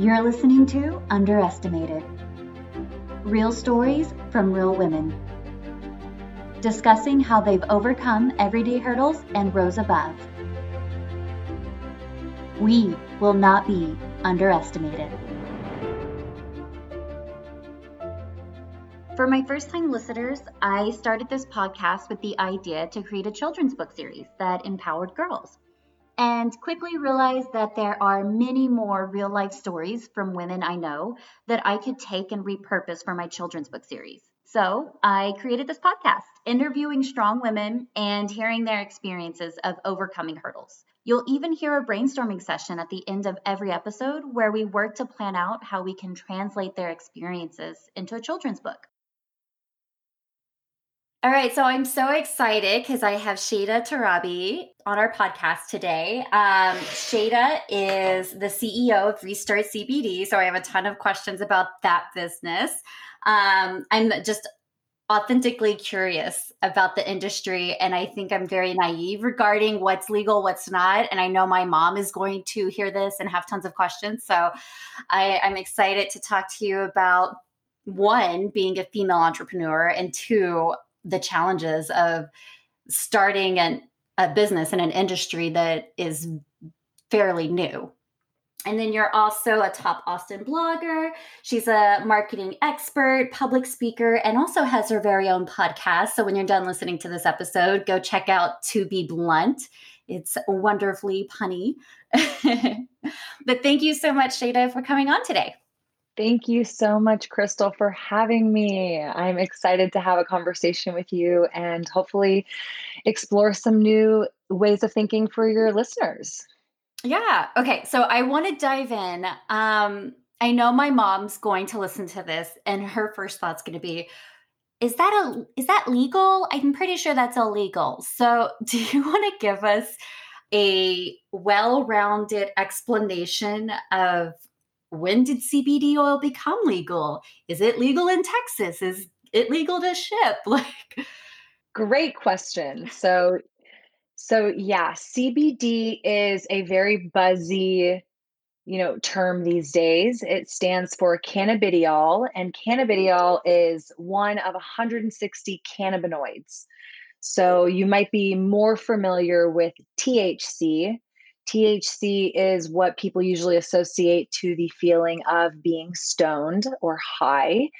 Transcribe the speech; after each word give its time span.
You're 0.00 0.22
listening 0.22 0.64
to 0.66 1.02
Underestimated 1.10 2.04
Real 3.24 3.50
stories 3.50 4.14
from 4.30 4.52
real 4.52 4.72
women, 4.72 5.12
discussing 6.60 7.18
how 7.18 7.40
they've 7.40 7.64
overcome 7.68 8.32
everyday 8.38 8.78
hurdles 8.78 9.24
and 9.34 9.52
rose 9.52 9.76
above. 9.76 10.14
We 12.60 12.94
will 13.18 13.34
not 13.34 13.66
be 13.66 13.98
underestimated. 14.22 15.10
For 19.16 19.26
my 19.26 19.42
first 19.48 19.68
time 19.70 19.90
listeners, 19.90 20.42
I 20.62 20.92
started 20.92 21.28
this 21.28 21.44
podcast 21.46 22.08
with 22.08 22.20
the 22.20 22.38
idea 22.38 22.86
to 22.92 23.02
create 23.02 23.26
a 23.26 23.32
children's 23.32 23.74
book 23.74 23.90
series 23.90 24.28
that 24.38 24.64
empowered 24.64 25.16
girls 25.16 25.58
and 26.18 26.52
quickly 26.60 26.98
realized 26.98 27.52
that 27.52 27.76
there 27.76 28.02
are 28.02 28.24
many 28.24 28.68
more 28.68 29.06
real 29.06 29.30
life 29.30 29.52
stories 29.52 30.08
from 30.12 30.34
women 30.34 30.64
I 30.64 30.74
know 30.74 31.16
that 31.46 31.64
I 31.64 31.78
could 31.78 31.98
take 31.98 32.32
and 32.32 32.44
repurpose 32.44 33.04
for 33.04 33.14
my 33.14 33.28
children's 33.28 33.68
book 33.68 33.84
series. 33.84 34.20
So 34.44 34.98
I 35.02 35.34
created 35.40 35.66
this 35.66 35.78
podcast, 35.78 36.24
interviewing 36.44 37.02
strong 37.04 37.40
women 37.40 37.86
and 37.94 38.30
hearing 38.30 38.64
their 38.64 38.80
experiences 38.80 39.58
of 39.62 39.76
overcoming 39.84 40.36
hurdles. 40.36 40.84
You'll 41.04 41.24
even 41.28 41.52
hear 41.52 41.76
a 41.76 41.86
brainstorming 41.86 42.42
session 42.42 42.78
at 42.78 42.90
the 42.90 43.06
end 43.08 43.26
of 43.26 43.38
every 43.46 43.70
episode 43.70 44.22
where 44.32 44.50
we 44.50 44.64
work 44.64 44.96
to 44.96 45.06
plan 45.06 45.36
out 45.36 45.62
how 45.62 45.82
we 45.82 45.94
can 45.94 46.14
translate 46.14 46.74
their 46.74 46.90
experiences 46.90 47.78
into 47.94 48.14
a 48.16 48.20
children's 48.20 48.60
book. 48.60 48.88
All 51.24 51.32
right, 51.32 51.52
so 51.52 51.64
I'm 51.64 51.84
so 51.84 52.12
excited 52.12 52.82
because 52.82 53.02
I 53.02 53.12
have 53.12 53.38
Shada 53.38 53.80
Torabi 53.80 54.68
on 54.88 54.98
our 54.98 55.12
podcast 55.12 55.66
today. 55.68 56.24
Um, 56.32 56.74
Shada 56.78 57.60
is 57.68 58.32
the 58.32 58.46
CEO 58.46 59.12
of 59.12 59.22
Restart 59.22 59.66
CBD, 59.66 60.26
so 60.26 60.38
I 60.38 60.44
have 60.44 60.54
a 60.54 60.62
ton 60.62 60.86
of 60.86 60.98
questions 60.98 61.42
about 61.42 61.66
that 61.82 62.04
business. 62.14 62.70
Um, 63.26 63.84
I'm 63.90 64.10
just 64.24 64.48
authentically 65.12 65.74
curious 65.74 66.52
about 66.62 66.96
the 66.96 67.06
industry, 67.06 67.76
and 67.76 67.94
I 67.94 68.06
think 68.06 68.32
I'm 68.32 68.48
very 68.48 68.72
naive 68.72 69.22
regarding 69.22 69.80
what's 69.80 70.08
legal, 70.08 70.42
what's 70.42 70.70
not. 70.70 71.06
And 71.10 71.20
I 71.20 71.28
know 71.28 71.46
my 71.46 71.66
mom 71.66 71.98
is 71.98 72.10
going 72.10 72.42
to 72.46 72.68
hear 72.68 72.90
this 72.90 73.16
and 73.20 73.28
have 73.28 73.46
tons 73.46 73.66
of 73.66 73.74
questions, 73.74 74.24
so 74.24 74.48
I, 75.10 75.38
I'm 75.44 75.58
excited 75.58 76.08
to 76.08 76.20
talk 76.20 76.46
to 76.56 76.64
you 76.64 76.78
about 76.78 77.36
one 77.84 78.48
being 78.48 78.78
a 78.78 78.84
female 78.84 79.18
entrepreneur 79.18 79.88
and 79.88 80.14
two 80.14 80.72
the 81.04 81.18
challenges 81.18 81.90
of 81.90 82.24
starting 82.88 83.58
an, 83.58 83.82
a 84.18 84.28
business 84.28 84.72
in 84.72 84.80
an 84.80 84.90
industry 84.90 85.50
that 85.50 85.92
is 85.96 86.28
fairly 87.10 87.48
new. 87.48 87.90
And 88.66 88.78
then 88.78 88.92
you're 88.92 89.14
also 89.14 89.62
a 89.62 89.70
top 89.70 90.02
Austin 90.06 90.44
blogger. 90.44 91.10
She's 91.42 91.68
a 91.68 92.02
marketing 92.04 92.56
expert, 92.60 93.30
public 93.32 93.64
speaker, 93.64 94.16
and 94.16 94.36
also 94.36 94.62
has 94.64 94.90
her 94.90 95.00
very 95.00 95.28
own 95.28 95.46
podcast. 95.46 96.10
So 96.10 96.24
when 96.24 96.34
you're 96.34 96.44
done 96.44 96.66
listening 96.66 96.98
to 96.98 97.08
this 97.08 97.24
episode, 97.24 97.86
go 97.86 98.00
check 98.00 98.28
out 98.28 98.62
To 98.64 98.84
Be 98.84 99.06
Blunt. 99.06 99.62
It's 100.08 100.36
wonderfully 100.48 101.30
punny. 101.32 101.74
but 103.46 103.62
thank 103.62 103.80
you 103.82 103.94
so 103.94 104.12
much, 104.12 104.30
Shada, 104.32 104.72
for 104.72 104.82
coming 104.82 105.08
on 105.08 105.24
today. 105.24 105.54
Thank 106.18 106.48
you 106.48 106.64
so 106.64 106.98
much, 106.98 107.28
Crystal, 107.28 107.70
for 107.78 107.90
having 107.90 108.52
me. 108.52 109.00
I'm 109.00 109.38
excited 109.38 109.92
to 109.92 110.00
have 110.00 110.18
a 110.18 110.24
conversation 110.24 110.92
with 110.92 111.12
you 111.12 111.46
and 111.54 111.88
hopefully 111.88 112.44
explore 113.04 113.52
some 113.52 113.80
new 113.80 114.26
ways 114.50 114.82
of 114.82 114.92
thinking 114.92 115.28
for 115.28 115.48
your 115.48 115.72
listeners. 115.72 116.44
Yeah. 117.04 117.46
Okay. 117.56 117.84
So 117.84 118.02
I 118.02 118.22
want 118.22 118.46
to 118.46 118.56
dive 118.56 118.92
in. 118.92 119.24
Um, 119.48 120.14
I 120.40 120.52
know 120.52 120.72
my 120.72 120.90
mom's 120.90 121.36
going 121.38 121.66
to 121.66 121.78
listen 121.78 122.06
to 122.08 122.22
this, 122.22 122.50
and 122.66 122.82
her 122.82 123.12
first 123.14 123.40
thought's 123.40 123.62
going 123.62 123.74
to 123.74 123.80
be, 123.80 124.08
"Is 124.80 124.96
that 124.96 125.12
a 125.12 125.46
is 125.56 125.66
that 125.66 125.86
legal? 125.88 126.46
I'm 126.52 126.72
pretty 126.72 126.96
sure 126.96 127.14
that's 127.14 127.36
illegal." 127.36 128.04
So, 128.16 128.50
do 128.64 128.78
you 128.78 129.02
want 129.02 129.32
to 129.32 129.46
give 129.46 129.64
us 129.64 129.86
a 130.52 131.14
well-rounded 131.30 132.50
explanation 132.56 133.70
of 133.92 134.32
when 134.90 135.24
did 135.24 135.38
CBD 135.38 135.96
oil 135.96 136.18
become 136.18 136.58
legal? 136.64 137.22
Is 137.48 137.60
it 137.60 137.78
legal 137.78 138.08
in 138.08 138.22
Texas? 138.22 138.80
Is 138.80 139.06
it 139.32 139.50
legal 139.50 139.80
to 139.80 139.94
ship? 139.94 140.38
Like 140.46 141.06
Great 141.86 142.16
question. 142.16 142.90
So 142.90 143.38
so 144.16 144.52
yeah, 144.56 144.94
CBD 144.94 146.00
is 146.02 146.44
a 146.50 146.62
very 146.62 147.10
buzzy 147.14 148.04
you 148.64 148.78
know 148.78 148.98
term 148.98 149.44
these 149.44 149.70
days. 149.70 150.24
It 150.26 150.50
stands 150.50 150.96
for 150.96 151.20
cannabidiol 151.20 152.26
and 152.34 152.52
mm-hmm. 152.52 152.70
cannabidiol 152.70 153.40
is 153.44 153.92
one 153.96 154.38
of 154.38 154.54
160 154.54 155.62
cannabinoids. 155.78 156.64
So 157.20 157.66
you 157.66 157.86
might 157.86 158.10
be 158.10 158.34
more 158.34 158.76
familiar 158.76 159.48
with 159.48 159.74
THC, 160.00 160.98
THC 161.48 162.32
is 162.34 162.68
what 162.68 162.98
people 162.98 163.22
usually 163.22 163.56
associate 163.56 164.30
to 164.40 164.54
the 164.56 164.70
feeling 164.80 165.22
of 165.30 165.62
being 165.62 165.94
stoned 165.94 166.66
or 166.80 166.98
high. 167.20 167.70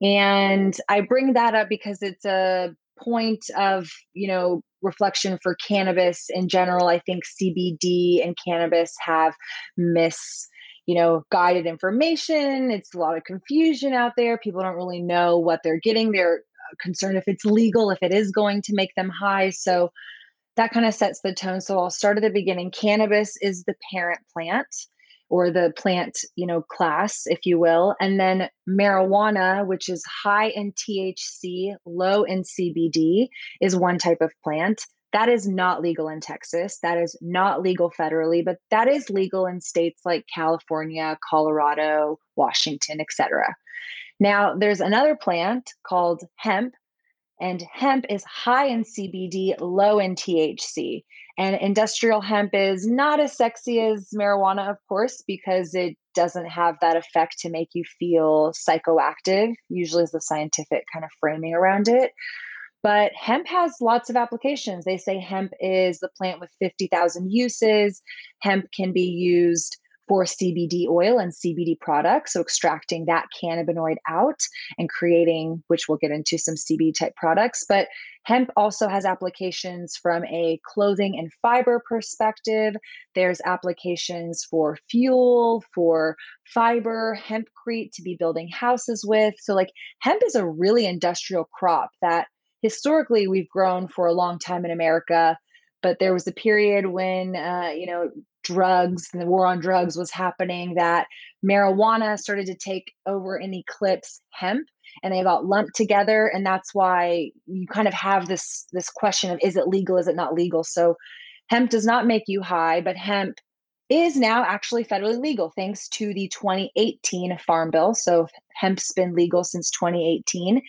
And 0.00 0.74
I 0.88 1.02
bring 1.02 1.34
that 1.34 1.54
up 1.54 1.68
because 1.68 2.02
it's 2.02 2.24
a 2.24 2.74
point 3.04 3.44
of, 3.56 3.88
you 4.14 4.28
know, 4.28 4.62
reflection 4.82 5.38
for 5.42 5.56
cannabis 5.66 6.26
in 6.30 6.48
general. 6.48 6.88
I 6.88 7.00
think 7.00 7.22
CBD 7.24 8.24
and 8.24 8.36
cannabis 8.46 8.92
have 9.04 9.34
mis 9.76 10.48
you 10.86 10.96
know 10.96 11.22
guided 11.30 11.64
information 11.64 12.72
it's 12.72 12.92
a 12.92 12.98
lot 12.98 13.16
of 13.16 13.22
confusion 13.22 13.92
out 13.92 14.14
there 14.16 14.36
people 14.36 14.60
don't 14.60 14.74
really 14.74 15.00
know 15.00 15.38
what 15.38 15.60
they're 15.62 15.78
getting 15.78 16.10
they're 16.10 16.38
uh, 16.38 16.74
concerned 16.80 17.16
if 17.16 17.22
it's 17.28 17.44
legal 17.44 17.92
if 17.92 18.00
it 18.02 18.12
is 18.12 18.32
going 18.32 18.60
to 18.60 18.74
make 18.74 18.92
them 18.96 19.08
high 19.08 19.48
so 19.48 19.92
that 20.56 20.72
kind 20.72 20.86
of 20.86 20.94
sets 20.94 21.20
the 21.22 21.34
tone. 21.34 21.60
So 21.60 21.78
I'll 21.78 21.90
start 21.90 22.18
at 22.18 22.22
the 22.22 22.30
beginning. 22.30 22.70
Cannabis 22.70 23.36
is 23.40 23.64
the 23.64 23.74
parent 23.92 24.20
plant 24.32 24.66
or 25.32 25.50
the 25.50 25.72
plant, 25.78 26.18
you 26.36 26.46
know, 26.46 26.60
class, 26.60 27.22
if 27.24 27.46
you 27.46 27.58
will. 27.58 27.96
And 27.98 28.20
then 28.20 28.50
marijuana, 28.68 29.66
which 29.66 29.88
is 29.88 30.04
high 30.04 30.48
in 30.48 30.72
THC, 30.72 31.74
low 31.86 32.22
in 32.24 32.42
CBD, 32.42 33.28
is 33.62 33.74
one 33.74 33.96
type 33.96 34.20
of 34.20 34.30
plant. 34.44 34.82
That 35.14 35.30
is 35.30 35.48
not 35.48 35.80
legal 35.80 36.10
in 36.10 36.20
Texas. 36.20 36.78
That 36.82 36.98
is 36.98 37.16
not 37.22 37.62
legal 37.62 37.90
federally, 37.98 38.44
but 38.44 38.58
that 38.70 38.88
is 38.88 39.08
legal 39.08 39.46
in 39.46 39.62
states 39.62 40.02
like 40.04 40.26
California, 40.34 41.16
Colorado, 41.30 42.18
Washington, 42.36 43.00
etc. 43.00 43.54
Now, 44.20 44.54
there's 44.54 44.82
another 44.82 45.16
plant 45.16 45.70
called 45.86 46.22
hemp 46.36 46.74
and 47.40 47.64
hemp 47.72 48.04
is 48.10 48.22
high 48.24 48.66
in 48.66 48.84
CBD, 48.84 49.54
low 49.60 49.98
in 49.98 50.14
THC. 50.14 51.04
And 51.38 51.56
industrial 51.56 52.20
hemp 52.20 52.50
is 52.52 52.86
not 52.86 53.18
as 53.18 53.36
sexy 53.36 53.80
as 53.80 54.10
marijuana, 54.14 54.68
of 54.68 54.76
course, 54.88 55.22
because 55.26 55.74
it 55.74 55.96
doesn't 56.14 56.46
have 56.46 56.76
that 56.80 56.96
effect 56.96 57.38
to 57.40 57.50
make 57.50 57.70
you 57.72 57.84
feel 57.98 58.52
psychoactive, 58.52 59.54
usually 59.68 60.04
is 60.04 60.10
the 60.10 60.20
scientific 60.20 60.84
kind 60.92 61.04
of 61.04 61.10
framing 61.20 61.54
around 61.54 61.88
it. 61.88 62.12
But 62.82 63.12
hemp 63.14 63.46
has 63.46 63.76
lots 63.80 64.10
of 64.10 64.16
applications. 64.16 64.84
They 64.84 64.98
say 64.98 65.20
hemp 65.20 65.52
is 65.60 66.00
the 66.00 66.10
plant 66.18 66.40
with 66.40 66.50
50,000 66.58 67.30
uses. 67.30 68.02
Hemp 68.40 68.66
can 68.76 68.92
be 68.92 69.06
used 69.06 69.78
for 70.12 70.24
CBD 70.24 70.86
oil 70.90 71.18
and 71.18 71.32
CBD 71.32 71.80
products. 71.80 72.34
So, 72.34 72.42
extracting 72.42 73.06
that 73.06 73.28
cannabinoid 73.42 73.96
out 74.06 74.42
and 74.76 74.90
creating, 74.90 75.62
which 75.68 75.88
we'll 75.88 75.96
get 75.96 76.10
into 76.10 76.36
some 76.36 76.54
CBD 76.54 76.92
type 76.94 77.16
products. 77.16 77.64
But 77.66 77.88
hemp 78.24 78.50
also 78.54 78.88
has 78.88 79.06
applications 79.06 79.96
from 79.96 80.26
a 80.26 80.60
clothing 80.66 81.18
and 81.18 81.32
fiber 81.40 81.82
perspective. 81.88 82.74
There's 83.14 83.40
applications 83.46 84.44
for 84.44 84.76
fuel, 84.90 85.64
for 85.74 86.16
fiber, 86.44 87.18
hempcrete 87.18 87.92
to 87.94 88.02
be 88.02 88.14
building 88.18 88.50
houses 88.52 89.06
with. 89.06 89.32
So, 89.38 89.54
like, 89.54 89.70
hemp 90.00 90.20
is 90.26 90.34
a 90.34 90.44
really 90.44 90.84
industrial 90.84 91.48
crop 91.58 91.88
that 92.02 92.26
historically 92.60 93.28
we've 93.28 93.48
grown 93.48 93.88
for 93.88 94.08
a 94.08 94.12
long 94.12 94.38
time 94.38 94.66
in 94.66 94.72
America 94.72 95.38
but 95.82 95.98
there 95.98 96.12
was 96.12 96.28
a 96.28 96.32
period 96.32 96.86
when 96.86 97.34
uh, 97.34 97.72
you 97.74 97.86
know 97.86 98.08
drugs 98.42 99.08
and 99.12 99.22
the 99.22 99.26
war 99.26 99.46
on 99.46 99.60
drugs 99.60 99.96
was 99.96 100.10
happening 100.10 100.74
that 100.74 101.06
marijuana 101.44 102.18
started 102.18 102.46
to 102.46 102.54
take 102.54 102.92
over 103.06 103.36
and 103.36 103.54
eclipse 103.54 104.20
hemp 104.30 104.66
and 105.02 105.12
they 105.12 105.22
got 105.22 105.46
lumped 105.46 105.74
together 105.74 106.26
and 106.26 106.44
that's 106.44 106.74
why 106.74 107.30
you 107.46 107.66
kind 107.66 107.88
of 107.88 107.94
have 107.94 108.28
this 108.28 108.66
this 108.72 108.88
question 108.90 109.30
of 109.30 109.38
is 109.42 109.56
it 109.56 109.68
legal 109.68 109.96
is 109.96 110.08
it 110.08 110.16
not 110.16 110.34
legal? 110.34 110.64
So 110.64 110.96
hemp 111.48 111.70
does 111.70 111.86
not 111.86 112.06
make 112.06 112.24
you 112.26 112.42
high 112.42 112.80
but 112.80 112.96
hemp 112.96 113.38
is 113.88 114.16
now 114.16 114.42
actually 114.44 114.84
federally 114.84 115.20
legal 115.20 115.52
thanks 115.54 115.88
to 115.88 116.14
the 116.14 116.28
2018 116.28 117.36
farm 117.38 117.70
bill. 117.70 117.94
So 117.94 118.26
hemp's 118.54 118.92
been 118.92 119.14
legal 119.14 119.44
since 119.44 119.70
2018 119.70 120.62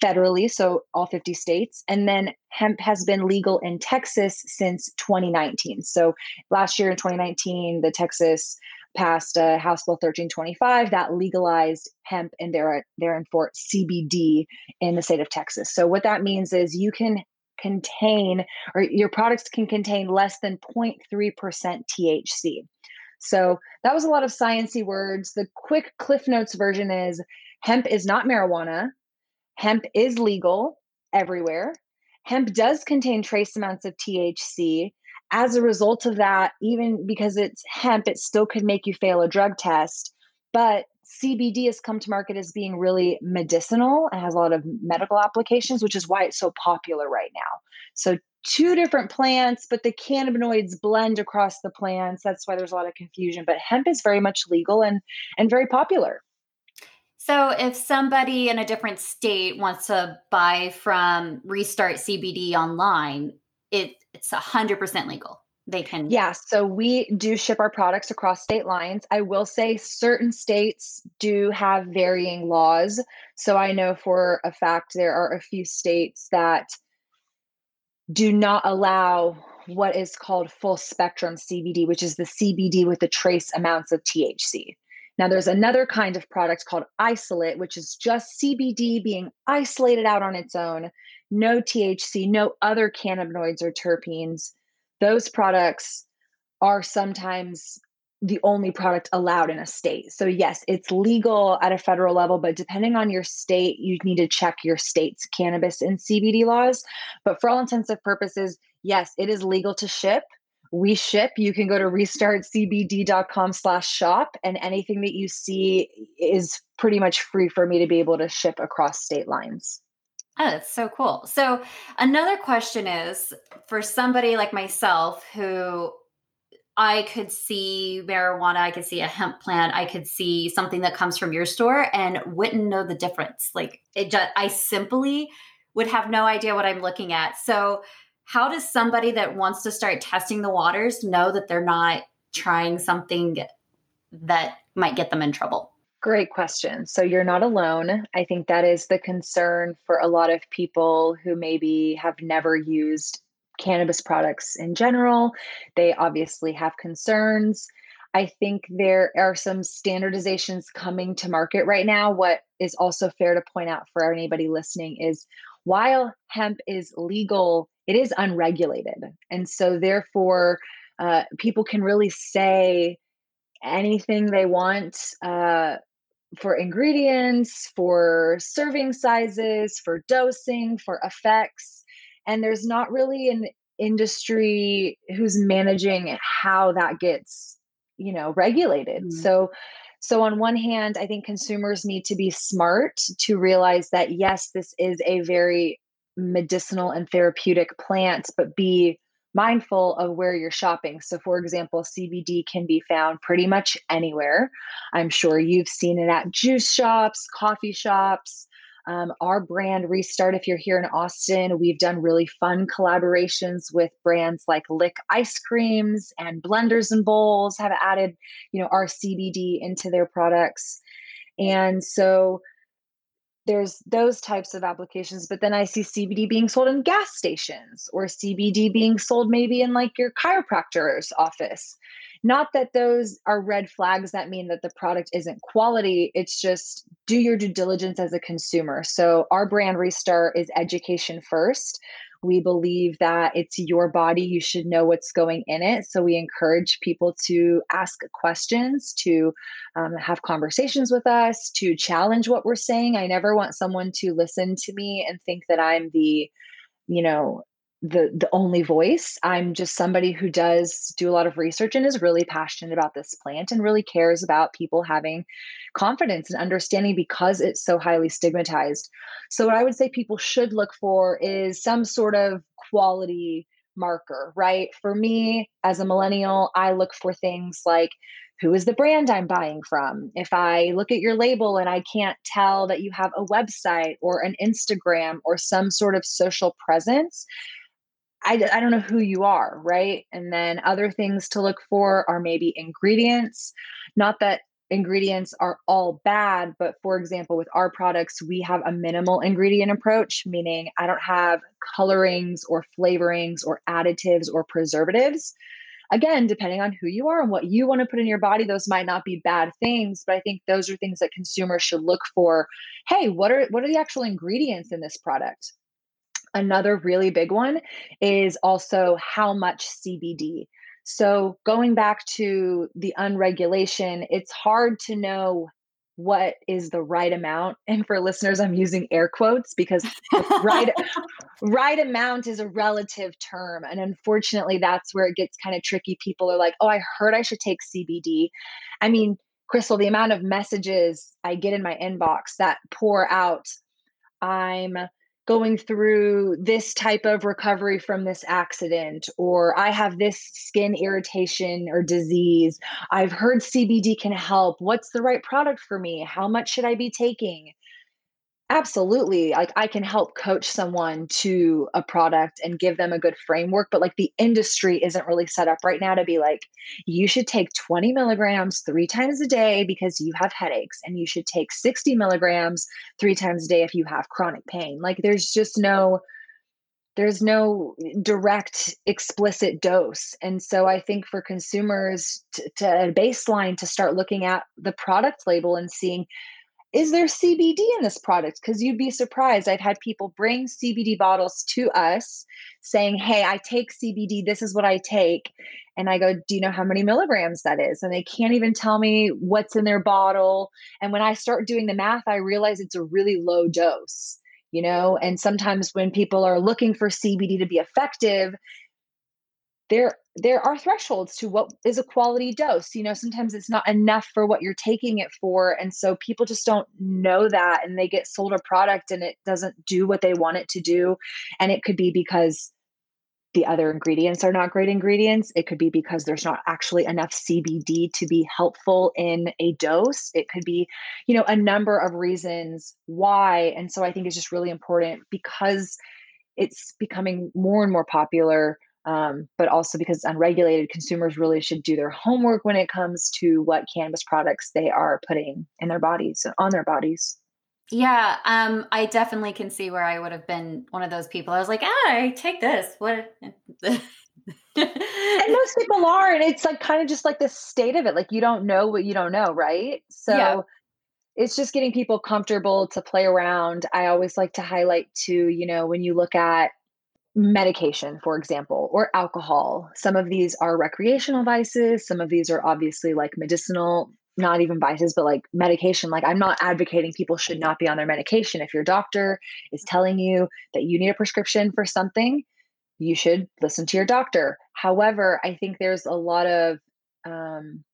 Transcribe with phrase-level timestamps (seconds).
[0.00, 1.84] federally, so all 50 states.
[1.88, 5.82] And then hemp has been legal in Texas since 2019.
[5.82, 6.14] So
[6.50, 8.56] last year in 2019, the Texas
[8.96, 14.46] passed uh, House Bill 1325 that legalized hemp and there therein for CBD
[14.80, 15.72] in the state of Texas.
[15.72, 17.22] So what that means is you can
[17.60, 18.44] contain
[18.74, 20.98] or your products can contain less than 0.3%
[21.42, 22.64] THC.
[23.20, 25.32] So that was a lot of sciency words.
[25.34, 27.22] The quick Cliff Notes version is
[27.62, 28.88] hemp is not marijuana.
[29.60, 30.78] Hemp is legal
[31.12, 31.74] everywhere.
[32.22, 34.94] Hemp does contain trace amounts of THC.
[35.32, 39.20] As a result of that, even because it's hemp, it still could make you fail
[39.20, 40.14] a drug test.
[40.54, 40.86] But
[41.22, 45.20] CBD has come to market as being really medicinal and has a lot of medical
[45.20, 47.58] applications, which is why it's so popular right now.
[47.92, 52.22] So, two different plants, but the cannabinoids blend across the plants.
[52.24, 53.44] That's why there's a lot of confusion.
[53.46, 55.02] But hemp is very much legal and
[55.36, 56.22] and very popular.
[57.22, 63.34] So, if somebody in a different state wants to buy from Restart CBD online,
[63.70, 65.42] it, it's 100% legal.
[65.66, 66.10] They can.
[66.10, 66.32] Yeah.
[66.32, 69.04] So, we do ship our products across state lines.
[69.10, 73.04] I will say certain states do have varying laws.
[73.34, 76.70] So, I know for a fact there are a few states that
[78.10, 79.36] do not allow
[79.66, 84.02] what is called full spectrum CBD, which is the CBD with the trace amounts of
[84.04, 84.74] THC.
[85.20, 90.22] Now, there's another kind of product called isolate, which is just CBD being isolated out
[90.22, 90.90] on its own,
[91.30, 94.52] no THC, no other cannabinoids or terpenes.
[94.98, 96.06] Those products
[96.62, 97.78] are sometimes
[98.22, 100.10] the only product allowed in a state.
[100.10, 104.16] So, yes, it's legal at a federal level, but depending on your state, you need
[104.16, 106.82] to check your state's cannabis and CBD laws.
[107.26, 110.22] But for all intents and purposes, yes, it is legal to ship
[110.72, 115.88] we ship you can go to restartcbd.com slash shop and anything that you see
[116.18, 119.80] is pretty much free for me to be able to ship across state lines
[120.38, 121.26] Oh, that's so cool.
[121.26, 121.62] So,
[121.98, 123.34] another question is
[123.68, 125.92] for somebody like myself who
[126.78, 130.94] I could see marijuana, I could see a hemp plant, I could see something that
[130.94, 133.50] comes from your store and wouldn't know the difference.
[133.54, 135.28] Like, it just, I simply
[135.74, 137.36] would have no idea what I'm looking at.
[137.36, 137.82] So,
[138.30, 142.78] how does somebody that wants to start testing the waters know that they're not trying
[142.78, 143.38] something
[144.12, 145.72] that might get them in trouble?
[146.00, 146.86] Great question.
[146.86, 148.04] So you're not alone.
[148.14, 152.54] I think that is the concern for a lot of people who maybe have never
[152.54, 153.20] used
[153.58, 155.32] cannabis products in general.
[155.74, 157.66] They obviously have concerns.
[158.14, 162.12] I think there are some standardizations coming to market right now.
[162.12, 165.26] What is also fair to point out for anybody listening is
[165.64, 169.02] while hemp is legal it is unregulated.
[169.32, 170.60] And so, therefore,
[171.00, 172.98] uh, people can really say
[173.64, 175.76] anything they want uh,
[176.38, 181.82] for ingredients, for serving sizes, for dosing, for effects.
[182.28, 187.56] And there's not really an industry who's managing how that gets,
[187.96, 189.02] you know, regulated.
[189.02, 189.18] Mm-hmm.
[189.18, 189.50] So,
[189.98, 194.50] so on one hand, I think consumers need to be smart to realize that yes,
[194.54, 195.80] this is a very
[196.20, 198.98] medicinal and therapeutic plants, but be
[199.34, 201.00] mindful of where you're shopping.
[201.00, 204.50] So, for example, CBD can be found pretty much anywhere.
[204.92, 208.46] I'm sure you've seen it at juice shops, coffee shops.
[208.86, 213.90] Um, our brand Restart, if you're here in Austin, we've done really fun collaborations with
[214.02, 218.16] brands like Lick Ice Creams and Blenders and Bowls have added,
[218.52, 220.80] you know, our CBD into their products.
[221.38, 222.40] And so
[223.50, 227.88] there's those types of applications but then i see cbd being sold in gas stations
[227.92, 231.76] or cbd being sold maybe in like your chiropractor's office.
[232.22, 236.84] Not that those are red flags that mean that the product isn't quality it's just
[237.06, 238.84] do your due diligence as a consumer.
[238.84, 241.80] So our brand restart is education first
[242.22, 245.86] we believe that it's your body, you should know what's going in it.
[245.86, 249.32] So we encourage people to ask questions, to
[249.76, 252.96] um, have conversations with us, to challenge what we're saying.
[252.96, 256.30] I never want someone to listen to me and think that I'm the
[256.86, 257.42] you know
[257.82, 259.16] the the only voice.
[259.22, 262.94] I'm just somebody who does do a lot of research and is really passionate about
[262.94, 265.24] this plant and really cares about people having
[265.74, 268.90] confidence and understanding because it's so highly stigmatized.
[269.30, 273.46] So what i would say people should look for is some sort of quality
[273.76, 274.68] marker right?
[274.82, 277.90] For me as a millennial i look for things like
[278.40, 280.10] who is the brand I'm buying from?
[280.14, 283.96] If I look at your label and I can't tell that you have a website
[284.00, 287.26] or an Instagram or some sort of social presence,
[288.22, 290.06] I, I don't know who you are, right?
[290.12, 293.52] And then other things to look for are maybe ingredients.
[293.96, 298.72] Not that ingredients are all bad, but for example, with our products, we have a
[298.72, 301.40] minimal ingredient approach, meaning I don't have
[301.76, 305.34] colorings or flavorings or additives or preservatives.
[305.90, 308.44] again, depending on who you are and what you want to put in your body,
[308.44, 311.82] those might not be bad things, but I think those are things that consumers should
[311.82, 312.46] look for.
[312.88, 315.52] Hey, what are what are the actual ingredients in this product?
[316.34, 317.60] Another really big one
[318.00, 320.46] is also how much CBD.
[320.84, 325.48] So, going back to the unregulation, it's hard to know
[325.96, 327.58] what is the right amount.
[327.68, 329.84] And for listeners, I'm using air quotes because
[330.42, 330.72] right
[331.42, 333.64] right amount is a relative term.
[333.64, 335.98] And unfortunately, that's where it gets kind of tricky.
[336.02, 338.30] People are like, "Oh, I heard I should take CBD."
[338.80, 339.16] I mean,
[339.48, 343.46] Crystal, the amount of messages I get in my inbox that pour out,
[344.22, 344.76] I'm
[345.26, 351.68] going through this type of recovery from this accident, or I have this skin irritation
[351.70, 352.58] or disease.
[352.90, 354.56] I've heard CBD can help.
[354.60, 356.06] What's the right product for me?
[356.08, 357.52] How much should I be taking?
[358.52, 359.30] Absolutely.
[359.30, 363.68] Like I can help coach someone to a product and give them a good framework,
[363.70, 366.40] but like the industry isn't really set up right now to be like,
[366.84, 371.06] you should take 20 milligrams three times a day because you have headaches, and you
[371.06, 372.66] should take 60 milligrams
[372.98, 374.80] three times a day if you have chronic pain.
[374.82, 376.00] Like there's just no,
[376.96, 383.66] there's no direct explicit dose and so i think for consumers to, to baseline to
[383.66, 386.04] start looking at the product label and seeing
[386.72, 388.40] is there CBD in this product?
[388.40, 389.48] Because you'd be surprised.
[389.48, 392.24] I've had people bring CBD bottles to us
[392.60, 394.24] saying, Hey, I take CBD.
[394.24, 395.32] This is what I take.
[395.76, 397.82] And I go, Do you know how many milligrams that is?
[397.82, 400.50] And they can't even tell me what's in their bottle.
[400.80, 404.18] And when I start doing the math, I realize it's a really low dose,
[404.52, 404.96] you know?
[404.96, 408.34] And sometimes when people are looking for CBD to be effective,
[409.70, 413.66] there there are thresholds to what is a quality dose you know sometimes it's not
[413.66, 417.78] enough for what you're taking it for and so people just don't know that and
[417.78, 420.96] they get sold a product and it doesn't do what they want it to do
[421.38, 422.52] and it could be because
[423.32, 427.10] the other ingredients are not great ingredients it could be because there's not actually enough
[427.10, 430.66] CBD to be helpful in a dose it could be
[431.06, 435.02] you know a number of reasons why and so i think it's just really important
[435.10, 435.78] because
[436.36, 441.62] it's becoming more and more popular um, but also because it's unregulated, consumers really should
[441.62, 445.78] do their homework when it comes to what cannabis products they are putting in their
[445.78, 447.18] bodies, on their bodies.
[447.70, 451.32] Yeah, um, I definitely can see where I would have been one of those people.
[451.32, 452.74] I was like, ah, I take this.
[452.78, 453.14] What?
[453.22, 453.34] and
[454.56, 457.94] most people are, and it's like kind of just like the state of it.
[457.94, 459.82] Like you don't know what you don't know, right?
[459.88, 460.40] So yeah.
[461.14, 463.66] it's just getting people comfortable to play around.
[463.72, 466.50] I always like to highlight too, you know, when you look at
[467.14, 469.70] medication, for example, or alcohol.
[469.74, 474.60] Some of these are recreational vices, some of these are obviously like medicinal, not even
[474.60, 475.90] vices, but like medication.
[475.90, 478.42] Like, I'm not advocating people should not be on their medication.
[478.42, 479.18] If your doctor
[479.52, 482.22] is telling you that you need a prescription for something,
[482.78, 484.38] you should listen to your doctor.
[484.54, 486.58] However, I think there's a lot of
[487.06, 487.64] um,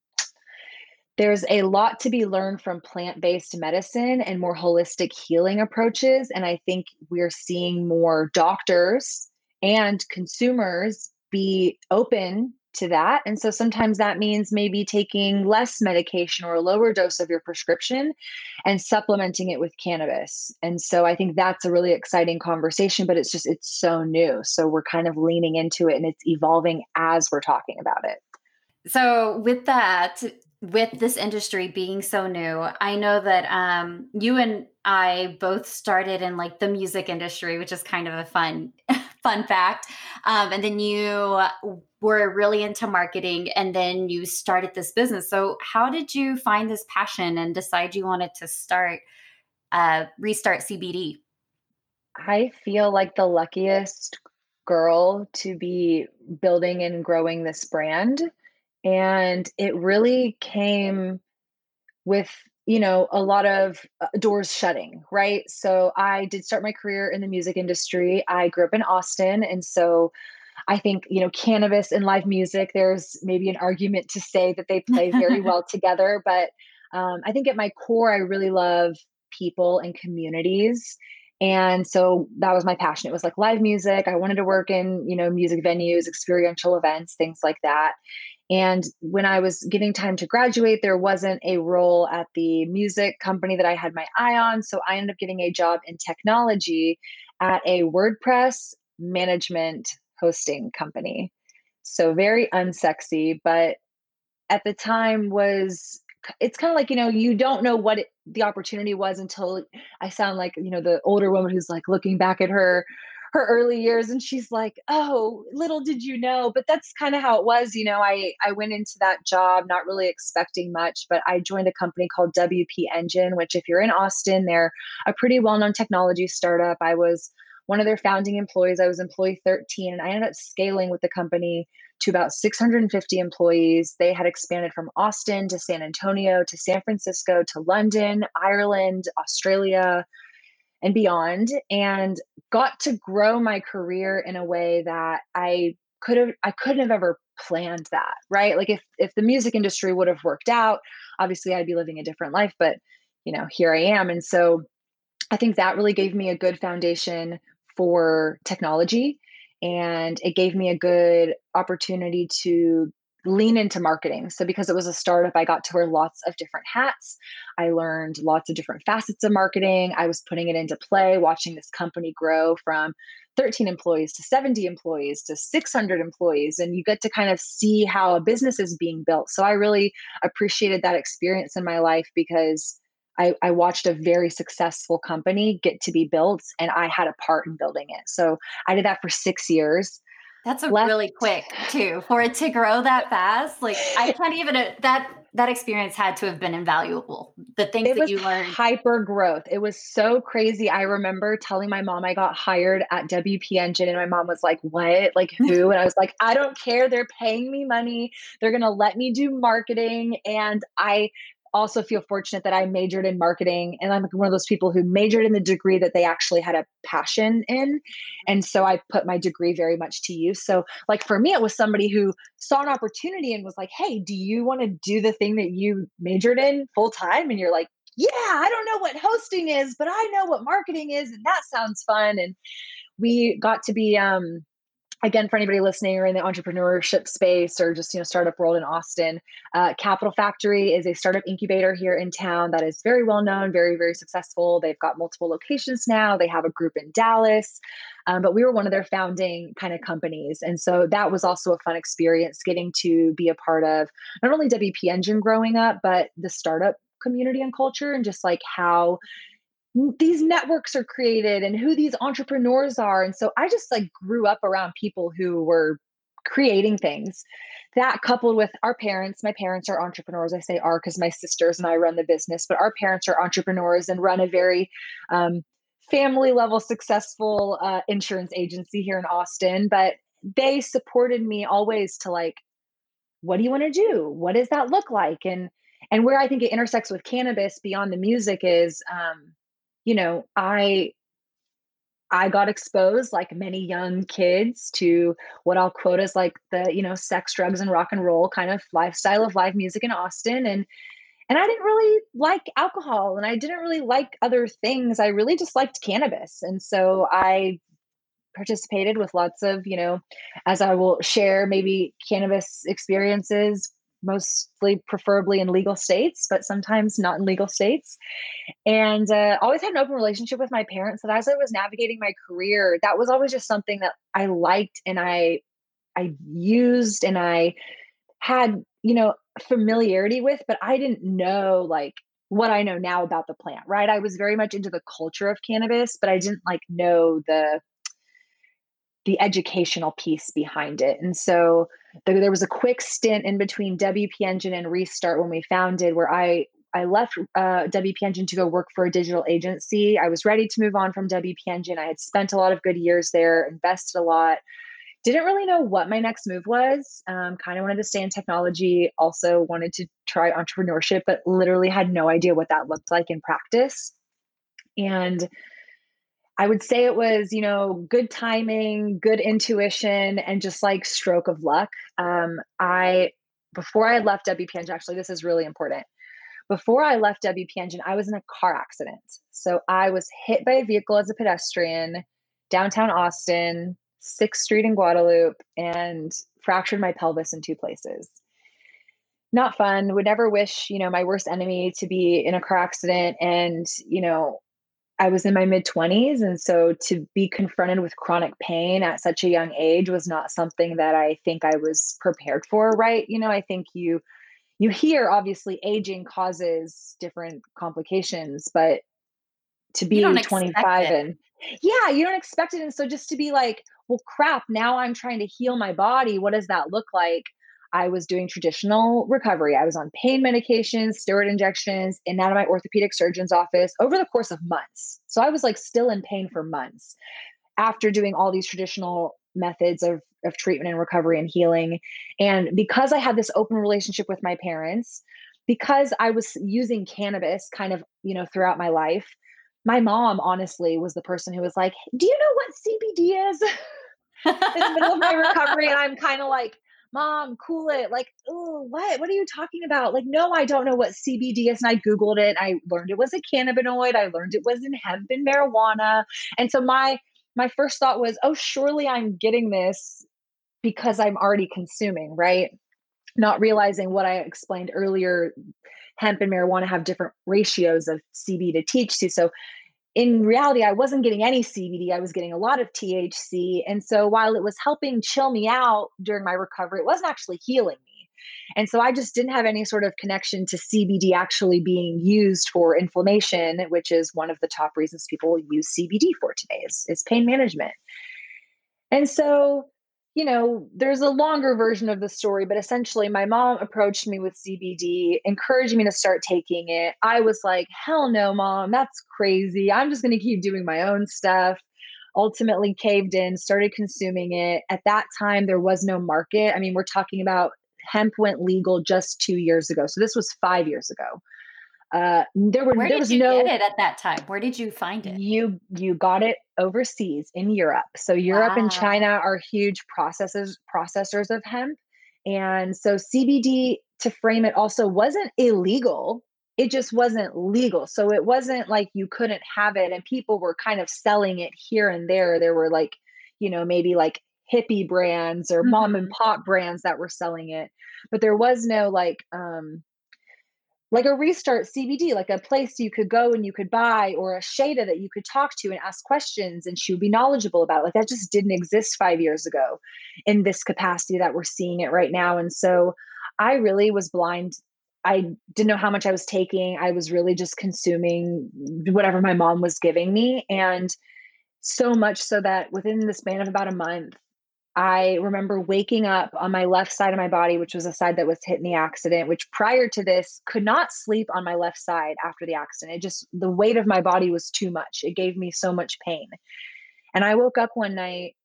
[1.16, 6.30] there's a lot to be learned from plant based medicine and more holistic healing approaches.
[6.34, 9.28] And I think we're seeing more doctors
[9.62, 13.22] and consumers be open to that.
[13.24, 17.40] And so sometimes that means maybe taking less medication or a lower dose of your
[17.40, 18.12] prescription
[18.66, 20.54] and supplementing it with cannabis.
[20.62, 24.40] And so I think that's a really exciting conversation, but it's just, it's so new.
[24.42, 28.18] So we're kind of leaning into it and it's evolving as we're talking about it.
[28.88, 30.22] So, with that,
[30.62, 36.22] with this industry being so new, I know that um, you and I both started
[36.22, 38.72] in like the music industry, which is kind of a fun,
[39.22, 39.86] fun fact.
[40.24, 41.40] Um, and then you
[42.00, 45.28] were really into marketing, and then you started this business.
[45.28, 49.00] So, how did you find this passion and decide you wanted to start
[49.72, 51.16] uh, restart CBD?
[52.16, 54.18] I feel like the luckiest
[54.64, 56.06] girl to be
[56.40, 58.22] building and growing this brand
[58.86, 61.18] and it really came
[62.04, 62.30] with
[62.66, 65.42] you know a lot of uh, doors shutting right?
[65.50, 68.24] So i did start my career in the music industry.
[68.28, 70.12] I grew up in austin and so
[70.68, 74.66] i think you know cannabis and live music there's maybe an argument to say that
[74.68, 76.50] they play very well together but
[76.92, 78.96] um, i think at my core i really love
[79.36, 80.96] people and communities
[81.38, 83.10] and so that was my passion.
[83.10, 84.08] It was like live music.
[84.08, 87.92] I wanted to work in you know music venues experiential events things like that
[88.50, 93.18] and when I was getting time to graduate, there wasn't a role at the music
[93.18, 94.62] company that I had my eye on.
[94.62, 96.98] So I ended up getting a job in technology
[97.40, 99.88] at a WordPress management
[100.20, 101.32] hosting company.
[101.82, 103.76] So very unsexy, but
[104.48, 106.00] at the time was
[106.40, 109.64] it's kind of like you know you don't know what it, the opportunity was until
[110.00, 112.84] i sound like you know the older woman who's like looking back at her
[113.36, 117.20] her early years and she's like oh little did you know but that's kind of
[117.20, 121.04] how it was you know i i went into that job not really expecting much
[121.10, 124.72] but i joined a company called wp engine which if you're in austin they're
[125.06, 126.78] a pretty well-known technology startup.
[126.80, 127.30] I was
[127.66, 128.80] one of their founding employees.
[128.80, 133.18] I was employee 13 and i ended up scaling with the company to about 650
[133.18, 133.96] employees.
[133.98, 140.06] They had expanded from austin to san antonio to san francisco to london ireland australia
[140.82, 142.16] and beyond and
[142.50, 146.90] got to grow my career in a way that I could have I couldn't have
[146.90, 148.56] ever planned that, right?
[148.56, 150.80] Like if if the music industry would have worked out,
[151.18, 152.76] obviously I'd be living a different life, but
[153.24, 154.10] you know, here I am.
[154.10, 154.62] And so
[155.30, 157.40] I think that really gave me a good foundation
[157.76, 159.18] for technology
[159.62, 162.92] and it gave me a good opportunity to
[163.26, 164.30] lean into marketing.
[164.30, 167.16] So, because it was a startup, I got to wear lots of different hats.
[167.58, 169.94] I learned lots of different facets of marketing.
[169.96, 172.92] I was putting it into play, watching this company grow from
[173.36, 176.58] 13 employees to 70 employees to 600 employees.
[176.58, 179.30] And you get to kind of see how a business is being built.
[179.30, 179.92] So, I really
[180.22, 182.78] appreciated that experience in my life because.
[183.18, 187.14] I, I, watched a very successful company get to be built and I had a
[187.14, 188.02] part in building it.
[188.06, 188.36] So
[188.68, 190.02] I did that for six years.
[190.46, 190.86] That's a left.
[190.86, 193.60] really quick too for it to grow that fast.
[193.62, 197.34] Like I can't even uh, that that experience had to have been invaluable.
[197.56, 198.46] The things it that you learned.
[198.46, 199.42] Hyper growth.
[199.50, 200.70] It was so crazy.
[200.70, 204.44] I remember telling my mom I got hired at WP Engine and my mom was
[204.44, 205.16] like, "What?
[205.16, 206.88] Like who?" and I was like, "I don't care.
[206.88, 208.12] They're paying me money.
[208.40, 211.10] They're going to let me do marketing." And I
[211.56, 214.84] also feel fortunate that I majored in marketing and I'm one of those people who
[214.84, 217.80] majored in the degree that they actually had a passion in.
[218.26, 220.44] And so I put my degree very much to use.
[220.44, 223.98] So, like for me, it was somebody who saw an opportunity and was like, hey,
[223.98, 227.30] do you want to do the thing that you majored in full time?
[227.30, 230.90] And you're like, yeah, I don't know what hosting is, but I know what marketing
[230.90, 231.10] is.
[231.10, 232.18] And that sounds fun.
[232.18, 232.34] And
[232.98, 234.44] we got to be um,
[235.04, 238.56] again for anybody listening or in the entrepreneurship space or just you know startup world
[238.56, 239.20] in austin
[239.54, 243.52] uh, capital factory is a startup incubator here in town that is very well known
[243.52, 244.60] very very successful.
[244.60, 246.16] They've got multiple locations now.
[246.16, 247.60] They have a group in dallas
[248.06, 250.38] um, but we were one of their founding kind of companies.
[250.40, 253.88] And so that was also a fun experience getting to be a part of
[254.22, 258.40] not only wp engine growing up but the startup community and culture and just like
[258.56, 258.98] how
[259.98, 264.26] these networks are created and who these entrepreneurs are and so i just like grew
[264.26, 265.78] up around people who were
[266.24, 267.22] creating things.
[267.76, 271.58] That coupled with our parents my parents are entrepreneurs i say are because my sisters
[271.58, 274.70] and i run the business but our parents are entrepreneurs and run a very
[275.12, 275.42] um,
[275.90, 279.94] family level successful uh, insurance agency here in austin but
[280.36, 282.36] they supported me always to like
[283.20, 284.08] what do you want to do?
[284.08, 285.24] What does that look like?
[285.24, 285.50] And
[285.90, 289.32] and where i think it intersects with cannabis beyond the music is um,
[289.86, 290.92] you know, I
[292.10, 296.82] I got exposed like many young kids to what I'll quote as like the, you
[296.82, 300.44] know, sex, drugs and rock and roll kind of lifestyle of live music in Austin
[300.46, 300.66] and
[301.28, 305.00] and I didn't really like alcohol and I didn't really like other things.
[305.00, 306.38] I really just liked cannabis.
[306.42, 307.58] And so I
[308.36, 310.00] participated with lots of, you know,
[310.46, 313.72] as I will share maybe cannabis experiences
[314.06, 317.98] mostly preferably in legal states, but sometimes not in legal states.
[318.64, 321.02] And uh, always had an open relationship with my parents.
[321.02, 324.80] That as I was navigating my career, that was always just something that I liked
[324.86, 325.40] and I
[325.96, 327.54] I used and I
[328.20, 331.94] had you know familiarity with, but I didn't know like
[332.28, 333.64] what I know now about the plant.
[333.66, 333.88] Right?
[333.88, 337.60] I was very much into the culture of cannabis, but I didn't like know the
[339.06, 340.98] the educational piece behind it.
[341.00, 341.68] And so
[342.04, 346.12] there was a quick stint in between WP Engine and Restart when we founded where
[346.12, 349.98] I I left uh, WP Engine to go work for a digital agency.
[349.98, 351.78] I was ready to move on from WP Engine.
[351.78, 354.38] I had spent a lot of good years there, invested a lot.
[355.02, 357.02] Didn't really know what my next move was.
[357.06, 358.92] Um, kind of wanted to stay in technology.
[358.98, 363.20] Also wanted to try entrepreneurship, but literally had no idea what that looked like in
[363.22, 363.92] practice.
[364.76, 365.26] And
[366.38, 371.28] I would say it was, you know, good timing, good intuition, and just like stroke
[371.28, 371.70] of luck.
[371.96, 373.12] Um, I,
[373.54, 375.84] before I left WP Engine, actually, this is really important.
[376.48, 379.00] Before I left WP Engine, I was in a car accident.
[379.32, 382.04] So I was hit by a vehicle as a pedestrian
[382.50, 386.12] downtown Austin, 6th Street in Guadalupe, and
[386.44, 388.10] fractured my pelvis in two places.
[389.32, 389.94] Not fun.
[389.94, 393.66] Would never wish, you know, my worst enemy to be in a car accident and,
[393.88, 394.38] you know,
[394.98, 396.22] I was in my mid 20s.
[396.22, 400.30] And so to be confronted with chronic pain at such a young age was not
[400.30, 403.04] something that I think I was prepared for, right?
[403.08, 404.00] You know, I think you
[404.58, 408.80] you hear obviously aging causes different complications, but
[409.74, 411.16] to be 25 and
[411.62, 412.62] Yeah, you don't expect it.
[412.62, 416.18] And so just to be like, well, crap, now I'm trying to heal my body.
[416.18, 417.24] What does that look like?
[417.72, 419.56] I was doing traditional recovery.
[419.56, 423.96] I was on pain medications, steroid injections, in out of my orthopedic surgeon's office over
[423.96, 425.00] the course of months.
[425.06, 426.96] So I was like still in pain for months
[427.58, 431.78] after doing all these traditional methods of, of treatment and recovery and healing.
[432.18, 435.02] And because I had this open relationship with my parents,
[435.46, 439.06] because I was using cannabis kind of, you know, throughout my life,
[439.64, 443.42] my mom honestly was the person who was like, Do you know what CBD is?
[444.26, 445.68] in the middle of my recovery.
[445.68, 446.56] And I'm kind of like,
[446.92, 447.90] Mom, cool it.
[447.90, 449.00] Like, oh, what?
[449.00, 449.92] What are you talking about?
[449.92, 451.62] Like, no, I don't know what CBD is.
[451.62, 452.36] And I Googled it.
[452.38, 453.94] I learned it was a cannabinoid.
[453.94, 456.04] I learned it was in hemp and marijuana.
[456.38, 456.98] And so my
[457.36, 460.06] my first thought was, oh, surely I'm getting this
[460.62, 462.50] because I'm already consuming, right?
[463.16, 465.32] Not realizing what I explained earlier,
[465.98, 469.10] hemp and marijuana have different ratios of CB to THC.
[469.10, 469.30] So
[469.96, 471.90] in reality, I wasn't getting any CBD.
[471.90, 473.62] I was getting a lot of THC.
[473.66, 477.40] And so while it was helping chill me out during my recovery, it wasn't actually
[477.42, 478.10] healing me.
[478.56, 482.50] And so I just didn't have any sort of connection to CBD actually being used
[482.50, 486.84] for inflammation, which is one of the top reasons people use CBD for today is,
[486.88, 487.72] is pain management.
[488.90, 489.64] And so
[490.16, 494.18] you know, there's a longer version of the story, but essentially, my mom approached me
[494.18, 496.94] with CBD, encouraged me to start taking it.
[497.02, 499.70] I was like, hell no, mom, that's crazy.
[499.70, 501.58] I'm just going to keep doing my own stuff.
[502.16, 504.62] Ultimately, caved in, started consuming it.
[504.70, 506.56] At that time, there was no market.
[506.56, 507.50] I mean, we're talking about
[507.92, 509.82] hemp went legal just two years ago.
[509.86, 511.20] So this was five years ago.
[511.92, 514.18] Uh, there were Where there was no get it at that time.
[514.26, 515.20] Where did you find it?
[515.20, 517.86] You you got it overseas in Europe.
[517.96, 518.62] So Europe wow.
[518.62, 521.78] and China are huge processors processors of hemp,
[522.24, 526.24] and so CBD to frame it also wasn't illegal.
[526.56, 527.86] It just wasn't legal.
[527.86, 531.52] So it wasn't like you couldn't have it, and people were kind of selling it
[531.56, 532.40] here and there.
[532.40, 532.96] There were like,
[533.38, 534.20] you know, maybe like
[534.52, 535.70] hippie brands or mm-hmm.
[535.70, 536.22] mom and mm-hmm.
[536.24, 537.70] pop brands that were selling it,
[538.10, 539.84] but there was no like um
[540.92, 544.36] like a restart CBD, like a place you could go and you could buy, or
[544.36, 547.62] a Shada that you could talk to and ask questions, and she would be knowledgeable
[547.62, 547.80] about.
[547.80, 547.84] It.
[547.84, 549.80] Like that just didn't exist five years ago
[550.26, 552.38] in this capacity that we're seeing it right now.
[552.38, 552.94] And so
[553.38, 554.52] I really was blind.
[555.04, 556.78] I didn't know how much I was taking.
[556.80, 558.50] I was really just consuming
[558.86, 560.44] whatever my mom was giving me.
[560.48, 560.94] And
[561.60, 564.14] so much so that within the span of about a month,
[564.76, 568.16] I remember waking up on my left side of my body, which was a side
[568.16, 571.54] that was hit in the accident, which prior to this could not sleep on my
[571.54, 572.96] left side after the accident.
[572.96, 575.00] It just, the weight of my body was too much.
[575.02, 576.28] It gave me so much pain.
[577.14, 578.36] And I woke up one night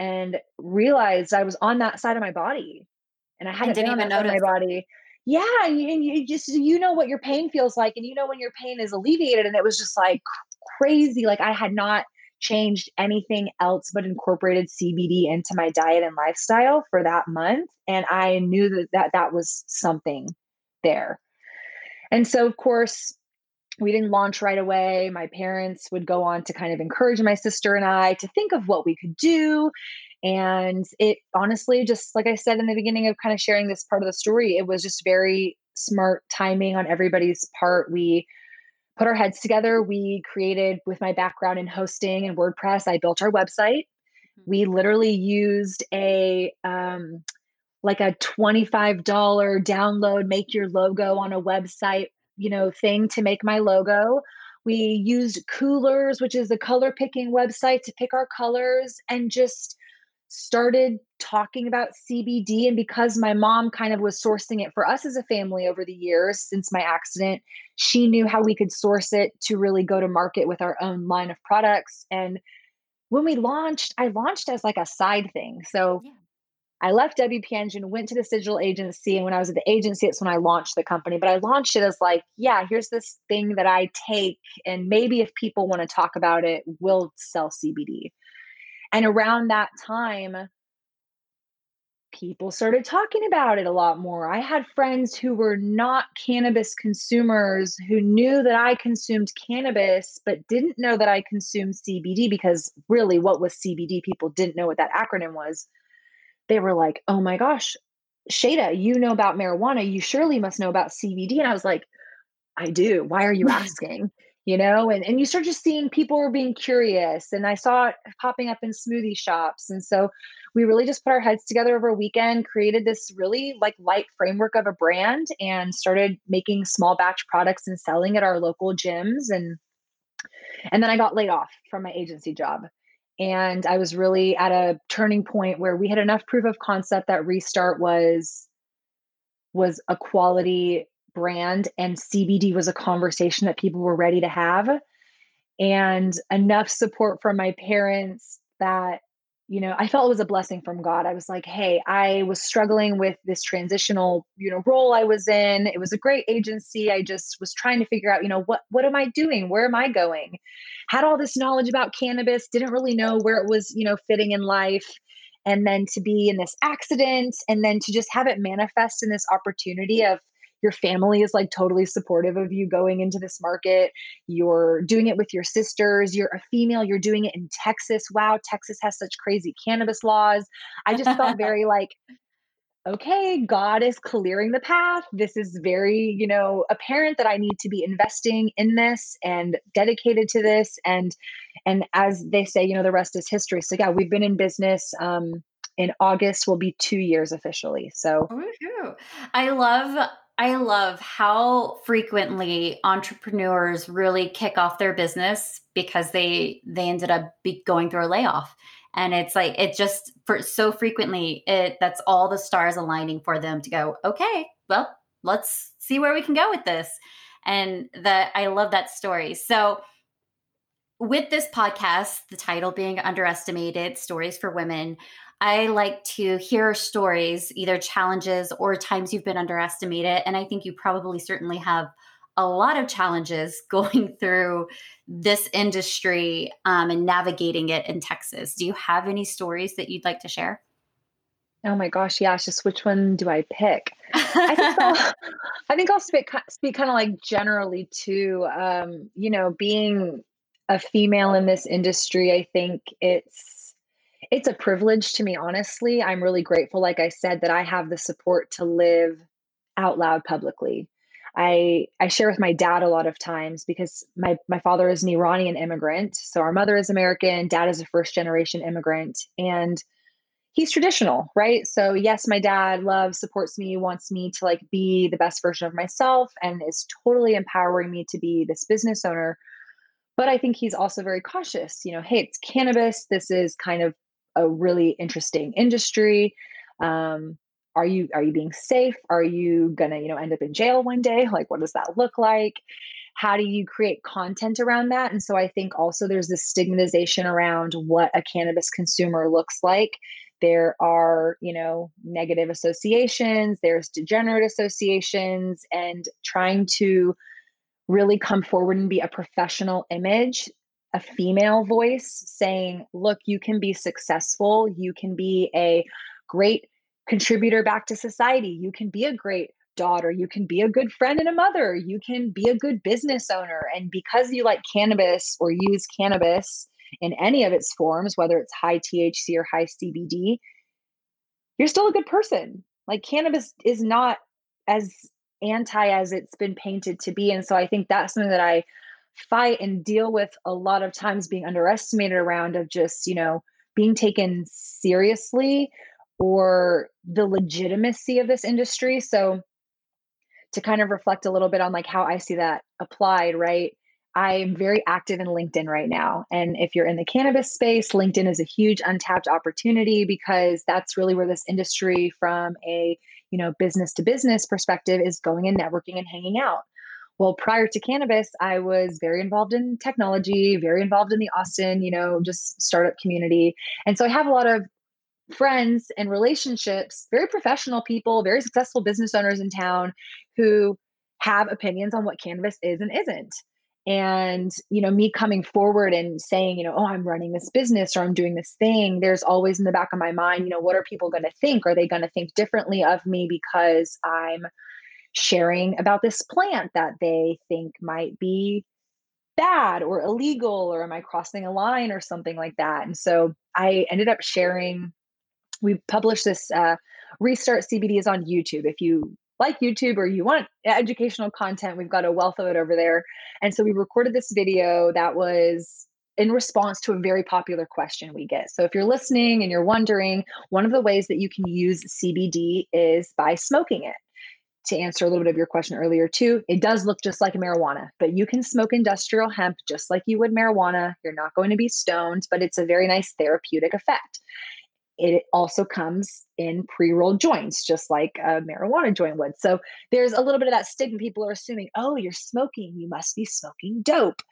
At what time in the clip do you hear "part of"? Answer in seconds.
33.84-34.08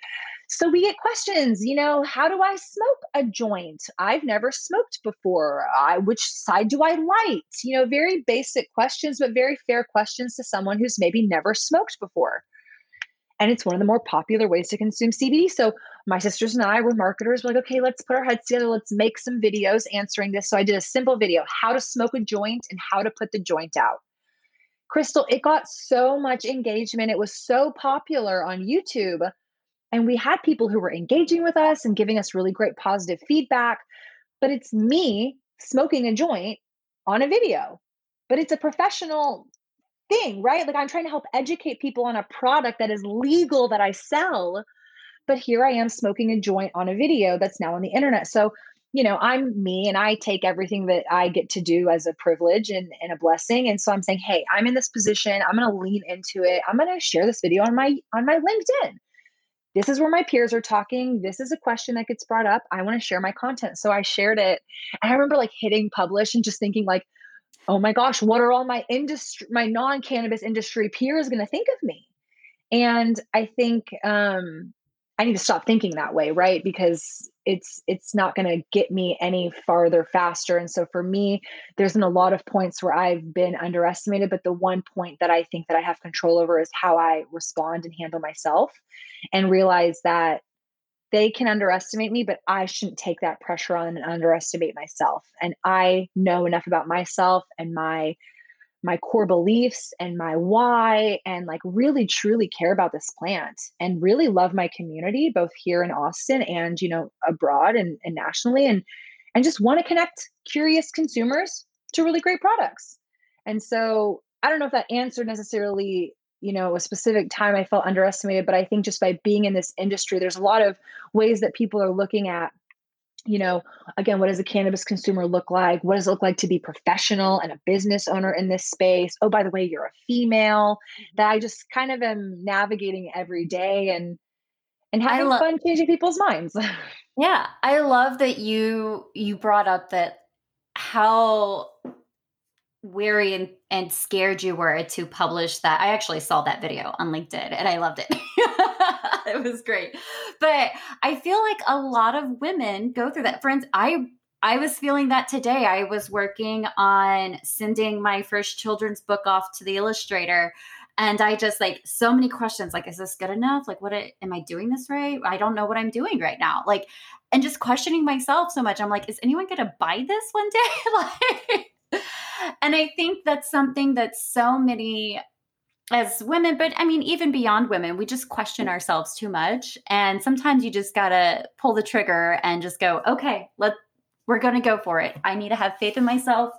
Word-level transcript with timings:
So 0.48 0.70
we 0.70 0.80
get 0.80 0.96
questions, 0.98 1.64
you 1.64 1.74
know, 1.74 2.04
how 2.04 2.28
do 2.28 2.40
I 2.40 2.54
smoke 2.54 2.98
a 3.14 3.24
joint? 3.24 3.82
I've 3.98 4.22
never 4.22 4.52
smoked 4.52 5.00
before. 5.02 5.66
I, 5.76 5.98
which 5.98 6.20
side 6.20 6.68
do 6.68 6.84
I 6.84 6.94
light? 6.94 7.42
You 7.64 7.76
know, 7.76 7.86
very 7.86 8.22
basic 8.28 8.72
questions, 8.72 9.18
but 9.18 9.34
very 9.34 9.58
fair 9.66 9.82
questions 9.82 10.36
to 10.36 10.44
someone 10.44 10.78
who's 10.78 11.00
maybe 11.00 11.26
never 11.26 11.52
smoked 11.52 11.98
before. 11.98 12.44
And 13.38 13.50
it's 13.50 13.66
one 13.66 13.74
of 13.74 13.80
the 13.80 13.86
more 13.86 14.00
popular 14.00 14.48
ways 14.48 14.68
to 14.68 14.78
consume 14.78 15.10
CBD. 15.10 15.50
So 15.50 15.72
my 16.06 16.18
sisters 16.18 16.54
and 16.54 16.64
I 16.64 16.80
were 16.80 16.94
marketers. 16.94 17.44
We're 17.44 17.50
like, 17.50 17.64
okay, 17.64 17.80
let's 17.80 18.02
put 18.02 18.16
our 18.16 18.24
heads 18.24 18.46
together. 18.46 18.66
Let's 18.66 18.92
make 18.92 19.18
some 19.18 19.40
videos 19.40 19.84
answering 19.92 20.32
this. 20.32 20.48
So 20.48 20.56
I 20.56 20.62
did 20.62 20.74
a 20.74 20.80
simple 20.80 21.18
video, 21.18 21.44
how 21.46 21.72
to 21.72 21.80
smoke 21.80 22.14
a 22.14 22.20
joint 22.20 22.66
and 22.70 22.80
how 22.90 23.02
to 23.02 23.10
put 23.10 23.32
the 23.32 23.38
joint 23.38 23.76
out. 23.76 23.98
Crystal, 24.88 25.26
it 25.28 25.42
got 25.42 25.68
so 25.68 26.18
much 26.18 26.44
engagement. 26.44 27.10
It 27.10 27.18
was 27.18 27.34
so 27.34 27.72
popular 27.72 28.44
on 28.44 28.64
YouTube 28.64 29.30
and 29.92 30.06
we 30.06 30.16
had 30.16 30.38
people 30.38 30.68
who 30.68 30.80
were 30.80 30.92
engaging 30.92 31.42
with 31.42 31.56
us 31.56 31.84
and 31.84 31.96
giving 31.96 32.18
us 32.18 32.34
really 32.34 32.52
great 32.52 32.76
positive 32.76 33.20
feedback. 33.26 33.80
But 34.40 34.50
it's 34.50 34.72
me 34.72 35.36
smoking 35.60 36.06
a 36.06 36.14
joint 36.14 36.58
on 37.06 37.22
a 37.22 37.28
video. 37.28 37.80
But 38.28 38.38
it's 38.38 38.52
a 38.52 38.56
professional 38.56 39.46
thing, 40.08 40.42
right? 40.42 40.66
Like 40.66 40.76
I'm 40.76 40.88
trying 40.88 41.04
to 41.04 41.10
help 41.10 41.24
educate 41.34 41.80
people 41.80 42.04
on 42.04 42.16
a 42.16 42.26
product 42.30 42.78
that 42.78 42.90
is 42.90 43.02
legal 43.04 43.68
that 43.68 43.80
I 43.80 43.92
sell. 43.92 44.64
But 45.26 45.38
here 45.38 45.64
I 45.64 45.72
am 45.72 45.88
smoking 45.88 46.30
a 46.30 46.40
joint 46.40 46.72
on 46.74 46.88
a 46.88 46.94
video 46.94 47.38
that's 47.38 47.60
now 47.60 47.74
on 47.74 47.82
the 47.82 47.90
internet. 47.90 48.26
So, 48.26 48.52
you 48.92 49.02
know, 49.02 49.16
I'm 49.16 49.62
me 49.62 49.88
and 49.88 49.96
I 49.96 50.14
take 50.14 50.44
everything 50.44 50.86
that 50.86 51.04
I 51.10 51.28
get 51.28 51.50
to 51.50 51.60
do 51.60 51.88
as 51.88 52.06
a 52.06 52.14
privilege 52.14 52.70
and, 52.70 52.88
and 53.02 53.12
a 53.12 53.16
blessing. 53.16 53.68
And 53.68 53.80
so 53.80 53.92
I'm 53.92 54.02
saying, 54.02 54.20
hey, 54.20 54.44
I'm 54.54 54.66
in 54.66 54.74
this 54.74 54.88
position. 54.88 55.42
I'm 55.42 55.56
gonna 55.56 55.74
lean 55.74 56.02
into 56.06 56.48
it. 56.48 56.62
I'm 56.68 56.78
gonna 56.78 57.00
share 57.00 57.26
this 57.26 57.40
video 57.42 57.64
on 57.64 57.74
my 57.74 57.96
on 58.14 58.24
my 58.24 58.38
LinkedIn 58.38 58.92
this 59.76 59.90
is 59.90 60.00
where 60.00 60.08
my 60.08 60.22
peers 60.22 60.54
are 60.54 60.62
talking. 60.62 61.20
This 61.20 61.38
is 61.38 61.52
a 61.52 61.56
question 61.58 61.96
that 61.96 62.06
gets 62.06 62.24
brought 62.24 62.46
up. 62.46 62.62
I 62.72 62.80
want 62.80 62.98
to 62.98 63.06
share 63.06 63.20
my 63.20 63.30
content. 63.30 63.76
So 63.76 63.92
I 63.92 64.00
shared 64.00 64.38
it. 64.38 64.62
And 65.02 65.12
I 65.12 65.14
remember 65.14 65.36
like 65.36 65.50
hitting 65.54 65.90
publish 65.90 66.34
and 66.34 66.42
just 66.42 66.58
thinking 66.58 66.86
like, 66.86 67.04
oh 67.68 67.78
my 67.78 67.92
gosh, 67.92 68.22
what 68.22 68.40
are 68.40 68.52
all 68.52 68.64
my 68.64 68.84
industry, 68.88 69.46
my 69.50 69.66
non-cannabis 69.66 70.42
industry 70.42 70.88
peers 70.88 71.28
going 71.28 71.40
to 71.40 71.46
think 71.46 71.68
of 71.74 71.86
me? 71.86 72.06
And 72.72 73.18
I 73.34 73.46
think 73.46 73.88
um, 74.04 74.72
I 75.18 75.24
need 75.24 75.34
to 75.34 75.38
stop 75.38 75.66
thinking 75.66 75.94
that 75.96 76.14
way, 76.14 76.30
right? 76.30 76.62
Because 76.62 77.30
it's 77.46 77.80
it's 77.86 78.14
not 78.14 78.34
going 78.34 78.46
to 78.46 78.62
get 78.72 78.90
me 78.90 79.16
any 79.20 79.52
farther 79.64 80.04
faster 80.12 80.58
and 80.58 80.70
so 80.70 80.84
for 80.90 81.02
me 81.02 81.40
there's 81.76 81.92
been 81.92 82.02
a 82.02 82.08
lot 82.08 82.32
of 82.32 82.44
points 82.44 82.82
where 82.82 82.92
i've 82.92 83.32
been 83.32 83.54
underestimated 83.54 84.28
but 84.28 84.42
the 84.42 84.52
one 84.52 84.82
point 84.94 85.16
that 85.20 85.30
i 85.30 85.44
think 85.44 85.66
that 85.68 85.76
i 85.76 85.80
have 85.80 86.00
control 86.00 86.38
over 86.38 86.60
is 86.60 86.68
how 86.74 86.98
i 86.98 87.22
respond 87.32 87.84
and 87.84 87.94
handle 87.98 88.20
myself 88.20 88.72
and 89.32 89.50
realize 89.50 90.00
that 90.02 90.42
they 91.12 91.30
can 91.30 91.48
underestimate 91.48 92.12
me 92.12 92.24
but 92.24 92.38
i 92.48 92.66
shouldn't 92.66 92.98
take 92.98 93.20
that 93.20 93.40
pressure 93.40 93.76
on 93.76 93.88
and 93.88 94.04
underestimate 94.04 94.74
myself. 94.74 95.24
And 95.40 95.54
i 95.64 96.08
know 96.16 96.46
enough 96.46 96.66
about 96.66 96.88
myself 96.88 97.44
and 97.58 97.74
my 97.74 98.14
my 98.82 98.96
core 98.98 99.26
beliefs 99.26 99.92
and 99.98 100.16
my 100.16 100.36
why 100.36 101.18
and 101.26 101.46
like 101.46 101.60
really 101.64 102.06
truly 102.06 102.48
care 102.48 102.72
about 102.72 102.92
this 102.92 103.10
plant 103.18 103.60
and 103.80 104.00
really 104.00 104.28
love 104.28 104.54
my 104.54 104.68
community 104.76 105.32
both 105.34 105.50
here 105.62 105.82
in 105.82 105.90
austin 105.90 106.42
and 106.42 106.80
you 106.80 106.88
know 106.88 107.10
abroad 107.26 107.74
and, 107.74 107.98
and 108.04 108.14
nationally 108.14 108.66
and 108.66 108.82
and 109.34 109.44
just 109.44 109.60
want 109.60 109.78
to 109.78 109.86
connect 109.86 110.30
curious 110.50 110.90
consumers 110.90 111.66
to 111.92 112.02
really 112.02 112.20
great 112.20 112.40
products. 112.40 112.98
And 113.44 113.62
so 113.62 114.22
i 114.42 114.48
don't 114.48 114.58
know 114.58 114.66
if 114.66 114.72
that 114.72 114.90
answered 114.90 115.26
necessarily 115.26 116.14
you 116.40 116.52
know 116.52 116.76
a 116.76 116.80
specific 116.80 117.28
time 117.30 117.54
i 117.54 117.64
felt 117.64 117.86
underestimated 117.86 118.46
but 118.46 118.54
i 118.54 118.64
think 118.64 118.84
just 118.84 119.00
by 119.00 119.18
being 119.24 119.44
in 119.44 119.54
this 119.54 119.72
industry 119.76 120.18
there's 120.18 120.36
a 120.36 120.42
lot 120.42 120.62
of 120.62 120.76
ways 121.12 121.40
that 121.40 121.54
people 121.54 121.82
are 121.82 121.92
looking 121.92 122.28
at 122.28 122.52
you 123.26 123.38
know, 123.38 123.62
again, 123.96 124.18
what 124.18 124.28
does 124.28 124.38
a 124.38 124.44
cannabis 124.44 124.84
consumer 124.84 125.26
look 125.26 125.50
like? 125.50 125.82
What 125.82 125.96
does 125.96 126.06
it 126.06 126.10
look 126.10 126.22
like 126.22 126.36
to 126.38 126.46
be 126.46 126.58
professional 126.58 127.40
and 127.40 127.52
a 127.52 127.60
business 127.66 128.08
owner 128.08 128.32
in 128.32 128.48
this 128.48 128.64
space? 128.64 129.16
Oh, 129.20 129.28
by 129.28 129.42
the 129.42 129.50
way, 129.50 129.64
you're 129.64 129.86
a 129.86 129.90
female. 130.06 130.78
Mm-hmm. 131.00 131.16
That 131.16 131.30
I 131.30 131.38
just 131.38 131.68
kind 131.70 131.92
of 131.92 132.02
am 132.02 132.44
navigating 132.44 133.10
every 133.14 133.46
day 133.46 133.90
and 133.90 134.18
and 134.92 135.02
having 135.02 135.28
lo- 135.28 135.38
fun 135.38 135.58
changing 135.64 135.86
people's 135.86 136.18
minds. 136.18 136.56
yeah, 137.18 137.46
I 137.62 137.80
love 137.80 138.18
that 138.18 138.38
you 138.38 139.06
you 139.14 139.36
brought 139.36 139.68
up 139.68 139.90
that 139.90 140.20
how 140.74 141.70
weary 142.82 143.34
and, 143.34 143.48
and 143.70 143.92
scared 143.92 144.42
you 144.42 144.54
were 144.54 144.82
to 144.84 145.06
publish 145.06 145.58
that. 145.58 145.80
I 145.80 145.88
actually 145.88 146.20
saw 146.20 146.42
that 146.42 146.60
video 146.60 146.94
on 146.98 147.08
LinkedIn 147.08 147.52
and 147.52 147.68
I 147.68 147.78
loved 147.78 147.98
it. 147.98 148.06
it 149.26 149.42
was 149.42 149.62
great. 149.62 149.96
But 150.40 150.70
I 151.02 151.16
feel 151.16 151.40
like 151.42 151.58
a 151.66 151.78
lot 151.78 152.14
of 152.14 152.40
women 152.40 152.92
go 152.92 153.10
through 153.10 153.24
that. 153.24 153.42
Friends, 153.42 153.64
I 153.72 154.06
I 154.42 154.58
was 154.58 154.78
feeling 154.78 155.08
that 155.08 155.28
today. 155.28 155.64
I 155.64 155.84
was 155.84 156.10
working 156.10 156.66
on 156.76 157.38
sending 157.42 158.00
my 158.00 158.22
first 158.22 158.58
children's 158.58 159.00
book 159.00 159.22
off 159.26 159.48
to 159.58 159.64
the 159.64 159.76
illustrator 159.76 160.52
and 160.98 161.20
I 161.20 161.36
just 161.36 161.60
like 161.60 161.80
so 161.84 162.12
many 162.12 162.28
questions 162.28 162.72
like 162.72 162.86
is 162.86 162.98
this 162.98 163.16
good 163.16 163.30
enough? 163.30 163.66
Like 163.66 163.80
what 163.80 163.92
am 163.92 164.32
I 164.32 164.40
doing 164.40 164.68
this 164.68 164.86
right? 164.88 165.18
I 165.24 165.36
don't 165.36 165.54
know 165.54 165.66
what 165.66 165.76
I'm 165.76 165.90
doing 165.90 166.20
right 166.20 166.38
now. 166.38 166.62
Like 166.66 166.86
and 167.32 167.42
just 167.42 167.60
questioning 167.60 168.04
myself 168.04 168.52
so 168.52 168.62
much. 168.62 168.80
I'm 168.80 168.90
like 168.90 169.08
is 169.08 169.18
anyone 169.22 169.46
going 169.46 169.56
to 169.56 169.74
buy 169.80 170.04
this 170.06 170.24
one 170.32 170.48
day? 170.50 171.50
like 172.02 172.02
and 172.62 172.74
I 172.74 172.90
think 172.96 173.24
that's 173.24 173.50
something 173.50 173.94
that 173.94 174.16
so 174.16 174.58
many 174.58 175.20
as 175.92 176.22
women, 176.22 176.58
but 176.58 176.72
I 176.76 176.84
mean, 176.84 177.02
even 177.02 177.30
beyond 177.30 177.70
women, 177.70 177.96
we 177.96 178.06
just 178.06 178.28
question 178.28 178.68
ourselves 178.68 179.14
too 179.14 179.28
much. 179.28 179.78
And 179.88 180.20
sometimes 180.20 180.64
you 180.64 180.70
just 180.70 180.94
gotta 180.94 181.48
pull 181.58 181.74
the 181.74 181.82
trigger 181.82 182.40
and 182.42 182.60
just 182.60 182.80
go, 182.80 183.02
okay, 183.06 183.48
let 183.58 183.74
we're 184.26 184.40
gonna 184.40 184.60
go 184.60 184.78
for 184.78 185.00
it. 185.00 185.16
I 185.24 185.36
need 185.36 185.50
to 185.50 185.56
have 185.56 185.76
faith 185.78 185.96
in 185.96 186.04
myself, 186.04 186.52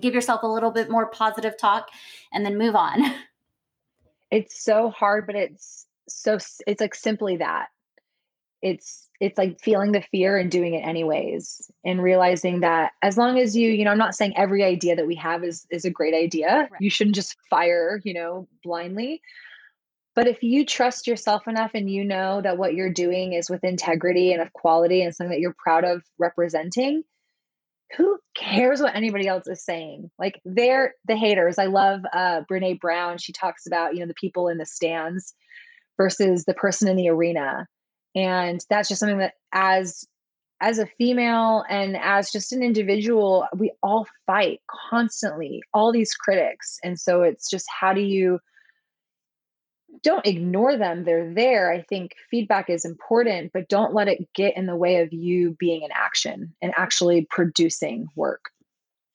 give 0.00 0.14
yourself 0.14 0.42
a 0.42 0.48
little 0.48 0.72
bit 0.72 0.90
more 0.90 1.06
positive 1.10 1.56
talk, 1.56 1.90
and 2.32 2.44
then 2.44 2.58
move 2.58 2.74
on. 2.74 3.02
It's 4.28 4.64
so 4.64 4.90
hard, 4.90 5.24
but 5.24 5.36
it's 5.36 5.86
so 6.08 6.38
it's 6.66 6.80
like 6.80 6.96
simply 6.96 7.36
that. 7.36 7.68
It's 8.60 9.05
it's 9.20 9.38
like 9.38 9.60
feeling 9.60 9.92
the 9.92 10.02
fear 10.02 10.36
and 10.36 10.50
doing 10.50 10.74
it 10.74 10.86
anyways 10.86 11.70
and 11.84 12.02
realizing 12.02 12.60
that 12.60 12.92
as 13.02 13.16
long 13.16 13.38
as 13.38 13.56
you 13.56 13.70
you 13.70 13.84
know 13.84 13.90
i'm 13.90 13.98
not 13.98 14.14
saying 14.14 14.36
every 14.36 14.62
idea 14.62 14.96
that 14.96 15.06
we 15.06 15.14
have 15.14 15.44
is 15.44 15.66
is 15.70 15.84
a 15.84 15.90
great 15.90 16.14
idea. 16.14 16.68
Right. 16.70 16.80
you 16.80 16.90
shouldn't 16.90 17.16
just 17.16 17.36
fire 17.48 18.00
you 18.04 18.14
know 18.14 18.48
blindly. 18.62 19.22
But 20.14 20.26
if 20.26 20.42
you 20.42 20.64
trust 20.64 21.06
yourself 21.06 21.46
enough 21.46 21.72
and 21.74 21.90
you 21.90 22.02
know 22.02 22.40
that 22.40 22.56
what 22.56 22.72
you're 22.72 22.92
doing 22.92 23.34
is 23.34 23.50
with 23.50 23.62
integrity 23.62 24.32
and 24.32 24.40
of 24.40 24.50
quality 24.54 25.02
and 25.02 25.14
something 25.14 25.30
that 25.30 25.40
you're 25.40 25.56
proud 25.62 25.84
of 25.84 26.02
representing 26.18 27.04
who 27.96 28.18
cares 28.34 28.80
what 28.80 28.96
anybody 28.96 29.28
else 29.28 29.46
is 29.46 29.64
saying? 29.64 30.10
Like 30.18 30.40
they're 30.44 30.94
the 31.06 31.16
haters. 31.16 31.58
I 31.58 31.66
love 31.66 32.00
uh 32.12 32.42
brene 32.50 32.80
brown. 32.80 33.18
She 33.18 33.32
talks 33.32 33.66
about 33.66 33.94
you 33.94 34.00
know 34.00 34.06
the 34.06 34.14
people 34.14 34.48
in 34.48 34.58
the 34.58 34.66
stands 34.66 35.34
versus 35.96 36.44
the 36.44 36.54
person 36.54 36.88
in 36.88 36.96
the 36.96 37.08
arena 37.08 37.66
and 38.16 38.64
that's 38.70 38.88
just 38.88 38.98
something 38.98 39.18
that 39.18 39.34
as 39.52 40.08
as 40.62 40.78
a 40.78 40.86
female 40.86 41.64
and 41.68 41.98
as 41.98 42.32
just 42.32 42.50
an 42.50 42.62
individual 42.62 43.46
we 43.56 43.70
all 43.82 44.06
fight 44.26 44.60
constantly 44.88 45.62
all 45.74 45.92
these 45.92 46.14
critics. 46.14 46.78
And 46.82 46.98
so 46.98 47.22
it's 47.22 47.48
just 47.48 47.66
how 47.68 47.92
do 47.92 48.00
you 48.00 48.40
don't 50.02 50.26
ignore 50.26 50.76
them 50.76 51.04
they're 51.04 51.32
there. 51.32 51.72
I 51.72 51.82
think 51.82 52.12
feedback 52.30 52.70
is 52.70 52.84
important 52.86 53.52
but 53.52 53.68
don't 53.68 53.94
let 53.94 54.08
it 54.08 54.32
get 54.34 54.56
in 54.56 54.66
the 54.66 54.76
way 54.76 54.96
of 54.96 55.12
you 55.12 55.54
being 55.58 55.82
in 55.82 55.90
action 55.92 56.54
and 56.62 56.72
actually 56.76 57.26
producing 57.28 58.08
work. 58.16 58.46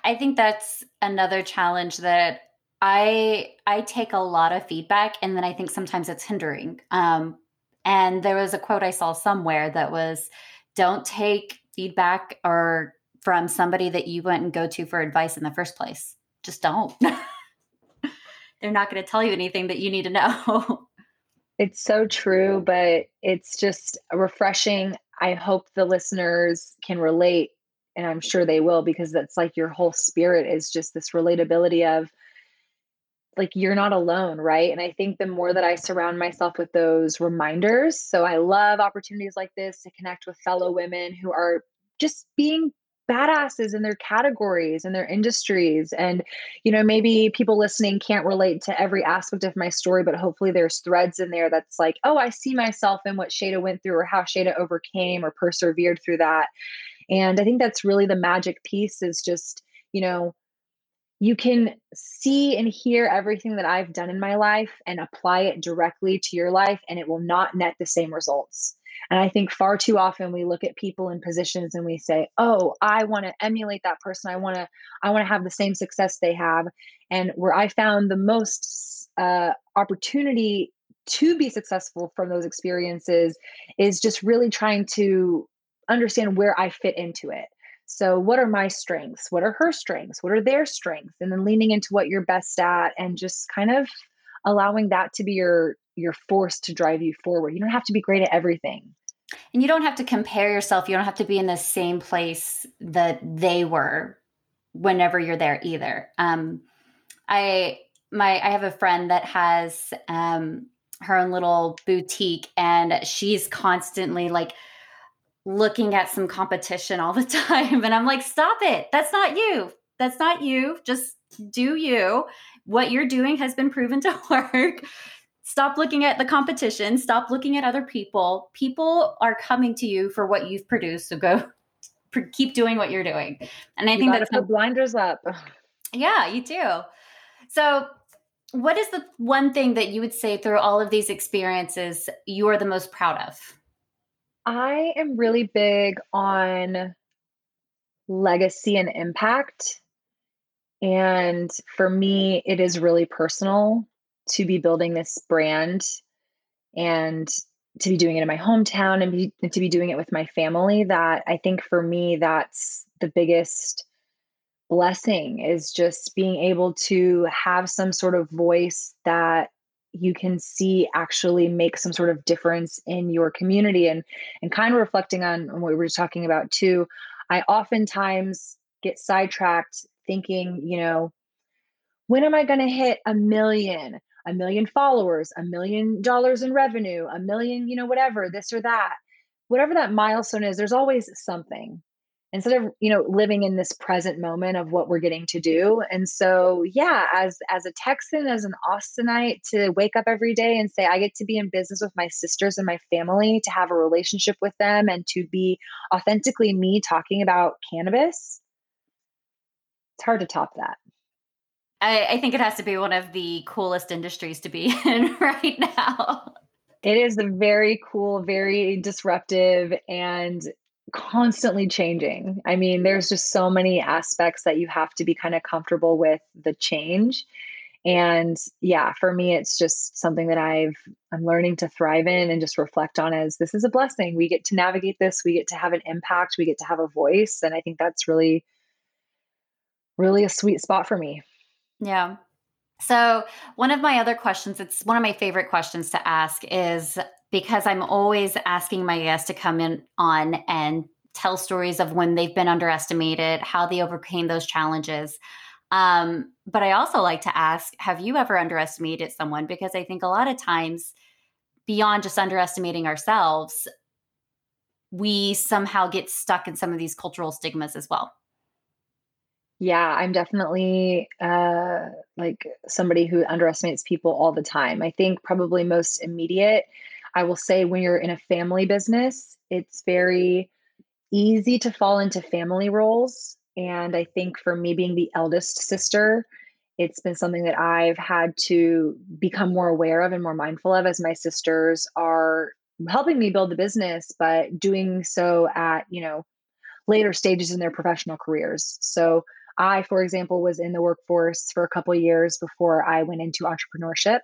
I 0.04 0.16
think 0.16 0.38
that's 0.38 0.84
another 1.02 1.42
challenge 1.42 1.98
that 1.98 2.42
i 2.84 3.52
i 3.68 3.82
take 3.82 4.14
a 4.14 4.18
lot 4.18 4.52
of 4.52 4.66
feedback 4.66 5.16
and 5.22 5.38
then 5.38 5.44
i 5.44 5.54
think 5.54 5.72
sometimes 5.72 6.08
it's 6.10 6.24
hindering. 6.24 6.80
Um, 6.92 7.38
and 7.86 8.24
there 8.24 8.36
was 8.36 8.54
a 8.54 8.60
quote 8.60 8.84
I 8.84 8.92
saw 8.92 9.14
somewhere 9.14 9.70
that 9.70 9.92
was 9.92 10.30
don't 10.76 11.06
take 11.06 11.60
feedback 11.76 12.40
or 12.44 12.94
from 13.22 13.48
somebody 13.48 13.90
that 13.90 14.08
you 14.08 14.22
went 14.22 14.44
and 14.44 14.54
go 14.54 14.68
to 14.68 14.86
for 14.86 15.00
advice 15.00 15.38
in 15.38 15.44
the 15.44 15.54
first 15.54 15.76
place. 15.76 16.16
Just 16.44 16.62
don't. 16.62 16.94
They're 18.62 18.72
not 18.72 18.90
going 18.90 19.04
to 19.04 19.10
tell 19.10 19.24
you 19.24 19.32
anything 19.32 19.68
that 19.68 19.80
you 19.80 19.92
need 19.92 20.04
to 20.04 20.10
know. 20.10 20.88
it's 21.58 21.84
so 21.84 22.08
true, 22.08 22.62
but 22.66 23.06
it's 23.22 23.58
just 23.60 23.98
refreshing. 24.12 24.96
I 25.20 25.34
hope 25.34 25.68
the 25.76 25.86
listeners 25.86 26.76
can 26.84 27.00
relate, 27.00 27.52
and 27.96 28.06
I'm 28.06 28.22
sure 28.22 28.46
they 28.46 28.60
will 28.60 28.82
because 28.82 29.12
that's 29.12 29.38
like 29.38 29.58
your 29.58 29.70
whole 29.70 29.94
spirit 29.94 30.52
is 30.52 30.72
just 30.72 30.94
this 30.94 31.12
relatability 31.12 31.86
of 31.86 32.10
like 33.38 33.52
you're 33.56 33.76
not 33.76 33.94
alone, 33.94 34.40
right? 34.40 34.72
And 34.72 34.82
I 34.82 34.92
think 34.92 35.18
the 35.18 35.26
more 35.26 35.54
that 35.54 35.64
I 35.64 35.76
surround 35.76 36.20
myself 36.20 36.58
with 36.58 36.72
those 36.74 37.20
reminders, 37.20 38.00
so 38.00 38.26
I 38.26 38.38
love 38.38 38.80
opportunities 38.80 39.34
like 39.36 39.52
this 39.56 39.82
to 39.84 39.92
connect 39.92 40.28
with 40.28 40.38
fellow 40.44 40.72
women 40.72 41.14
who 41.14 41.32
are 41.32 41.64
just 42.00 42.26
being 42.36 42.72
badasses 43.10 43.74
in 43.74 43.82
their 43.82 43.96
categories 43.96 44.86
and 44.86 44.96
their 44.96 45.06
industries 45.06 45.92
and 45.94 46.24
you 46.64 46.72
know 46.72 46.84
maybe 46.84 47.30
people 47.34 47.58
listening 47.58 48.00
can't 48.00 48.26
relate 48.26 48.62
to 48.62 48.80
every 48.80 49.04
aspect 49.04 49.44
of 49.44 49.56
my 49.56 49.68
story 49.68 50.02
but 50.04 50.16
hopefully 50.16 50.52
there's 50.52 50.80
threads 50.80 51.20
in 51.20 51.30
there 51.30 51.50
that's 51.50 51.78
like 51.78 51.98
oh 52.06 52.18
i 52.18 52.30
see 52.30 52.54
myself 52.54 53.02
in 53.06 53.18
what 53.18 53.30
shada 53.30 53.62
went 53.62 53.84
through 53.84 53.98
or 53.98 54.06
how 54.06 54.22
shada 54.22 54.58
overcame 54.58 55.26
or 55.26 55.32
persevered 55.32 56.00
through 56.06 56.16
that 56.16 56.48
and 57.10 57.40
i 57.40 57.44
think 57.44 57.60
that's 57.60 57.84
really 57.84 58.06
the 58.06 58.16
magic 58.16 58.64
piece 58.64 59.02
is 59.02 59.22
just 59.22 59.62
you 59.92 60.00
know 60.00 60.34
you 61.22 61.36
can 61.36 61.76
see 61.94 62.58
and 62.58 62.68
hear 62.68 63.06
everything 63.06 63.58
that 63.58 63.66
I've 63.66 63.94
done 63.94 64.10
in 64.10 64.20
my 64.20 64.38
life 64.38 64.72
and 64.88 65.00
apply 65.00 65.42
it 65.42 65.62
directly 65.62 66.20
to 66.24 66.36
your 66.36 66.50
life, 66.50 66.82
and 66.90 66.98
it 66.98 67.08
will 67.08 67.20
not 67.20 67.54
net 67.54 67.76
the 67.78 67.86
same 67.86 68.12
results. 68.12 68.76
And 69.12 69.20
I 69.20 69.30
think 69.30 69.52
far 69.52 69.78
too 69.78 70.00
often 70.00 70.32
we 70.32 70.46
look 70.46 70.64
at 70.64 70.76
people 70.76 71.10
in 71.10 71.22
positions 71.22 71.76
and 71.76 71.86
we 71.86 72.00
say, 72.00 72.28
"Oh, 72.40 72.74
I 72.82 73.04
want 73.04 73.26
to 73.26 73.34
emulate 73.40 73.82
that 73.84 74.00
person. 74.00 74.32
I 74.32 74.38
want 74.38 74.56
to 74.56 74.68
I 75.04 75.12
want 75.12 75.22
to 75.22 75.32
have 75.32 75.44
the 75.44 75.52
same 75.52 75.76
success 75.76 76.18
they 76.18 76.34
have." 76.34 76.66
And 77.12 77.32
where 77.36 77.54
I 77.54 77.68
found 77.68 78.10
the 78.10 78.18
most 78.18 79.08
uh, 79.16 79.52
opportunity 79.76 80.74
to 81.06 81.38
be 81.38 81.52
successful 81.52 82.12
from 82.16 82.30
those 82.30 82.46
experiences 82.46 83.38
is 83.78 84.00
just 84.00 84.24
really 84.24 84.50
trying 84.50 84.88
to 84.94 85.48
understand 85.88 86.36
where 86.36 86.60
I 86.60 86.72
fit 86.72 86.98
into 86.98 87.30
it. 87.30 87.46
So, 87.94 88.18
what 88.18 88.40
are 88.40 88.48
my 88.48 88.70
strengths? 88.70 89.28
What 89.32 89.44
are 89.44 89.52
her 89.60 89.74
strengths? 89.74 90.24
What 90.24 90.32
are 90.32 90.42
their 90.42 90.66
strengths? 90.66 91.16
And 91.20 91.30
then 91.30 91.44
leaning 91.44 91.72
into 91.72 91.90
what 91.92 92.08
you're 92.08 92.26
best 92.26 92.58
at 92.58 92.94
and 92.98 93.18
just 93.18 93.50
kind 93.54 93.70
of 93.70 93.90
allowing 94.46 94.90
that 94.90 95.12
to 95.16 95.26
be 95.26 95.34
your 95.34 95.76
your 95.98 96.14
force 96.30 96.58
to 96.62 96.74
drive 96.74 97.02
you 97.02 97.14
forward. 97.22 97.54
You 97.54 97.60
don't 97.60 97.70
have 97.70 97.84
to 97.84 97.94
be 97.94 98.00
great 98.00 98.22
at 98.22 98.34
everything. 98.34 98.96
And 99.54 99.62
you 99.62 99.68
don't 99.68 99.82
have 99.82 99.96
to 99.96 100.06
compare 100.06 100.52
yourself. 100.52 100.88
You 100.88 100.96
don't 100.96 101.04
have 101.04 101.16
to 101.16 101.26
be 101.26 101.38
in 101.38 101.48
the 101.48 101.58
same 101.58 102.00
place 102.00 102.66
that 102.80 103.20
they 103.24 103.66
were 103.66 104.18
whenever 104.72 105.20
you're 105.20 105.38
there 105.38 105.60
either. 105.62 106.08
Um, 106.18 106.62
I 107.28 107.80
my 108.10 108.40
I 108.40 108.52
have 108.52 108.64
a 108.64 108.72
friend 108.72 109.12
that 109.12 109.26
has 109.26 109.94
um, 110.08 110.68
her 111.02 111.18
own 111.18 111.32
little 111.32 111.78
boutique, 111.86 112.48
and 112.56 113.06
she's 113.06 113.50
constantly 113.50 114.30
like 114.30 114.54
looking 115.46 115.96
at 115.96 116.10
some 116.10 116.28
competition 116.28 117.00
all 117.00 117.14
the 117.14 117.24
time. 117.48 117.84
And 117.84 117.94
I'm 117.94 118.06
like, 118.06 118.22
stop 118.22 118.58
it. 118.62 118.88
That's 118.92 119.12
not 119.12 119.36
you. 119.36 119.72
That's 120.00 120.20
not 120.20 120.42
you. 120.42 120.80
Just 120.84 121.18
do 121.50 121.76
you. 121.76 122.26
What 122.66 122.92
you're 122.92 123.08
doing 123.08 123.38
has 123.38 123.54
been 123.54 123.70
proven 123.70 124.02
to 124.02 124.20
work. 124.30 124.84
Stop 125.44 125.78
looking 125.78 126.06
at 126.06 126.18
the 126.18 126.26
competition. 126.26 126.98
Stop 126.98 127.30
looking 127.30 127.58
at 127.58 127.64
other 127.64 127.82
people. 127.82 128.50
People 128.54 129.18
are 129.22 129.36
coming 129.36 129.76
to 129.76 129.86
you 129.86 130.10
for 130.10 130.26
what 130.28 130.50
you've 130.50 130.68
produced. 130.68 131.10
So 131.10 131.18
go 131.18 131.44
keep 132.32 132.54
doing 132.54 132.78
what 132.78 132.92
you're 132.92 133.04
doing. 133.04 133.38
And 133.78 133.90
I 133.90 133.94
you 133.94 134.00
think 134.00 134.14
that's 134.14 134.30
put 134.30 134.48
blinders 134.48 134.96
up. 134.96 135.24
Yeah, 135.94 136.28
you 136.28 136.42
do. 136.42 136.64
So 137.50 137.86
what 138.54 138.78
is 138.78 138.90
the 138.92 139.04
one 139.18 139.52
thing 139.52 139.74
that 139.74 139.90
you 139.90 140.00
would 140.00 140.14
say 140.14 140.38
through 140.38 140.58
all 140.58 140.80
of 140.80 140.90
these 140.90 141.10
experiences 141.10 142.10
you 142.26 142.48
are 142.48 142.56
the 142.56 142.64
most 142.64 142.94
proud 142.94 143.18
of? 143.28 143.38
I 144.46 144.94
am 144.96 145.18
really 145.18 145.44
big 145.44 145.96
on 146.14 146.96
legacy 148.08 148.78
and 148.78 148.90
impact. 148.94 149.82
And 150.82 151.50
for 151.78 151.90
me, 151.90 152.42
it 152.46 152.60
is 152.60 152.80
really 152.80 153.06
personal 153.06 153.88
to 154.30 154.46
be 154.46 154.58
building 154.58 154.94
this 154.94 155.18
brand 155.30 155.82
and 156.76 157.28
to 157.80 157.90
be 157.90 157.98
doing 157.98 158.18
it 158.18 158.22
in 158.22 158.28
my 158.28 158.38
hometown 158.38 159.02
and, 159.04 159.12
be, 159.12 159.34
and 159.42 159.52
to 159.54 159.60
be 159.60 159.70
doing 159.70 159.90
it 159.90 159.98
with 159.98 160.12
my 160.12 160.26
family. 160.36 160.86
That 160.86 161.24
I 161.28 161.38
think 161.38 161.62
for 161.64 161.82
me, 161.82 162.18
that's 162.18 162.86
the 163.00 163.12
biggest 163.14 163.86
blessing 164.70 165.40
is 165.40 165.72
just 165.72 166.14
being 166.16 166.36
able 166.46 166.74
to 166.74 167.26
have 167.26 167.70
some 167.70 167.92
sort 167.92 168.16
of 168.16 168.30
voice 168.30 168.96
that 169.06 169.50
you 169.94 170.14
can 170.14 170.40
see 170.40 170.88
actually 170.96 171.48
make 171.48 171.78
some 171.78 171.94
sort 171.94 172.10
of 172.10 172.24
difference 172.26 172.80
in 172.86 173.10
your 173.10 173.32
community 173.32 173.88
and 173.88 174.04
and 174.42 174.52
kind 174.52 174.74
of 174.74 174.80
reflecting 174.80 175.24
on 175.24 175.62
what 175.62 175.70
we 175.70 175.76
were 175.76 175.90
talking 175.90 176.26
about 176.26 176.50
too. 176.52 176.88
I 177.30 177.42
oftentimes 177.42 178.58
get 178.82 179.00
sidetracked 179.00 179.86
thinking 180.08 180.62
you 180.64 180.78
know 180.78 181.12
when 182.08 182.24
am 182.24 182.34
i 182.34 182.44
going 182.44 182.60
to 182.60 182.68
hit 182.68 183.00
a 183.06 183.14
million 183.14 184.00
a 184.26 184.34
million 184.34 184.66
followers 184.66 185.32
a 185.38 185.44
million 185.44 186.02
dollars 186.02 186.42
in 186.42 186.52
revenue 186.52 187.06
a 187.06 187.20
million 187.20 187.68
you 187.68 187.76
know 187.76 187.86
whatever 187.86 188.30
this 188.32 188.52
or 188.54 188.62
that? 188.62 188.94
Whatever 189.48 189.74
that 189.76 189.92
milestone 189.92 190.44
is 190.44 190.58
there's 190.58 190.74
always 190.74 191.10
something 191.14 191.82
instead 192.34 192.62
of 192.62 192.72
you 192.80 192.92
know 192.92 193.06
living 193.08 193.44
in 193.44 193.56
this 193.56 193.72
present 193.74 194.20
moment 194.20 194.58
of 194.58 194.72
what 194.72 194.88
we're 194.88 195.00
getting 195.00 195.26
to 195.28 195.40
do. 195.40 195.82
And 195.90 196.08
so 196.08 196.64
yeah 196.66 197.06
as 197.14 197.38
as 197.50 197.66
a 197.66 197.72
texan 197.76 198.28
as 198.28 198.46
an 198.46 198.54
austinite 198.70 199.42
to 199.52 199.70
wake 199.70 199.96
up 199.96 200.06
every 200.08 200.34
day 200.34 200.60
and 200.60 200.70
say 200.72 200.86
i 200.86 201.00
get 201.00 201.16
to 201.16 201.26
be 201.26 201.38
in 201.38 201.50
business 201.52 201.80
with 201.82 201.92
my 201.96 202.08
sisters 202.10 202.58
and 202.58 202.66
my 202.66 202.78
family 202.90 203.42
to 203.44 203.52
have 203.52 203.72
a 203.72 203.76
relationship 203.76 204.36
with 204.42 204.54
them 204.60 204.88
and 204.90 205.06
to 205.08 205.26
be 205.32 205.60
authentically 205.94 206.54
me 206.54 206.82
talking 206.88 207.22
about 207.22 207.54
cannabis 207.72 208.42
it's 210.02 210.06
hard 210.08 210.22
to 210.22 210.26
top 210.26 210.56
that. 210.56 210.78
I, 211.80 212.06
I 212.06 212.22
think 212.22 212.34
it 212.34 212.42
has 212.42 212.56
to 212.56 212.64
be 212.64 212.76
one 212.76 212.92
of 212.92 213.12
the 213.14 213.44
coolest 213.46 213.92
industries 213.92 214.40
to 214.42 214.50
be 214.50 214.74
in 214.86 215.16
right 215.20 215.60
now. 215.60 216.34
It 216.82 216.98
is 216.98 217.20
very 217.20 217.80
cool, 217.92 218.24
very 218.24 218.82
disruptive, 218.82 219.74
and 219.88 220.42
constantly 220.92 221.68
changing. 221.68 222.42
I 222.46 222.56
mean, 222.56 222.84
there's 222.84 223.10
just 223.10 223.30
so 223.30 223.50
many 223.50 223.80
aspects 223.80 224.44
that 224.44 224.58
you 224.58 224.68
have 224.68 224.92
to 224.96 225.04
be 225.04 225.16
kind 225.16 225.36
of 225.36 225.44
comfortable 225.44 225.98
with 225.98 226.22
the 226.36 226.54
change. 226.54 227.26
And 227.84 228.38
yeah, 228.62 228.94
for 229.00 229.12
me, 229.12 229.34
it's 229.34 229.58
just 229.58 229.98
something 229.98 230.28
that 230.28 230.38
I've 230.38 230.76
I'm 231.12 231.26
learning 231.26 231.58
to 231.58 231.70
thrive 231.70 232.06
in 232.06 232.30
and 232.30 232.40
just 232.40 232.58
reflect 232.58 233.00
on 233.00 233.14
as 233.14 233.38
this 233.38 233.56
is 233.56 233.64
a 233.64 233.70
blessing. 233.70 234.16
We 234.16 234.30
get 234.30 234.46
to 234.46 234.56
navigate 234.56 234.98
this, 235.00 235.24
we 235.26 235.34
get 235.34 235.48
to 235.48 235.56
have 235.56 235.74
an 235.74 235.82
impact, 235.86 236.36
we 236.38 236.46
get 236.46 236.60
to 236.60 236.66
have 236.66 236.80
a 236.80 236.88
voice. 236.88 237.40
And 237.42 237.56
I 237.56 237.62
think 237.62 237.80
that's 237.80 238.08
really, 238.08 238.46
really 239.98 240.24
a 240.24 240.30
sweet 240.30 240.62
spot 240.62 240.88
for 240.88 240.98
me. 240.98 241.24
Yeah. 241.80 242.18
So, 242.82 243.24
one 243.56 243.72
of 243.72 243.82
my 243.82 244.00
other 244.00 244.16
questions, 244.16 244.60
it's 244.60 244.84
one 244.86 244.98
of 244.98 245.04
my 245.04 245.14
favorite 245.14 245.50
questions 245.50 245.90
to 245.92 246.08
ask 246.08 246.44
is 246.46 246.98
because 247.32 247.66
I'm 247.66 247.82
always 247.82 248.36
asking 248.46 248.86
my 248.86 249.00
guests 249.00 249.28
to 249.28 249.34
come 249.34 249.60
in 249.60 249.84
on 249.98 250.36
and 250.48 250.86
tell 251.14 251.38
stories 251.38 251.80
of 251.80 251.94
when 251.94 252.16
they've 252.16 252.36
been 252.36 252.48
underestimated, 252.48 253.42
how 253.42 253.66
they 253.66 253.82
overcame 253.82 254.28
those 254.28 254.46
challenges. 254.46 255.18
Um, 255.72 256.34
but 256.46 256.64
I 256.64 256.74
also 256.74 257.02
like 257.02 257.22
to 257.22 257.38
ask, 257.38 257.74
have 257.80 258.02
you 258.02 258.18
ever 258.18 258.38
underestimated 258.38 259.12
someone? 259.12 259.46
Because 259.46 259.72
I 259.74 259.84
think 259.84 260.04
a 260.04 260.08
lot 260.08 260.28
of 260.28 260.38
times, 260.38 260.94
beyond 261.68 262.04
just 262.04 262.20
underestimating 262.20 262.88
ourselves, 262.88 263.68
we 264.92 265.34
somehow 265.34 265.88
get 265.88 266.10
stuck 266.10 266.48
in 266.48 266.58
some 266.58 266.74
of 266.74 266.80
these 266.80 266.96
cultural 266.96 267.32
stigmas 267.32 267.78
as 267.78 267.88
well. 267.90 268.12
Yeah, 269.60 269.94
I'm 269.94 270.12
definitely 270.12 271.08
uh, 271.22 271.86
like 272.18 272.46
somebody 272.68 273.06
who 273.06 273.24
underestimates 273.26 273.84
people 273.84 274.12
all 274.12 274.32
the 274.32 274.42
time. 274.42 274.82
I 274.82 274.92
think 274.98 275.24
probably 275.24 275.64
most 275.64 276.04
immediate 276.04 276.66
I 277.16 277.24
will 277.24 277.36
say 277.36 277.66
when 277.66 277.82
you're 277.82 277.98
in 277.98 278.10
a 278.10 278.20
family 278.30 278.66
business, 278.66 279.38
it's 279.50 279.84
very 279.86 280.50
easy 281.12 281.60
to 281.60 281.72
fall 281.72 282.00
into 282.00 282.22
family 282.22 282.70
roles. 282.70 283.38
And 283.58 283.96
I 283.96 284.06
think 284.06 284.40
for 284.40 284.56
me, 284.56 284.74
being 284.74 284.96
the 284.96 285.12
eldest 285.14 285.62
sister, 285.62 286.26
it's 286.78 287.02
been 287.02 287.16
something 287.16 287.44
that 287.44 287.60
I've 287.60 287.98
had 287.98 288.34
to 288.46 288.98
become 289.20 289.54
more 289.54 289.68
aware 289.68 290.02
of 290.02 290.14
and 290.14 290.24
more 290.24 290.34
mindful 290.34 290.74
of 290.74 290.86
as 290.86 291.02
my 291.02 291.14
sisters 291.14 291.86
are 291.96 292.54
helping 292.88 293.20
me 293.20 293.30
build 293.30 293.52
the 293.52 293.56
business, 293.56 294.12
but 294.18 294.58
doing 294.58 295.04
so 295.04 295.48
at, 295.54 295.86
you 295.90 296.02
know, 296.02 296.26
later 296.88 297.14
stages 297.14 297.52
in 297.52 297.60
their 297.60 297.72
professional 297.72 298.18
careers. 298.18 298.78
So 298.82 299.26
I, 299.58 299.84
for 299.84 300.02
example, 300.02 300.42
was 300.42 300.60
in 300.60 300.72
the 300.72 300.82
workforce 300.82 301.52
for 301.54 301.64
a 301.64 301.70
couple 301.70 301.94
years 301.94 302.38
before 302.40 302.84
I 302.84 303.04
went 303.04 303.22
into 303.22 303.44
entrepreneurship. 303.44 304.22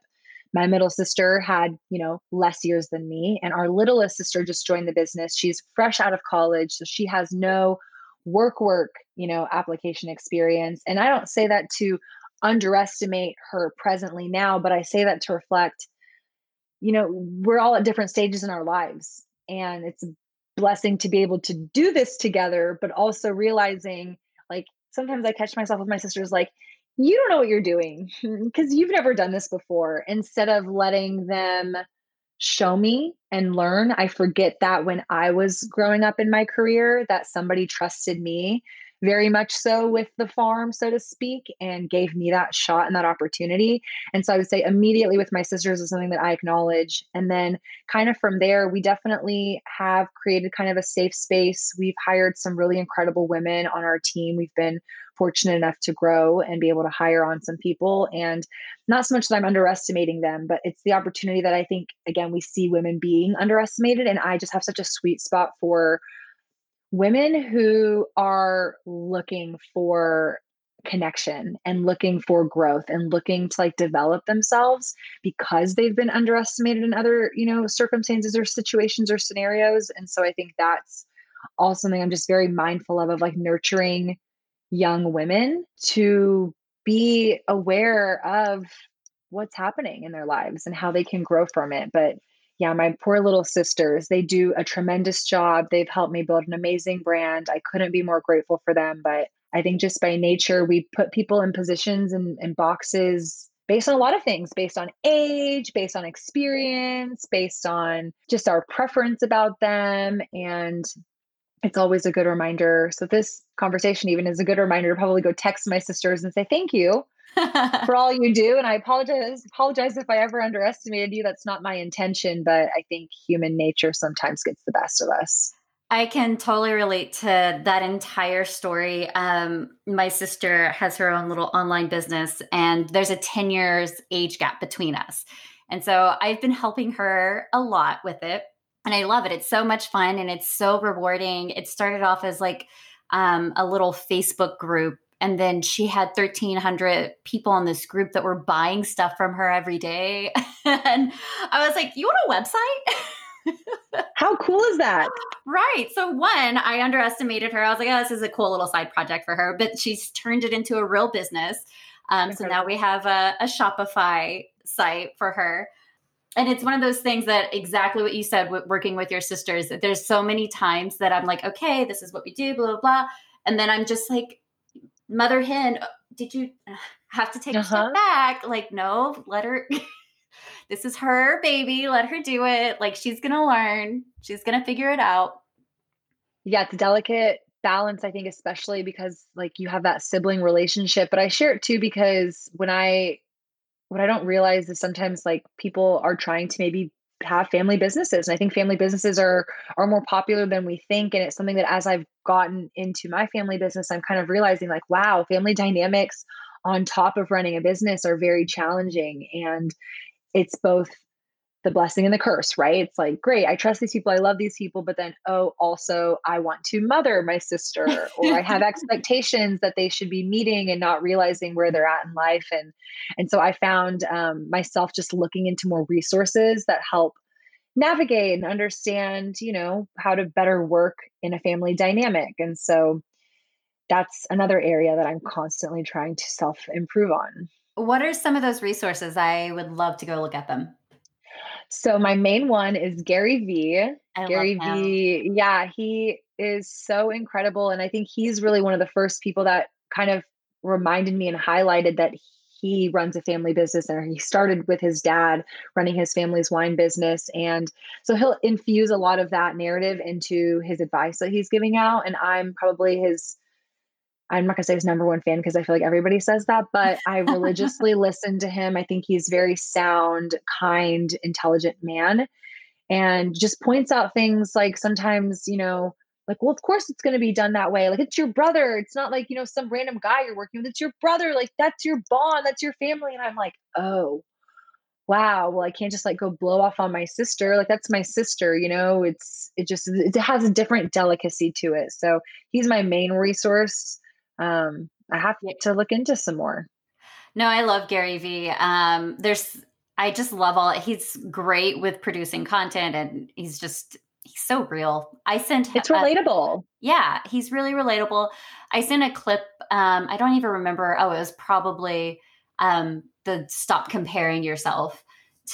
My 0.54 0.68
middle 0.68 0.90
sister 0.90 1.40
had, 1.40 1.78
you 1.90 2.04
know, 2.04 2.22
less 2.32 2.60
years 2.64 2.88
than 2.92 3.08
me. 3.08 3.40
And 3.44 3.54
our 3.54 3.70
littlest 3.70 4.18
sister 4.18 4.44
just 4.44 4.66
joined 4.66 4.88
the 4.88 4.94
business. 4.94 5.36
She's 5.36 5.62
fresh 5.76 6.00
out 6.00 6.14
of 6.14 6.20
college. 6.30 6.72
So 6.72 6.86
she 6.86 7.06
has 7.08 7.32
no 7.32 7.78
work, 8.26 8.60
work, 8.60 8.92
you 9.16 9.28
know, 9.28 9.48
application 9.52 10.10
experience. 10.10 10.82
And 10.88 11.00
I 11.00 11.10
don't 11.10 11.30
say 11.30 11.48
that 11.48 11.70
to 11.78 11.98
underestimate 12.42 13.36
her 13.52 13.74
presently 13.78 14.28
now, 14.28 14.60
but 14.60 14.72
I 14.72 14.82
say 14.82 15.06
that 15.06 15.22
to 15.22 15.34
reflect, 15.34 15.88
you 16.82 16.92
know, 16.92 17.08
we're 17.10 17.60
all 17.60 17.76
at 17.76 17.84
different 17.84 18.10
stages 18.10 18.44
in 18.44 18.50
our 18.50 18.64
lives. 18.64 19.24
And 19.50 19.86
it's 19.86 20.04
a 20.04 20.14
blessing 20.56 20.98
to 21.00 21.10
be 21.10 21.22
able 21.22 21.40
to 21.42 21.54
do 21.54 21.94
this 21.94 22.18
together, 22.18 22.78
but 22.82 22.92
also 22.92 23.30
realizing 23.30 24.18
like 24.50 24.66
sometimes 24.92 25.26
I 25.26 25.32
catch 25.32 25.56
myself 25.56 25.80
with 25.80 25.90
my 25.90 25.98
sisters 25.98 26.32
like, 26.32 26.50
you 26.98 27.16
don't 27.16 27.30
know 27.30 27.38
what 27.38 27.48
you're 27.48 27.62
doing 27.62 28.12
because 28.22 28.74
you've 28.74 28.92
never 28.92 29.14
done 29.14 29.32
this 29.32 29.48
before. 29.48 30.04
Instead 30.08 30.50
of 30.50 30.66
letting 30.66 31.28
them 31.28 31.76
show 32.40 32.76
me 32.76 33.14
and 33.32 33.56
learn, 33.56 33.92
I 33.92 34.08
forget 34.08 34.58
that 34.62 34.86
when 34.86 35.04
I 35.10 35.32
was 35.32 35.64
growing 35.64 36.04
up 36.04 36.20
in 36.20 36.30
my 36.30 36.46
career, 36.46 37.06
that 37.10 37.28
somebody 37.28 37.66
trusted 37.68 38.22
me 38.22 38.64
very 39.04 39.30
much 39.30 39.52
so 39.52 39.88
with 39.88 40.08
the 40.18 40.28
farm, 40.28 40.72
so 40.72 40.90
to 40.90 41.00
speak, 41.00 41.44
and 41.62 41.90
gave 41.90 42.16
me 42.16 42.32
that 42.32 42.56
shot 42.56 42.88
and 42.88 42.96
that 42.96 43.06
opportunity. 43.06 43.82
And 44.14 44.26
so 44.26 44.34
I 44.34 44.38
would 44.38 44.50
say 44.50 44.64
immediately 44.64 45.18
with 45.18 45.32
my 45.32 45.44
sisters 45.44 45.80
is 45.80 45.90
something 45.90 46.10
that 46.10 46.22
I 46.22 46.32
acknowledge. 46.32 47.04
And 47.14 47.30
then 47.30 47.60
kind 47.92 48.10
of 48.10 48.18
from 48.18 48.40
there, 48.40 48.68
we 48.68 48.82
definitely 48.82 49.62
have 49.78 50.08
created 50.16 50.52
kind 50.52 50.70
of 50.70 50.78
a 50.78 50.84
safe 50.84 51.14
space. 51.14 51.72
We've 51.78 51.94
hired 52.06 52.38
some 52.38 52.58
really 52.58 52.80
incredible 52.80 53.28
women 53.28 53.68
on 53.68 53.84
our 53.84 54.00
team. 54.04 54.36
We've 54.36 54.56
been 54.56 54.80
fortunate 55.18 55.56
enough 55.56 55.80
to 55.82 55.94
grow 55.94 56.42
and 56.42 56.60
be 56.60 56.70
able 56.70 56.84
to 56.84 56.90
hire 56.90 57.26
on 57.26 57.42
some 57.42 57.58
people. 57.58 58.08
And 58.14 58.46
not 58.88 59.06
so 59.06 59.16
much 59.16 59.28
that 59.28 59.36
I'm 59.36 59.46
underestimating 59.46 60.22
them, 60.22 60.46
but 60.48 60.60
it's 60.64 60.82
the 60.86 60.94
opportunity 60.94 61.42
that 61.42 61.54
I 61.54 61.64
think, 61.64 61.90
again, 62.08 62.32
we 62.32 62.42
see 62.42 62.70
women 62.70 63.00
being 63.02 63.34
underestimated. 63.40 64.08
And 64.08 64.20
I 64.20 64.38
just 64.38 64.54
have 64.54 64.64
such 64.64 64.80
a 64.80 64.84
sweet 64.84 65.20
spot 65.22 65.52
for 65.60 66.00
women 66.92 67.42
who 67.42 68.06
are 68.16 68.76
looking 68.86 69.58
for 69.74 70.40
connection 70.86 71.58
and 71.66 71.86
looking 71.86 72.22
for 72.22 72.46
growth 72.46 72.86
and 72.88 73.12
looking 73.12 73.50
to 73.50 73.62
like 73.62 73.76
develop 73.76 74.26
themselves 74.26 74.96
because 75.22 75.76
they've 75.76 75.96
been 75.96 76.10
underestimated 76.10 76.84
in 76.84 76.94
other 76.94 77.32
you 77.36 77.46
know 77.46 77.68
circumstances 77.68 78.38
or 78.38 78.46
situations 78.46 79.12
or 79.12 79.18
scenarios 79.18 79.92
and 79.98 80.10
so 80.10 80.24
i 80.24 80.32
think 80.34 80.54
that's 80.58 81.06
all 81.58 81.76
something 81.76 82.02
i'm 82.02 82.10
just 82.10 82.28
very 82.28 82.48
mindful 82.48 83.00
of 83.02 83.10
of 83.10 83.20
like 83.20 83.36
nurturing 83.36 84.18
young 84.70 85.12
women 85.12 85.66
to 85.82 86.54
be 86.86 87.40
aware 87.48 88.26
of 88.26 88.66
what's 89.30 89.56
happening 89.58 90.04
in 90.04 90.14
their 90.14 90.26
lives 90.26 90.66
and 90.66 90.76
how 90.76 90.92
they 90.92 91.04
can 91.04 91.24
grow 91.24 91.46
from 91.54 91.74
it 91.74 91.92
but 91.92 92.16
yeah, 92.60 92.74
my 92.74 92.96
poor 93.04 93.20
little 93.20 93.44
sisters, 93.44 94.08
they 94.08 94.22
do 94.22 94.54
a 94.58 94.64
tremendous 94.64 95.24
job. 95.24 95.68
They've 95.70 95.90
helped 95.90 96.12
me 96.12 96.24
build 96.24 96.46
an 96.48 96.54
amazing 96.54 97.00
brand. 97.04 97.48
I 97.50 97.62
couldn't 97.64 97.92
be 97.92 98.02
more 98.02 98.22
grateful 98.22 98.62
for 98.66 98.74
them. 98.74 99.02
But 99.04 99.28
I 99.54 99.62
think 99.62 99.80
just 99.80 100.02
by 100.02 100.16
nature, 100.16 100.66
we 100.66 100.88
put 100.96 101.12
people 101.12 101.42
in 101.42 101.54
positions 101.54 102.14
and, 102.14 102.38
and 102.42 102.56
boxes 102.56 103.50
based 103.68 103.88
on 103.88 103.96
a 103.96 104.00
lot 104.00 104.16
of 104.16 104.24
things 104.24 104.50
based 104.56 104.78
on 104.78 104.90
age, 105.04 105.72
based 105.74 105.96
on 105.96 106.06
experience, 106.06 107.26
based 107.30 107.66
on 107.66 108.12
just 108.30 108.48
our 108.48 108.66
preference 108.70 109.22
about 109.22 109.60
them. 109.60 110.22
And 110.34 110.84
it's 111.64 111.78
always 111.78 112.06
a 112.06 112.12
good 112.12 112.26
reminder. 112.26 112.90
So, 112.94 113.06
this 113.06 113.44
conversation 113.60 114.10
even 114.10 114.26
is 114.26 114.40
a 114.40 114.46
good 114.46 114.58
reminder 114.58 114.90
to 114.90 114.96
probably 114.96 115.22
go 115.22 115.32
text 115.32 115.68
my 115.68 115.80
sisters 115.80 116.24
and 116.24 116.34
say 116.34 116.46
thank 116.50 116.74
you 116.74 117.04
for 117.86 117.96
all 117.96 118.12
you 118.14 118.34
do. 118.34 118.58
And 118.58 118.66
I 118.66 118.76
apologize 118.76 119.44
apologize 119.46 119.98
if 119.98 120.10
I 120.10 120.18
ever 120.18 120.42
underestimated 120.42 121.14
you. 121.14 121.24
That's 121.24 121.46
not 121.46 121.62
my 121.62 121.76
intention, 121.76 122.44
but 122.44 122.70
I 122.76 122.84
think 122.90 123.10
human 123.28 123.58
nature 123.58 123.94
sometimes 123.94 124.44
gets 124.44 124.62
the 124.66 124.72
best 124.72 125.02
of 125.02 125.10
us. 125.10 125.54
I 125.90 126.06
can 126.06 126.36
totally 126.36 126.74
relate 126.74 127.14
to 127.14 127.62
that 127.64 127.82
entire 127.82 128.44
story. 128.44 129.10
Um, 129.10 129.70
my 129.86 130.10
sister 130.10 130.70
has 130.70 130.98
her 130.98 131.10
own 131.10 131.30
little 131.30 131.50
online 131.54 131.88
business, 131.88 132.42
and 132.52 132.90
there's 132.90 133.10
a 133.10 133.16
10 133.16 133.52
years 133.52 133.94
age 134.12 134.38
gap 134.38 134.60
between 134.60 134.96
us. 134.96 135.24
And 135.70 135.84
so 135.84 136.16
I've 136.22 136.42
been 136.42 136.52
helping 136.52 136.94
her 136.94 137.48
a 137.54 137.62
lot 137.62 138.00
with 138.04 138.22
it. 138.22 138.44
And 138.86 138.94
I 138.94 139.04
love 139.04 139.26
it. 139.26 139.32
It's 139.32 139.50
so 139.50 139.66
much 139.66 139.90
fun 139.90 140.18
and 140.18 140.30
it's 140.30 140.50
so 140.50 140.80
rewarding. 140.80 141.50
It 141.50 141.68
started 141.68 142.04
off 142.04 142.24
as 142.24 142.40
like 142.40 142.68
um, 143.12 143.52
a 143.58 143.66
little 143.66 143.92
Facebook 143.92 144.58
group 144.60 144.98
and 145.20 145.40
then 145.40 145.62
she 145.62 145.88
had 145.88 146.10
1300 146.16 147.14
people 147.24 147.58
in 147.58 147.66
this 147.66 147.86
group 147.86 148.12
that 148.12 148.24
were 148.24 148.40
buying 148.40 148.84
stuff 148.84 149.14
from 149.18 149.34
her 149.34 149.50
every 149.50 149.78
day. 149.78 150.32
And 150.66 151.14
i 151.54 151.66
was 151.66 151.78
like 151.78 151.94
you 151.96 152.08
want 152.08 152.18
a 152.28 153.54
website? 153.54 154.04
How 154.16 154.36
cool 154.36 154.62
is 154.66 154.78
that? 154.80 155.08
Right. 155.46 155.88
So 155.96 156.10
one 156.10 156.58
i 156.58 156.82
underestimated 156.82 157.54
her. 157.54 157.64
I 157.64 157.70
was 157.70 157.80
like 157.80 157.88
oh 157.88 158.00
this 158.00 158.12
is 158.12 158.22
a 158.22 158.28
cool 158.28 158.52
little 158.52 158.68
side 158.68 158.92
project 158.92 159.24
for 159.24 159.36
her 159.36 159.56
but 159.58 159.80
she's 159.80 160.10
turned 160.12 160.44
it 160.44 160.52
into 160.52 160.78
a 160.78 160.86
real 160.86 161.10
business. 161.10 161.58
Um, 162.10 162.34
so 162.34 162.46
now 162.48 162.66
we 162.66 162.76
have 162.76 163.06
a, 163.06 163.36
a 163.40 163.46
shopify 163.46 164.46
site 164.66 165.12
for 165.18 165.32
her. 165.32 165.70
And 166.36 166.50
it's 166.50 166.64
one 166.64 166.74
of 166.74 166.82
those 166.82 167.00
things 167.00 167.26
that 167.26 167.54
exactly 167.54 168.04
what 168.04 168.14
you 168.14 168.24
said 168.24 168.52
working 168.52 168.98
with 168.98 169.10
your 169.10 169.22
sisters 169.22 169.72
there's 169.82 170.06
so 170.06 170.22
many 170.22 170.50
times 170.50 170.98
that 170.98 171.14
i'm 171.14 171.26
like 171.26 171.44
okay 171.46 171.86
this 171.86 172.02
is 172.02 172.12
what 172.12 172.24
we 172.26 172.34
do 172.34 172.56
blah 172.56 172.68
blah 172.68 172.82
blah. 172.82 173.08
And 173.46 173.58
then 173.58 173.70
i'm 173.70 173.86
just 173.86 174.10
like 174.10 174.42
mother 175.10 175.42
hen, 175.42 175.78
uh, 175.82 175.88
did 176.16 176.34
you 176.34 176.52
uh, 176.70 176.76
have 177.10 177.32
to 177.32 177.40
take 177.40 177.56
uh-huh. 177.56 177.62
a 177.62 177.66
step 177.66 177.80
uh-huh. 177.80 177.94
back? 177.94 178.48
Like, 178.48 178.72
no, 178.72 179.24
let 179.28 179.46
her. 179.46 179.68
this 180.70 180.86
is 180.86 180.98
her 180.98 181.42
baby. 181.42 181.88
Let 181.88 182.08
her 182.10 182.22
do 182.22 182.46
it. 182.46 182.80
Like, 182.80 182.96
she's 182.96 183.20
going 183.20 183.32
to 183.32 183.46
learn. 183.46 184.04
She's 184.22 184.44
going 184.44 184.60
to 184.60 184.66
figure 184.66 184.92
it 184.92 185.00
out. 185.00 185.42
Yeah, 186.44 186.64
it's 186.64 186.74
a 186.74 186.78
delicate 186.78 187.40
balance, 187.64 188.04
I 188.04 188.12
think, 188.12 188.28
especially 188.28 188.84
because 188.84 189.26
like 189.36 189.60
you 189.60 189.68
have 189.68 189.84
that 189.84 190.02
sibling 190.02 190.42
relationship. 190.42 191.10
But 191.10 191.20
I 191.20 191.28
share 191.28 191.54
it 191.54 191.62
too 191.62 191.80
because 191.80 192.50
when 192.54 192.70
I, 192.70 193.20
what 193.90 194.02
I 194.02 194.06
don't 194.06 194.26
realize 194.26 194.70
is 194.70 194.80
sometimes 194.80 195.26
like 195.26 195.44
people 195.58 196.00
are 196.04 196.16
trying 196.16 196.48
to 196.50 196.56
maybe 196.60 196.92
have 197.24 197.50
family 197.50 197.78
businesses 197.78 198.28
and 198.28 198.34
i 198.34 198.38
think 198.38 198.54
family 198.54 198.76
businesses 198.76 199.18
are 199.18 199.46
are 199.78 199.88
more 199.88 200.04
popular 200.08 200.46
than 200.46 200.66
we 200.66 200.84
think 200.88 201.14
and 201.14 201.24
it's 201.24 201.36
something 201.36 201.56
that 201.56 201.72
as 201.72 201.88
i've 201.88 202.06
gotten 202.26 202.70
into 202.76 203.10
my 203.10 203.28
family 203.28 203.58
business 203.58 203.90
i'm 203.92 204.02
kind 204.02 204.20
of 204.20 204.30
realizing 204.30 204.70
like 204.70 204.88
wow 204.90 205.26
family 205.30 205.54
dynamics 205.54 206.26
on 206.64 206.86
top 206.86 207.18
of 207.18 207.32
running 207.32 207.58
a 207.58 207.62
business 207.62 208.06
are 208.06 208.18
very 208.18 208.46
challenging 208.46 209.28
and 209.46 209.72
it's 210.34 210.56
both 210.62 210.90
the 211.64 211.72
blessing 211.72 212.06
and 212.06 212.14
the 212.14 212.20
curse, 212.20 212.58
right? 212.58 212.86
It's 212.86 212.98
like, 212.98 213.22
great, 213.22 213.46
I 213.46 213.56
trust 213.56 213.80
these 213.80 213.92
people, 213.92 214.12
I 214.12 214.18
love 214.18 214.38
these 214.38 214.56
people, 214.58 214.84
but 214.84 214.96
then, 214.96 215.16
oh, 215.28 215.54
also, 215.60 216.18
I 216.26 216.40
want 216.40 216.64
to 216.66 216.82
mother 216.82 217.24
my 217.24 217.40
sister, 217.40 218.10
or 218.18 218.34
I 218.34 218.42
have 218.42 218.62
expectations 218.64 219.60
that 219.62 219.74
they 219.76 219.90
should 219.90 220.10
be 220.10 220.28
meeting 220.28 220.70
and 220.70 220.80
not 220.80 221.02
realizing 221.02 221.56
where 221.56 221.72
they're 221.72 221.88
at 221.88 222.06
in 222.06 222.14
life. 222.14 222.48
And 222.52 222.74
and 223.18 223.30
so 223.30 223.40
I 223.40 223.54
found 223.54 224.04
um, 224.04 224.50
myself 224.50 224.92
just 224.94 225.14
looking 225.14 225.48
into 225.48 225.68
more 225.68 225.86
resources 225.90 226.66
that 226.68 226.82
help 226.90 227.14
navigate 227.76 228.34
and 228.34 228.46
understand, 228.46 229.36
you 229.40 229.54
know, 229.54 229.88
how 229.98 230.16
to 230.16 230.26
better 230.26 230.66
work 230.66 230.98
in 231.22 231.34
a 231.34 231.40
family 231.40 231.76
dynamic. 231.76 232.34
And 232.40 232.58
so 232.58 233.02
that's 233.90 234.26
another 234.30 234.60
area 234.60 234.96
that 234.96 235.06
I'm 235.06 235.22
constantly 235.26 235.84
trying 235.84 236.16
to 236.16 236.24
self 236.28 236.60
improve 236.74 237.12
on. 237.12 237.50
What 237.76 238.02
are 238.02 238.14
some 238.14 238.36
of 238.36 238.42
those 238.42 238.62
resources? 238.62 239.18
I 239.18 239.52
would 239.52 239.72
love 239.72 239.98
to 239.98 240.06
go 240.06 240.22
look 240.22 240.36
at 240.36 240.48
them. 240.48 240.76
So 241.70 242.00
my 242.00 242.16
main 242.16 242.48
one 242.48 242.76
is 242.76 243.02
Gary 243.02 243.46
Vee. 243.46 243.92
I 244.16 244.26
Gary 244.26 244.56
Vee, 244.56 245.32
yeah, 245.34 245.70
he 245.76 246.22
is 246.38 246.70
so 246.70 247.10
incredible. 247.10 247.70
And 247.70 247.82
I 247.82 247.90
think 247.90 248.08
he's 248.12 248.42
really 248.42 248.62
one 248.62 248.74
of 248.74 248.80
the 248.80 248.88
first 248.88 249.22
people 249.22 249.44
that 249.46 249.68
kind 249.94 250.10
of 250.10 250.24
reminded 250.64 251.14
me 251.14 251.28
and 251.28 251.38
highlighted 251.38 251.98
that 251.98 252.14
he 252.60 252.90
runs 252.90 253.16
a 253.16 253.22
family 253.22 253.54
business 253.54 253.90
and 253.90 254.12
he 254.12 254.18
started 254.18 254.68
with 254.68 254.82
his 254.82 255.02
dad 255.02 255.44
running 255.76 255.96
his 255.96 256.14
family's 256.14 256.50
wine 256.50 256.76
business 256.76 257.30
and 257.34 257.72
so 258.04 258.16
he'll 258.16 258.36
infuse 258.42 258.90
a 258.90 258.98
lot 258.98 259.20
of 259.20 259.30
that 259.30 259.56
narrative 259.56 260.02
into 260.04 260.60
his 260.62 260.82
advice 260.82 261.20
that 261.20 261.30
he's 261.30 261.50
giving 261.50 261.76
out 261.76 262.04
and 262.06 262.16
i'm 262.16 262.54
probably 262.56 262.98
his 262.98 263.38
I'm 264.30 264.46
not 264.46 264.56
gonna 264.56 264.64
say 264.64 264.76
his 264.76 264.86
number 264.86 265.06
one 265.06 265.22
fan 265.22 265.38
because 265.38 265.56
I 265.56 265.64
feel 265.64 265.76
like 265.76 265.84
everybody 265.84 266.20
says 266.20 266.46
that, 266.48 266.66
but 266.74 267.00
I 267.08 267.20
religiously 267.20 267.94
listen 267.94 268.40
to 268.40 268.50
him. 268.50 268.76
I 268.78 268.84
think 268.84 269.06
he's 269.08 269.28
very 269.30 269.56
sound, 269.56 270.36
kind, 270.60 271.10
intelligent 271.24 271.78
man, 271.82 272.28
and 272.90 273.36
just 273.38 273.62
points 273.62 273.92
out 273.92 274.14
things 274.14 274.52
like 274.56 274.78
sometimes, 274.78 275.44
you 275.48 275.58
know, 275.58 275.96
like, 276.28 276.42
well, 276.42 276.54
of 276.54 276.62
course 276.62 276.90
it's 276.90 277.02
gonna 277.02 277.20
be 277.20 277.34
done 277.34 277.54
that 277.54 277.72
way. 277.72 277.90
Like 277.90 278.00
it's 278.00 278.18
your 278.18 278.28
brother. 278.28 278.78
It's 278.78 278.96
not 278.96 279.12
like, 279.12 279.28
you 279.30 279.36
know, 279.36 279.46
some 279.46 279.70
random 279.70 280.00
guy 280.02 280.26
you're 280.26 280.36
working 280.36 280.62
with. 280.62 280.70
It's 280.70 280.82
your 280.82 280.94
brother. 281.02 281.34
Like 281.34 281.52
that's 281.58 281.86
your 281.86 282.02
bond, 282.10 282.46
that's 282.46 282.62
your 282.62 282.74
family. 282.74 283.14
And 283.14 283.24
I'm 283.24 283.36
like, 283.36 283.54
oh, 283.78 284.24
wow, 285.08 285.50
well, 285.50 285.66
I 285.66 285.72
can't 285.72 285.92
just 285.92 286.06
like 286.06 286.18
go 286.18 286.30
blow 286.30 286.60
off 286.60 286.80
on 286.80 286.92
my 286.92 287.06
sister. 287.06 287.56
Like 287.56 287.70
that's 287.70 287.90
my 287.90 288.02
sister, 288.02 288.58
you 288.58 288.68
know, 288.68 289.04
it's 289.04 289.52
it 289.56 289.68
just 289.68 289.88
it 289.88 290.16
has 290.18 290.44
a 290.44 290.50
different 290.50 290.92
delicacy 290.92 291.54
to 291.60 291.74
it. 291.74 291.94
So 291.94 292.20
he's 292.52 292.68
my 292.68 292.82
main 292.82 293.14
resource 293.14 294.00
um, 294.40 294.90
I 295.12 295.20
have 295.20 295.38
to 295.62 295.74
look 295.74 295.92
into 295.92 296.16
some 296.16 296.36
more. 296.36 296.68
No, 297.36 297.46
I 297.46 297.62
love 297.62 297.88
Gary 297.88 298.18
Vee. 298.18 298.50
Um, 298.50 299.16
there's, 299.20 299.58
I 299.98 300.12
just 300.12 300.34
love 300.34 300.58
all. 300.58 300.72
He's 300.72 301.16
great 301.30 301.80
with 301.80 302.02
producing 302.02 302.46
content, 302.46 302.96
and 302.96 303.32
he's 303.36 303.60
just 303.60 303.98
he's 304.24 304.42
so 304.42 304.66
real. 304.66 305.20
I 305.26 305.38
sent. 305.38 305.76
It's 305.76 305.90
relatable. 305.90 306.64
yeah, 306.82 307.20
he's 307.30 307.52
really 307.52 307.74
relatable. 307.74 308.30
I 308.72 308.82
sent 308.82 309.04
a 309.04 309.12
clip. 309.12 309.42
Um, 309.72 310.08
I 310.10 310.18
don't 310.18 310.34
even 310.34 310.50
remember. 310.50 310.98
Oh, 311.00 311.12
it 311.12 311.20
was 311.20 311.32
probably 311.34 312.20
um, 312.60 313.04
the 313.26 313.46
stop 313.50 313.90
comparing 313.90 314.44
yourself 314.44 315.04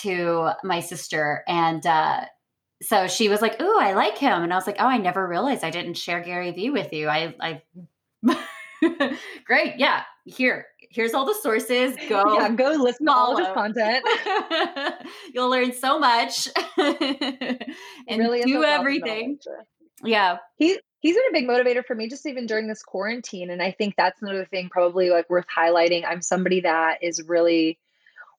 to 0.01 0.51
my 0.63 0.79
sister, 0.79 1.43
and 1.47 1.85
uh, 1.85 2.25
so 2.81 3.07
she 3.07 3.29
was 3.29 3.41
like, 3.41 3.61
"Ooh, 3.61 3.79
I 3.79 3.93
like 3.93 4.17
him," 4.17 4.43
and 4.43 4.51
I 4.51 4.55
was 4.55 4.67
like, 4.67 4.77
"Oh, 4.79 4.87
I 4.87 4.97
never 4.97 5.27
realized 5.27 5.63
I 5.63 5.69
didn't 5.69 5.95
share 5.95 6.21
Gary 6.21 6.51
Vee 6.51 6.69
with 6.69 6.93
you. 6.93 7.07
I, 7.07 7.35
I." 7.39 7.61
Great. 9.45 9.75
Yeah. 9.77 10.03
Here, 10.25 10.67
here's 10.89 11.13
all 11.13 11.25
the 11.25 11.35
sources. 11.41 11.95
Go, 12.07 12.37
yeah, 12.39 12.49
go 12.49 12.71
listen 12.71 13.05
follow. 13.05 13.37
to 13.37 13.41
all 13.41 13.41
of 13.41 13.45
his 13.45 13.53
content. 13.53 15.07
You'll 15.33 15.49
learn 15.49 15.73
so 15.73 15.99
much 15.99 16.47
and 16.77 18.19
really 18.19 18.43
do 18.43 18.63
everything. 18.63 19.37
Yeah, 20.03 20.37
he 20.55 20.79
he's 20.99 21.15
been 21.15 21.29
a 21.29 21.33
big 21.33 21.47
motivator 21.47 21.85
for 21.85 21.95
me, 21.95 22.07
just 22.07 22.25
even 22.25 22.45
during 22.45 22.67
this 22.67 22.81
quarantine. 22.81 23.49
And 23.49 23.61
I 23.61 23.71
think 23.71 23.95
that's 23.97 24.21
another 24.21 24.45
thing, 24.45 24.69
probably 24.69 25.09
like 25.09 25.29
worth 25.29 25.45
highlighting. 25.55 26.03
I'm 26.07 26.21
somebody 26.21 26.61
that 26.61 26.99
is 27.01 27.21
really 27.27 27.77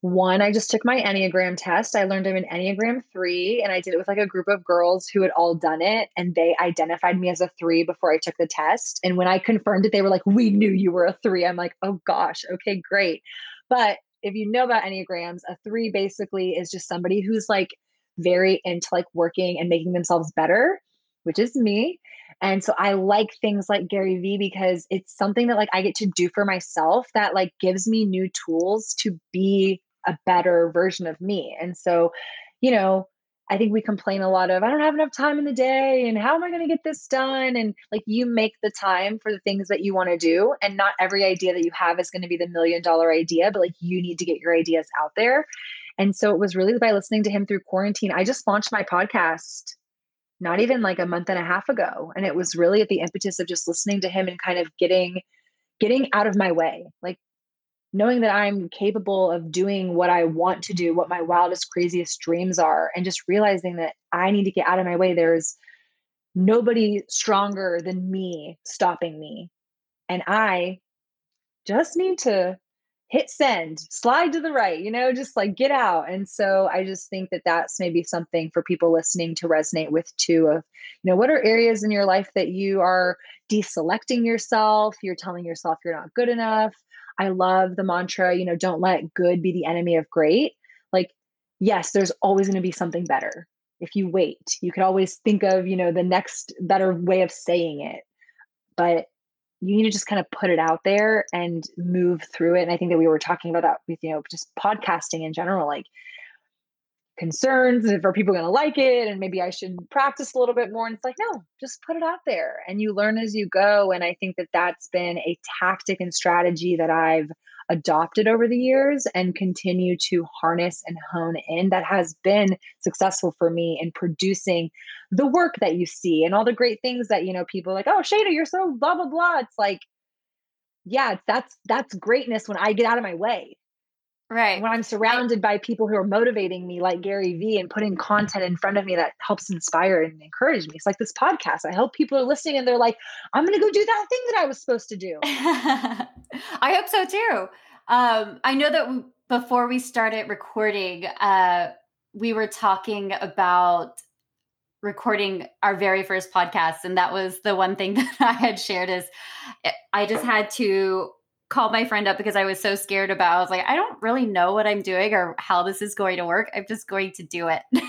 one, 0.05 0.42
I 0.42 0.52
just 0.52 0.70
took 0.70 0.84
my 0.84 1.00
Enneagram 1.00 1.57
test. 1.57 1.96
I 1.96 2.05
learned 2.05 2.26
I'm 2.26 2.36
an 2.36 2.44
Enneagram 2.52 3.00
three, 3.11 3.62
and 3.62 3.72
I 3.72 3.80
did 3.80 3.94
it 3.94 3.96
with 3.96 4.07
like 4.07 4.18
a 4.18 4.26
group 4.26 4.48
of 4.48 4.62
girls 4.62 5.09
who 5.09 5.22
had 5.22 5.30
all 5.30 5.55
done 5.55 5.80
it, 5.80 6.11
and 6.14 6.34
they 6.34 6.55
identified 6.61 7.18
me 7.18 7.30
as 7.30 7.40
a 7.40 7.50
three 7.59 7.84
before 7.84 8.12
I 8.12 8.18
took 8.18 8.36
the 8.36 8.46
test. 8.46 9.00
And 9.02 9.16
when 9.16 9.28
I 9.28 9.38
confirmed 9.38 9.86
it, 9.86 9.92
they 9.92 10.02
were 10.02 10.11
like, 10.11 10.26
We 10.26 10.50
knew 10.50 10.68
you 10.68 10.92
were 10.92 11.07
a 11.07 11.16
three. 11.22 11.46
I'm 11.46 11.57
like, 11.57 11.74
Oh 11.82 12.02
gosh, 12.07 12.44
okay, 12.52 12.82
great. 12.86 13.22
But 13.70 13.96
if 14.22 14.34
you 14.34 14.50
know 14.50 14.64
about 14.64 14.82
Enneagrams, 14.82 15.40
a 15.48 15.57
three 15.64 15.90
basically 15.90 16.50
is 16.50 16.70
just 16.70 16.86
somebody 16.86 17.22
who's 17.22 17.46
like 17.48 17.70
very 18.18 18.61
into 18.62 18.88
like 18.92 19.07
working 19.14 19.59
and 19.59 19.70
making 19.70 19.94
themselves 19.94 20.30
better, 20.36 20.82
which 21.22 21.38
is 21.38 21.57
me. 21.57 21.98
And 22.42 22.62
so 22.62 22.74
I 22.76 22.92
like 22.92 23.28
things 23.40 23.70
like 23.70 23.88
Gary 23.88 24.18
Vee 24.18 24.36
because 24.36 24.86
it's 24.90 25.16
something 25.16 25.46
that 25.46 25.57
like 25.57 25.70
I 25.72 25.80
get 25.80 25.94
to 25.96 26.12
do 26.14 26.28
for 26.34 26.44
myself 26.44 27.07
that 27.14 27.32
like 27.32 27.55
gives 27.59 27.88
me 27.88 28.05
new 28.05 28.28
tools 28.44 28.94
to 28.98 29.18
be 29.32 29.80
a 30.07 30.18
better 30.26 30.70
version 30.72 31.07
of 31.07 31.20
me. 31.20 31.57
And 31.61 31.76
so, 31.76 32.12
you 32.61 32.70
know, 32.70 33.09
I 33.50 33.59
think 33.59 33.72
we 33.72 33.82
complain 33.82 34.22
a 34.22 34.30
lot 34.30 34.50
of, 34.50 34.62
I 34.62 34.70
don't 34.70 34.80
have 34.80 34.94
enough 34.94 35.12
time 35.14 35.38
in 35.38 35.44
the 35.44 35.52
day 35.52 36.09
and 36.09 36.16
how 36.16 36.34
am 36.34 36.42
I 36.42 36.48
going 36.48 36.62
to 36.62 36.68
get 36.68 36.82
this 36.82 37.07
done? 37.07 37.57
And 37.57 37.74
like 37.92 38.02
you 38.07 38.24
make 38.24 38.55
the 38.62 38.70
time 38.70 39.18
for 39.18 39.30
the 39.30 39.40
things 39.40 39.68
that 39.68 39.84
you 39.84 39.94
want 39.94 40.09
to 40.09 40.16
do. 40.16 40.55
And 40.62 40.76
not 40.76 40.94
every 40.98 41.24
idea 41.24 41.52
that 41.52 41.64
you 41.64 41.70
have 41.74 42.00
is 42.00 42.11
going 42.11 42.22
to 42.22 42.28
be 42.28 42.38
the 42.38 42.48
million 42.48 42.80
dollar 42.80 43.12
idea, 43.12 43.50
but 43.52 43.61
like 43.61 43.74
you 43.80 44.00
need 44.00 44.18
to 44.20 44.24
get 44.24 44.38
your 44.38 44.57
ideas 44.57 44.86
out 45.02 45.11
there. 45.14 45.44
And 45.98 46.16
so 46.16 46.30
it 46.30 46.38
was 46.38 46.57
really 46.57 46.78
by 46.78 46.92
listening 46.92 47.24
to 47.24 47.30
him 47.30 47.46
through 47.46 47.61
quarantine. 47.66 48.12
I 48.12 48.24
just 48.24 48.46
launched 48.46 48.72
my 48.72 48.82
podcast 48.82 49.74
not 50.40 50.61
even 50.61 50.80
like 50.80 50.98
a 50.98 51.07
month 51.07 51.28
and 51.28 51.38
a 51.38 51.44
half 51.44 51.68
ago. 51.68 52.12
And 52.16 52.26
it 52.26 52.34
was 52.34 52.57
really 52.57 52.80
at 52.82 52.88
the 52.88 53.00
impetus 53.00 53.38
of 53.40 53.46
just 53.46 53.68
listening 53.68 54.00
to 54.00 54.09
him 54.09 54.26
and 54.26 54.38
kind 54.40 54.59
of 54.59 54.68
getting 54.78 55.20
getting 55.80 56.09
out 56.12 56.26
of 56.26 56.36
my 56.36 56.52
way. 56.52 56.86
Like 57.02 57.18
knowing 57.95 58.22
that 58.22 58.34
I'm 58.34 58.68
capable 58.68 59.30
of 59.30 59.53
doing 59.53 59.95
what 59.95 60.11
I 60.11 60.24
want 60.24 60.64
to 60.64 60.74
do, 60.74 60.92
what 60.92 61.09
my 61.09 61.22
wildest, 61.22 61.70
craziest 61.70 62.18
dreams 62.18 62.59
are, 62.59 62.90
and 62.95 63.05
just 63.05 63.22
realizing 63.28 63.76
that 63.76 63.95
I 64.12 64.32
need 64.32 64.45
to 64.45 64.51
get 64.51 64.66
out 64.66 64.80
of 64.80 64.84
my 64.84 64.97
way. 64.97 65.14
There's 65.14 65.57
nobody 66.34 67.05
stronger 67.09 67.80
than 67.82 68.11
me 68.11 68.59
stopping 68.66 69.18
me. 69.18 69.49
And 70.09 70.24
I 70.26 70.80
just 71.68 71.97
need 71.97 72.18
to 72.20 72.59
hit 73.11 73.30
send, 73.30 73.78
slide 73.78 74.32
to 74.32 74.40
the 74.40 74.51
right, 74.51 74.80
you 74.80 74.90
know, 74.90 75.12
just 75.12 75.36
like 75.36 75.55
get 75.55 75.70
out. 75.70 76.11
And 76.11 76.28
so 76.28 76.68
I 76.72 76.84
just 76.84 77.09
think 77.09 77.30
that 77.30 77.42
that's 77.45 77.78
maybe 77.78 78.03
something 78.03 78.51
for 78.53 78.64
people 78.64 78.92
listening 78.92 79.36
to 79.36 79.49
resonate 79.49 79.90
with 79.90 80.11
too 80.16 80.49
of, 80.49 80.64
you 81.05 81.12
know, 81.12 81.16
what 81.16 81.30
are 81.30 81.40
areas 81.40 81.84
in 81.84 81.92
your 81.92 82.07
life 82.07 82.28
that 82.34 82.49
you 82.49 82.80
are 82.80 83.16
deselecting 83.49 84.26
yourself, 84.26 84.97
you're 85.01 85.14
telling 85.14 85.45
yourself 85.45 85.78
you're 85.84 85.95
not 85.95 86.12
good 86.14 86.28
enough, 86.28 86.74
I 87.18 87.28
love 87.28 87.76
the 87.76 87.84
mantra, 87.84 88.36
you 88.36 88.44
know, 88.44 88.56
don't 88.56 88.80
let 88.80 89.14
good 89.14 89.42
be 89.42 89.52
the 89.52 89.66
enemy 89.66 89.96
of 89.96 90.10
great. 90.10 90.52
Like, 90.92 91.10
yes, 91.60 91.92
there's 91.92 92.12
always 92.22 92.48
going 92.48 92.56
to 92.56 92.60
be 92.60 92.72
something 92.72 93.04
better. 93.04 93.46
If 93.80 93.94
you 93.94 94.08
wait, 94.08 94.58
you 94.60 94.72
could 94.72 94.82
always 94.82 95.16
think 95.24 95.42
of, 95.42 95.66
you 95.66 95.76
know, 95.76 95.92
the 95.92 96.02
next 96.02 96.54
better 96.60 96.94
way 96.94 97.22
of 97.22 97.30
saying 97.30 97.80
it. 97.80 98.02
But 98.76 99.06
you 99.60 99.76
need 99.76 99.84
to 99.84 99.90
just 99.90 100.06
kind 100.06 100.20
of 100.20 100.30
put 100.30 100.50
it 100.50 100.58
out 100.58 100.80
there 100.84 101.24
and 101.32 101.64
move 101.76 102.22
through 102.32 102.56
it. 102.56 102.62
And 102.62 102.70
I 102.70 102.76
think 102.76 102.90
that 102.90 102.98
we 102.98 103.06
were 103.06 103.18
talking 103.18 103.50
about 103.50 103.62
that 103.62 103.78
with, 103.88 103.98
you 104.02 104.10
know, 104.10 104.22
just 104.30 104.50
podcasting 104.58 105.24
in 105.24 105.32
general. 105.32 105.66
Like, 105.66 105.86
concerns 107.18 107.84
if 107.84 108.04
are 108.04 108.12
people 108.12 108.34
going 108.34 108.44
to 108.44 108.50
like 108.50 108.76
it 108.76 109.08
and 109.08 109.20
maybe 109.20 109.40
i 109.40 109.50
should 109.50 109.76
practice 109.90 110.34
a 110.34 110.38
little 110.38 110.54
bit 110.54 110.72
more 110.72 110.86
and 110.86 110.96
it's 110.96 111.04
like 111.04 111.14
no 111.18 111.42
just 111.60 111.80
put 111.86 111.96
it 111.96 112.02
out 112.02 112.18
there 112.26 112.56
and 112.66 112.80
you 112.80 112.92
learn 112.92 113.18
as 113.18 113.34
you 113.34 113.48
go 113.48 113.92
and 113.92 114.02
i 114.02 114.16
think 114.18 114.36
that 114.36 114.48
that's 114.52 114.88
been 114.88 115.18
a 115.18 115.38
tactic 115.60 116.00
and 116.00 116.12
strategy 116.12 116.76
that 116.76 116.90
i've 116.90 117.30
adopted 117.70 118.28
over 118.28 118.46
the 118.46 118.56
years 118.56 119.06
and 119.14 119.34
continue 119.34 119.96
to 119.98 120.24
harness 120.40 120.82
and 120.86 120.98
hone 121.12 121.36
in 121.48 121.70
that 121.70 121.84
has 121.84 122.14
been 122.22 122.58
successful 122.80 123.34
for 123.38 123.48
me 123.48 123.78
in 123.80 123.90
producing 123.92 124.68
the 125.10 125.26
work 125.26 125.54
that 125.60 125.74
you 125.74 125.86
see 125.86 126.24
and 126.24 126.34
all 126.34 126.44
the 126.44 126.52
great 126.52 126.80
things 126.82 127.08
that 127.08 127.24
you 127.24 127.32
know 127.32 127.44
people 127.50 127.72
like 127.72 127.86
oh 127.86 128.02
shada 128.02 128.30
you're 128.30 128.44
so 128.44 128.74
blah 128.78 128.94
blah 128.94 129.08
blah. 129.08 129.38
It's 129.38 129.58
like 129.58 129.80
yeah 130.84 131.16
that's 131.26 131.56
that's 131.66 131.94
greatness 131.94 132.48
when 132.48 132.58
i 132.58 132.72
get 132.72 132.86
out 132.86 132.98
of 132.98 133.04
my 133.04 133.14
way 133.14 133.56
Right. 134.30 134.60
When 134.60 134.72
I'm 134.72 134.82
surrounded 134.82 135.42
by 135.42 135.58
people 135.58 135.86
who 135.86 135.96
are 135.96 136.06
motivating 136.06 136.66
me, 136.66 136.80
like 136.80 137.02
Gary 137.02 137.34
Vee, 137.34 137.58
and 137.58 137.68
putting 137.68 137.94
content 137.94 138.42
in 138.42 138.56
front 138.56 138.78
of 138.78 138.84
me 138.86 138.96
that 138.96 139.12
helps 139.18 139.50
inspire 139.50 140.02
and 140.02 140.20
encourage 140.22 140.66
me. 140.66 140.72
It's 140.74 140.86
like 140.86 140.96
this 140.98 141.12
podcast. 141.12 141.60
I 141.70 141.74
hope 141.74 141.92
people 141.92 142.18
are 142.18 142.24
listening 142.24 142.56
and 142.56 142.66
they're 142.66 142.78
like, 142.78 142.96
I'm 143.34 143.44
going 143.44 143.58
to 143.58 143.64
go 143.64 143.70
do 143.70 143.84
that 143.84 144.06
thing 144.08 144.20
that 144.30 144.40
I 144.40 144.46
was 144.46 144.60
supposed 144.60 144.88
to 144.88 144.96
do. 144.96 145.18
I 145.22 146.08
hope 146.62 146.88
so 146.88 147.04
too. 147.04 147.46
Um, 147.88 148.40
I 148.42 148.54
know 148.54 148.70
that 148.70 149.04
before 149.28 149.68
we 149.68 149.78
started 149.78 150.28
recording, 150.28 151.04
uh, 151.04 151.72
we 152.14 152.32
were 152.32 152.46
talking 152.46 153.12
about 153.20 154.00
recording 154.82 155.46
our 155.62 155.76
very 155.76 156.02
first 156.02 156.32
podcast. 156.32 156.84
And 156.84 156.96
that 156.96 157.12
was 157.12 157.40
the 157.42 157.54
one 157.54 157.76
thing 157.76 157.94
that 157.94 158.16
I 158.20 158.32
had 158.32 158.58
shared 158.58 158.88
is 158.88 159.04
eh, 159.64 159.72
I 159.92 160.06
just 160.06 160.24
had 160.24 160.50
to 160.52 161.10
called 161.55 161.70
my 161.70 161.84
friend 161.84 162.09
up 162.09 162.18
because 162.18 162.34
I 162.34 162.44
was 162.44 162.61
so 162.61 162.74
scared 162.74 163.11
about. 163.11 163.38
I 163.38 163.40
was 163.40 163.48
like, 163.48 163.64
I 163.64 163.76
don't 163.76 164.02
really 164.02 164.26
know 164.26 164.52
what 164.52 164.66
I'm 164.66 164.82
doing 164.82 165.14
or 165.14 165.36
how 165.38 165.62
this 165.62 165.80
is 165.80 165.94
going 165.94 166.16
to 166.16 166.26
work. 166.26 166.50
I'm 166.55 166.66
just 166.68 166.88
going 166.88 167.12
to 167.12 167.22
do 167.22 167.46
it. 167.46 167.62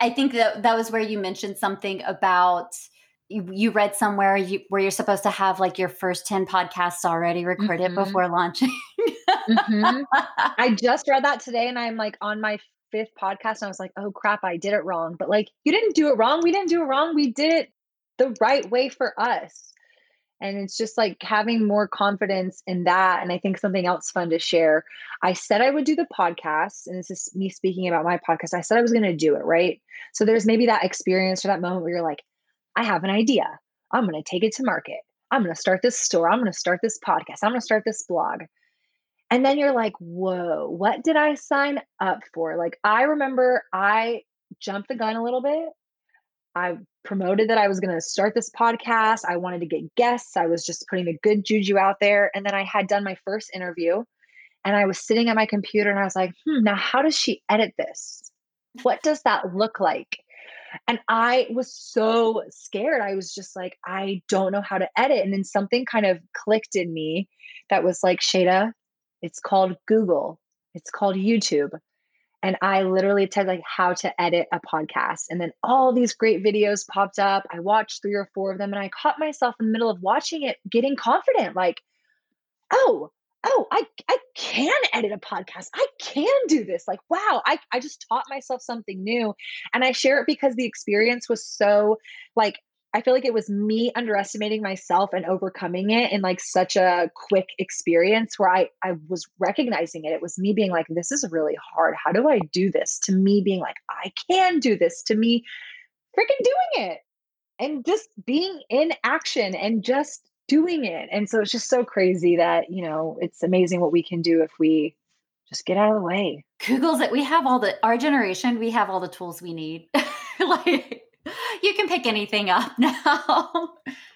I 0.00 0.10
think 0.10 0.34
that 0.34 0.62
that 0.62 0.76
was 0.76 0.90
where 0.90 1.00
you 1.00 1.18
mentioned 1.18 1.56
something 1.56 2.02
about 2.04 2.74
you, 3.30 3.48
you 3.50 3.70
read 3.70 3.96
somewhere 3.96 4.36
you, 4.36 4.60
where 4.68 4.82
you're 4.82 4.90
supposed 4.90 5.22
to 5.22 5.30
have 5.30 5.58
like 5.58 5.78
your 5.78 5.88
first 5.88 6.26
10 6.26 6.44
podcasts 6.44 7.06
already 7.06 7.46
recorded 7.46 7.92
mm-hmm. 7.92 8.04
before 8.04 8.28
launching. 8.28 8.70
mm-hmm. 9.48 10.02
I 10.58 10.76
just 10.78 11.08
read 11.08 11.24
that 11.24 11.40
today 11.40 11.68
and 11.68 11.78
I'm 11.78 11.96
like 11.96 12.18
on 12.20 12.42
my 12.42 12.58
fifth 12.92 13.14
podcast 13.20 13.62
and 13.62 13.64
I 13.64 13.68
was 13.68 13.80
like, 13.80 13.92
oh 13.96 14.12
crap, 14.12 14.44
I 14.44 14.58
did 14.58 14.74
it 14.74 14.84
wrong. 14.84 15.16
But 15.18 15.30
like, 15.30 15.48
you 15.64 15.72
didn't 15.72 15.94
do 15.94 16.08
it 16.08 16.18
wrong. 16.18 16.42
We 16.42 16.52
didn't 16.52 16.68
do 16.68 16.82
it 16.82 16.84
wrong. 16.84 17.14
We 17.14 17.32
did 17.32 17.54
it 17.54 17.72
the 18.18 18.36
right 18.42 18.70
way 18.70 18.90
for 18.90 19.18
us. 19.18 19.72
And 20.40 20.58
it's 20.58 20.76
just 20.76 20.98
like 20.98 21.16
having 21.22 21.66
more 21.66 21.88
confidence 21.88 22.62
in 22.66 22.84
that. 22.84 23.22
And 23.22 23.32
I 23.32 23.38
think 23.38 23.58
something 23.58 23.86
else 23.86 24.10
fun 24.10 24.30
to 24.30 24.38
share. 24.38 24.84
I 25.22 25.32
said 25.32 25.62
I 25.62 25.70
would 25.70 25.84
do 25.84 25.96
the 25.96 26.06
podcast, 26.16 26.86
and 26.86 26.98
this 26.98 27.10
is 27.10 27.30
me 27.34 27.48
speaking 27.48 27.88
about 27.88 28.04
my 28.04 28.18
podcast. 28.18 28.52
I 28.54 28.60
said 28.60 28.76
I 28.76 28.82
was 28.82 28.92
going 28.92 29.04
to 29.04 29.16
do 29.16 29.34
it, 29.36 29.44
right? 29.44 29.80
So 30.12 30.24
there's 30.24 30.46
maybe 30.46 30.66
that 30.66 30.84
experience 30.84 31.44
or 31.44 31.48
that 31.48 31.60
moment 31.60 31.82
where 31.82 31.92
you're 31.92 32.02
like, 32.02 32.22
I 32.76 32.84
have 32.84 33.04
an 33.04 33.10
idea. 33.10 33.46
I'm 33.92 34.06
going 34.06 34.22
to 34.22 34.30
take 34.30 34.44
it 34.44 34.52
to 34.56 34.64
market. 34.64 35.00
I'm 35.30 35.42
going 35.42 35.54
to 35.54 35.60
start 35.60 35.80
this 35.82 35.98
store. 35.98 36.30
I'm 36.30 36.38
going 36.38 36.52
to 36.52 36.58
start 36.58 36.80
this 36.82 36.98
podcast. 37.04 37.38
I'm 37.42 37.50
going 37.50 37.60
to 37.60 37.64
start 37.64 37.84
this 37.86 38.04
blog. 38.06 38.42
And 39.30 39.44
then 39.44 39.58
you're 39.58 39.72
like, 39.72 39.94
whoa, 39.98 40.68
what 40.68 41.02
did 41.02 41.16
I 41.16 41.34
sign 41.34 41.80
up 42.00 42.20
for? 42.32 42.56
Like, 42.56 42.78
I 42.84 43.02
remember 43.02 43.64
I 43.72 44.22
jumped 44.60 44.88
the 44.88 44.94
gun 44.94 45.16
a 45.16 45.24
little 45.24 45.42
bit 45.42 45.68
I 46.56 46.78
promoted 47.04 47.50
that 47.50 47.58
I 47.58 47.68
was 47.68 47.80
going 47.80 47.94
to 47.94 48.00
start 48.00 48.34
this 48.34 48.50
podcast. 48.50 49.20
I 49.28 49.36
wanted 49.36 49.60
to 49.60 49.66
get 49.66 49.94
guests. 49.94 50.38
I 50.38 50.46
was 50.46 50.64
just 50.64 50.86
putting 50.88 51.04
the 51.04 51.18
good 51.22 51.44
juju 51.44 51.76
out 51.76 51.96
there. 52.00 52.30
And 52.34 52.46
then 52.46 52.54
I 52.54 52.64
had 52.64 52.88
done 52.88 53.04
my 53.04 53.16
first 53.26 53.50
interview 53.54 54.02
and 54.64 54.74
I 54.74 54.86
was 54.86 54.98
sitting 54.98 55.28
at 55.28 55.36
my 55.36 55.44
computer 55.44 55.90
and 55.90 56.00
I 56.00 56.04
was 56.04 56.16
like, 56.16 56.32
hmm, 56.46 56.64
now 56.64 56.74
how 56.74 57.02
does 57.02 57.14
she 57.14 57.42
edit 57.50 57.74
this? 57.76 58.22
What 58.82 59.02
does 59.02 59.20
that 59.22 59.54
look 59.54 59.80
like? 59.80 60.16
And 60.88 60.98
I 61.08 61.46
was 61.50 61.74
so 61.74 62.42
scared. 62.50 63.02
I 63.02 63.14
was 63.14 63.34
just 63.34 63.54
like, 63.54 63.76
I 63.86 64.22
don't 64.28 64.50
know 64.50 64.62
how 64.62 64.78
to 64.78 64.88
edit. 64.96 65.22
And 65.22 65.34
then 65.34 65.44
something 65.44 65.84
kind 65.84 66.06
of 66.06 66.20
clicked 66.32 66.74
in 66.74 66.92
me 66.92 67.28
that 67.68 67.84
was 67.84 68.00
like, 68.02 68.20
Shada, 68.20 68.72
it's 69.20 69.40
called 69.40 69.76
Google, 69.86 70.40
it's 70.74 70.90
called 70.90 71.16
YouTube 71.16 71.70
and 72.46 72.56
I 72.62 72.82
literally 72.82 73.26
typed 73.26 73.48
like 73.48 73.62
how 73.66 73.92
to 73.94 74.20
edit 74.22 74.46
a 74.52 74.60
podcast. 74.60 75.24
And 75.30 75.40
then 75.40 75.50
all 75.64 75.92
these 75.92 76.14
great 76.14 76.44
videos 76.44 76.86
popped 76.86 77.18
up. 77.18 77.44
I 77.52 77.58
watched 77.58 78.02
three 78.02 78.14
or 78.14 78.30
four 78.34 78.52
of 78.52 78.58
them 78.58 78.72
and 78.72 78.80
I 78.80 78.88
caught 78.88 79.18
myself 79.18 79.56
in 79.58 79.66
the 79.66 79.72
middle 79.72 79.90
of 79.90 80.00
watching 80.00 80.44
it 80.44 80.56
getting 80.70 80.94
confident 80.94 81.56
like, 81.56 81.80
oh, 82.72 83.10
oh, 83.44 83.66
I, 83.72 83.82
I 84.08 84.18
can 84.36 84.70
edit 84.92 85.10
a 85.10 85.18
podcast. 85.18 85.70
I 85.74 85.86
can 86.00 86.28
do 86.46 86.64
this. 86.64 86.84
Like, 86.86 87.00
wow, 87.10 87.42
I, 87.44 87.58
I 87.72 87.80
just 87.80 88.06
taught 88.08 88.26
myself 88.30 88.62
something 88.62 89.02
new. 89.02 89.34
And 89.74 89.82
I 89.82 89.90
share 89.90 90.20
it 90.20 90.26
because 90.28 90.54
the 90.54 90.66
experience 90.66 91.28
was 91.28 91.44
so 91.44 91.98
like 92.36 92.60
I 92.96 93.02
feel 93.02 93.12
like 93.12 93.26
it 93.26 93.34
was 93.34 93.50
me 93.50 93.92
underestimating 93.94 94.62
myself 94.62 95.10
and 95.12 95.26
overcoming 95.26 95.90
it 95.90 96.12
in 96.12 96.22
like 96.22 96.40
such 96.40 96.76
a 96.76 97.10
quick 97.14 97.50
experience 97.58 98.38
where 98.38 98.48
I 98.48 98.70
I 98.82 98.92
was 99.06 99.28
recognizing 99.38 100.06
it. 100.06 100.12
It 100.12 100.22
was 100.22 100.38
me 100.38 100.54
being 100.54 100.70
like, 100.70 100.86
this 100.88 101.12
is 101.12 101.22
really 101.30 101.58
hard. 101.74 101.94
How 102.02 102.10
do 102.10 102.26
I 102.30 102.38
do 102.38 102.70
this? 102.70 102.98
To 103.00 103.12
me 103.12 103.42
being 103.44 103.60
like, 103.60 103.76
I 103.90 104.10
can 104.30 104.60
do 104.60 104.78
this. 104.78 105.02
To 105.08 105.14
me 105.14 105.44
freaking 106.18 106.42
doing 106.42 106.88
it. 106.88 107.00
And 107.58 107.84
just 107.84 108.08
being 108.24 108.62
in 108.70 108.94
action 109.04 109.54
and 109.54 109.84
just 109.84 110.22
doing 110.48 110.86
it. 110.86 111.10
And 111.12 111.28
so 111.28 111.40
it's 111.40 111.52
just 111.52 111.68
so 111.68 111.84
crazy 111.84 112.36
that, 112.36 112.70
you 112.70 112.82
know, 112.82 113.18
it's 113.20 113.42
amazing 113.42 113.82
what 113.82 113.92
we 113.92 114.02
can 114.02 114.22
do 114.22 114.42
if 114.42 114.52
we 114.58 114.96
just 115.50 115.66
get 115.66 115.76
out 115.76 115.90
of 115.90 115.96
the 115.96 116.06
way. 116.06 116.46
Google's 116.66 117.00
it. 117.00 117.12
We 117.12 117.24
have 117.24 117.46
all 117.46 117.58
the, 117.58 117.74
our 117.82 117.98
generation, 117.98 118.58
we 118.58 118.70
have 118.70 118.88
all 118.88 119.00
the 119.00 119.08
tools 119.08 119.42
we 119.42 119.52
need. 119.52 119.88
like, 120.40 121.05
you 121.62 121.74
can 121.74 121.88
pick 121.88 122.06
anything 122.06 122.50
up 122.50 122.72
now. 122.78 123.70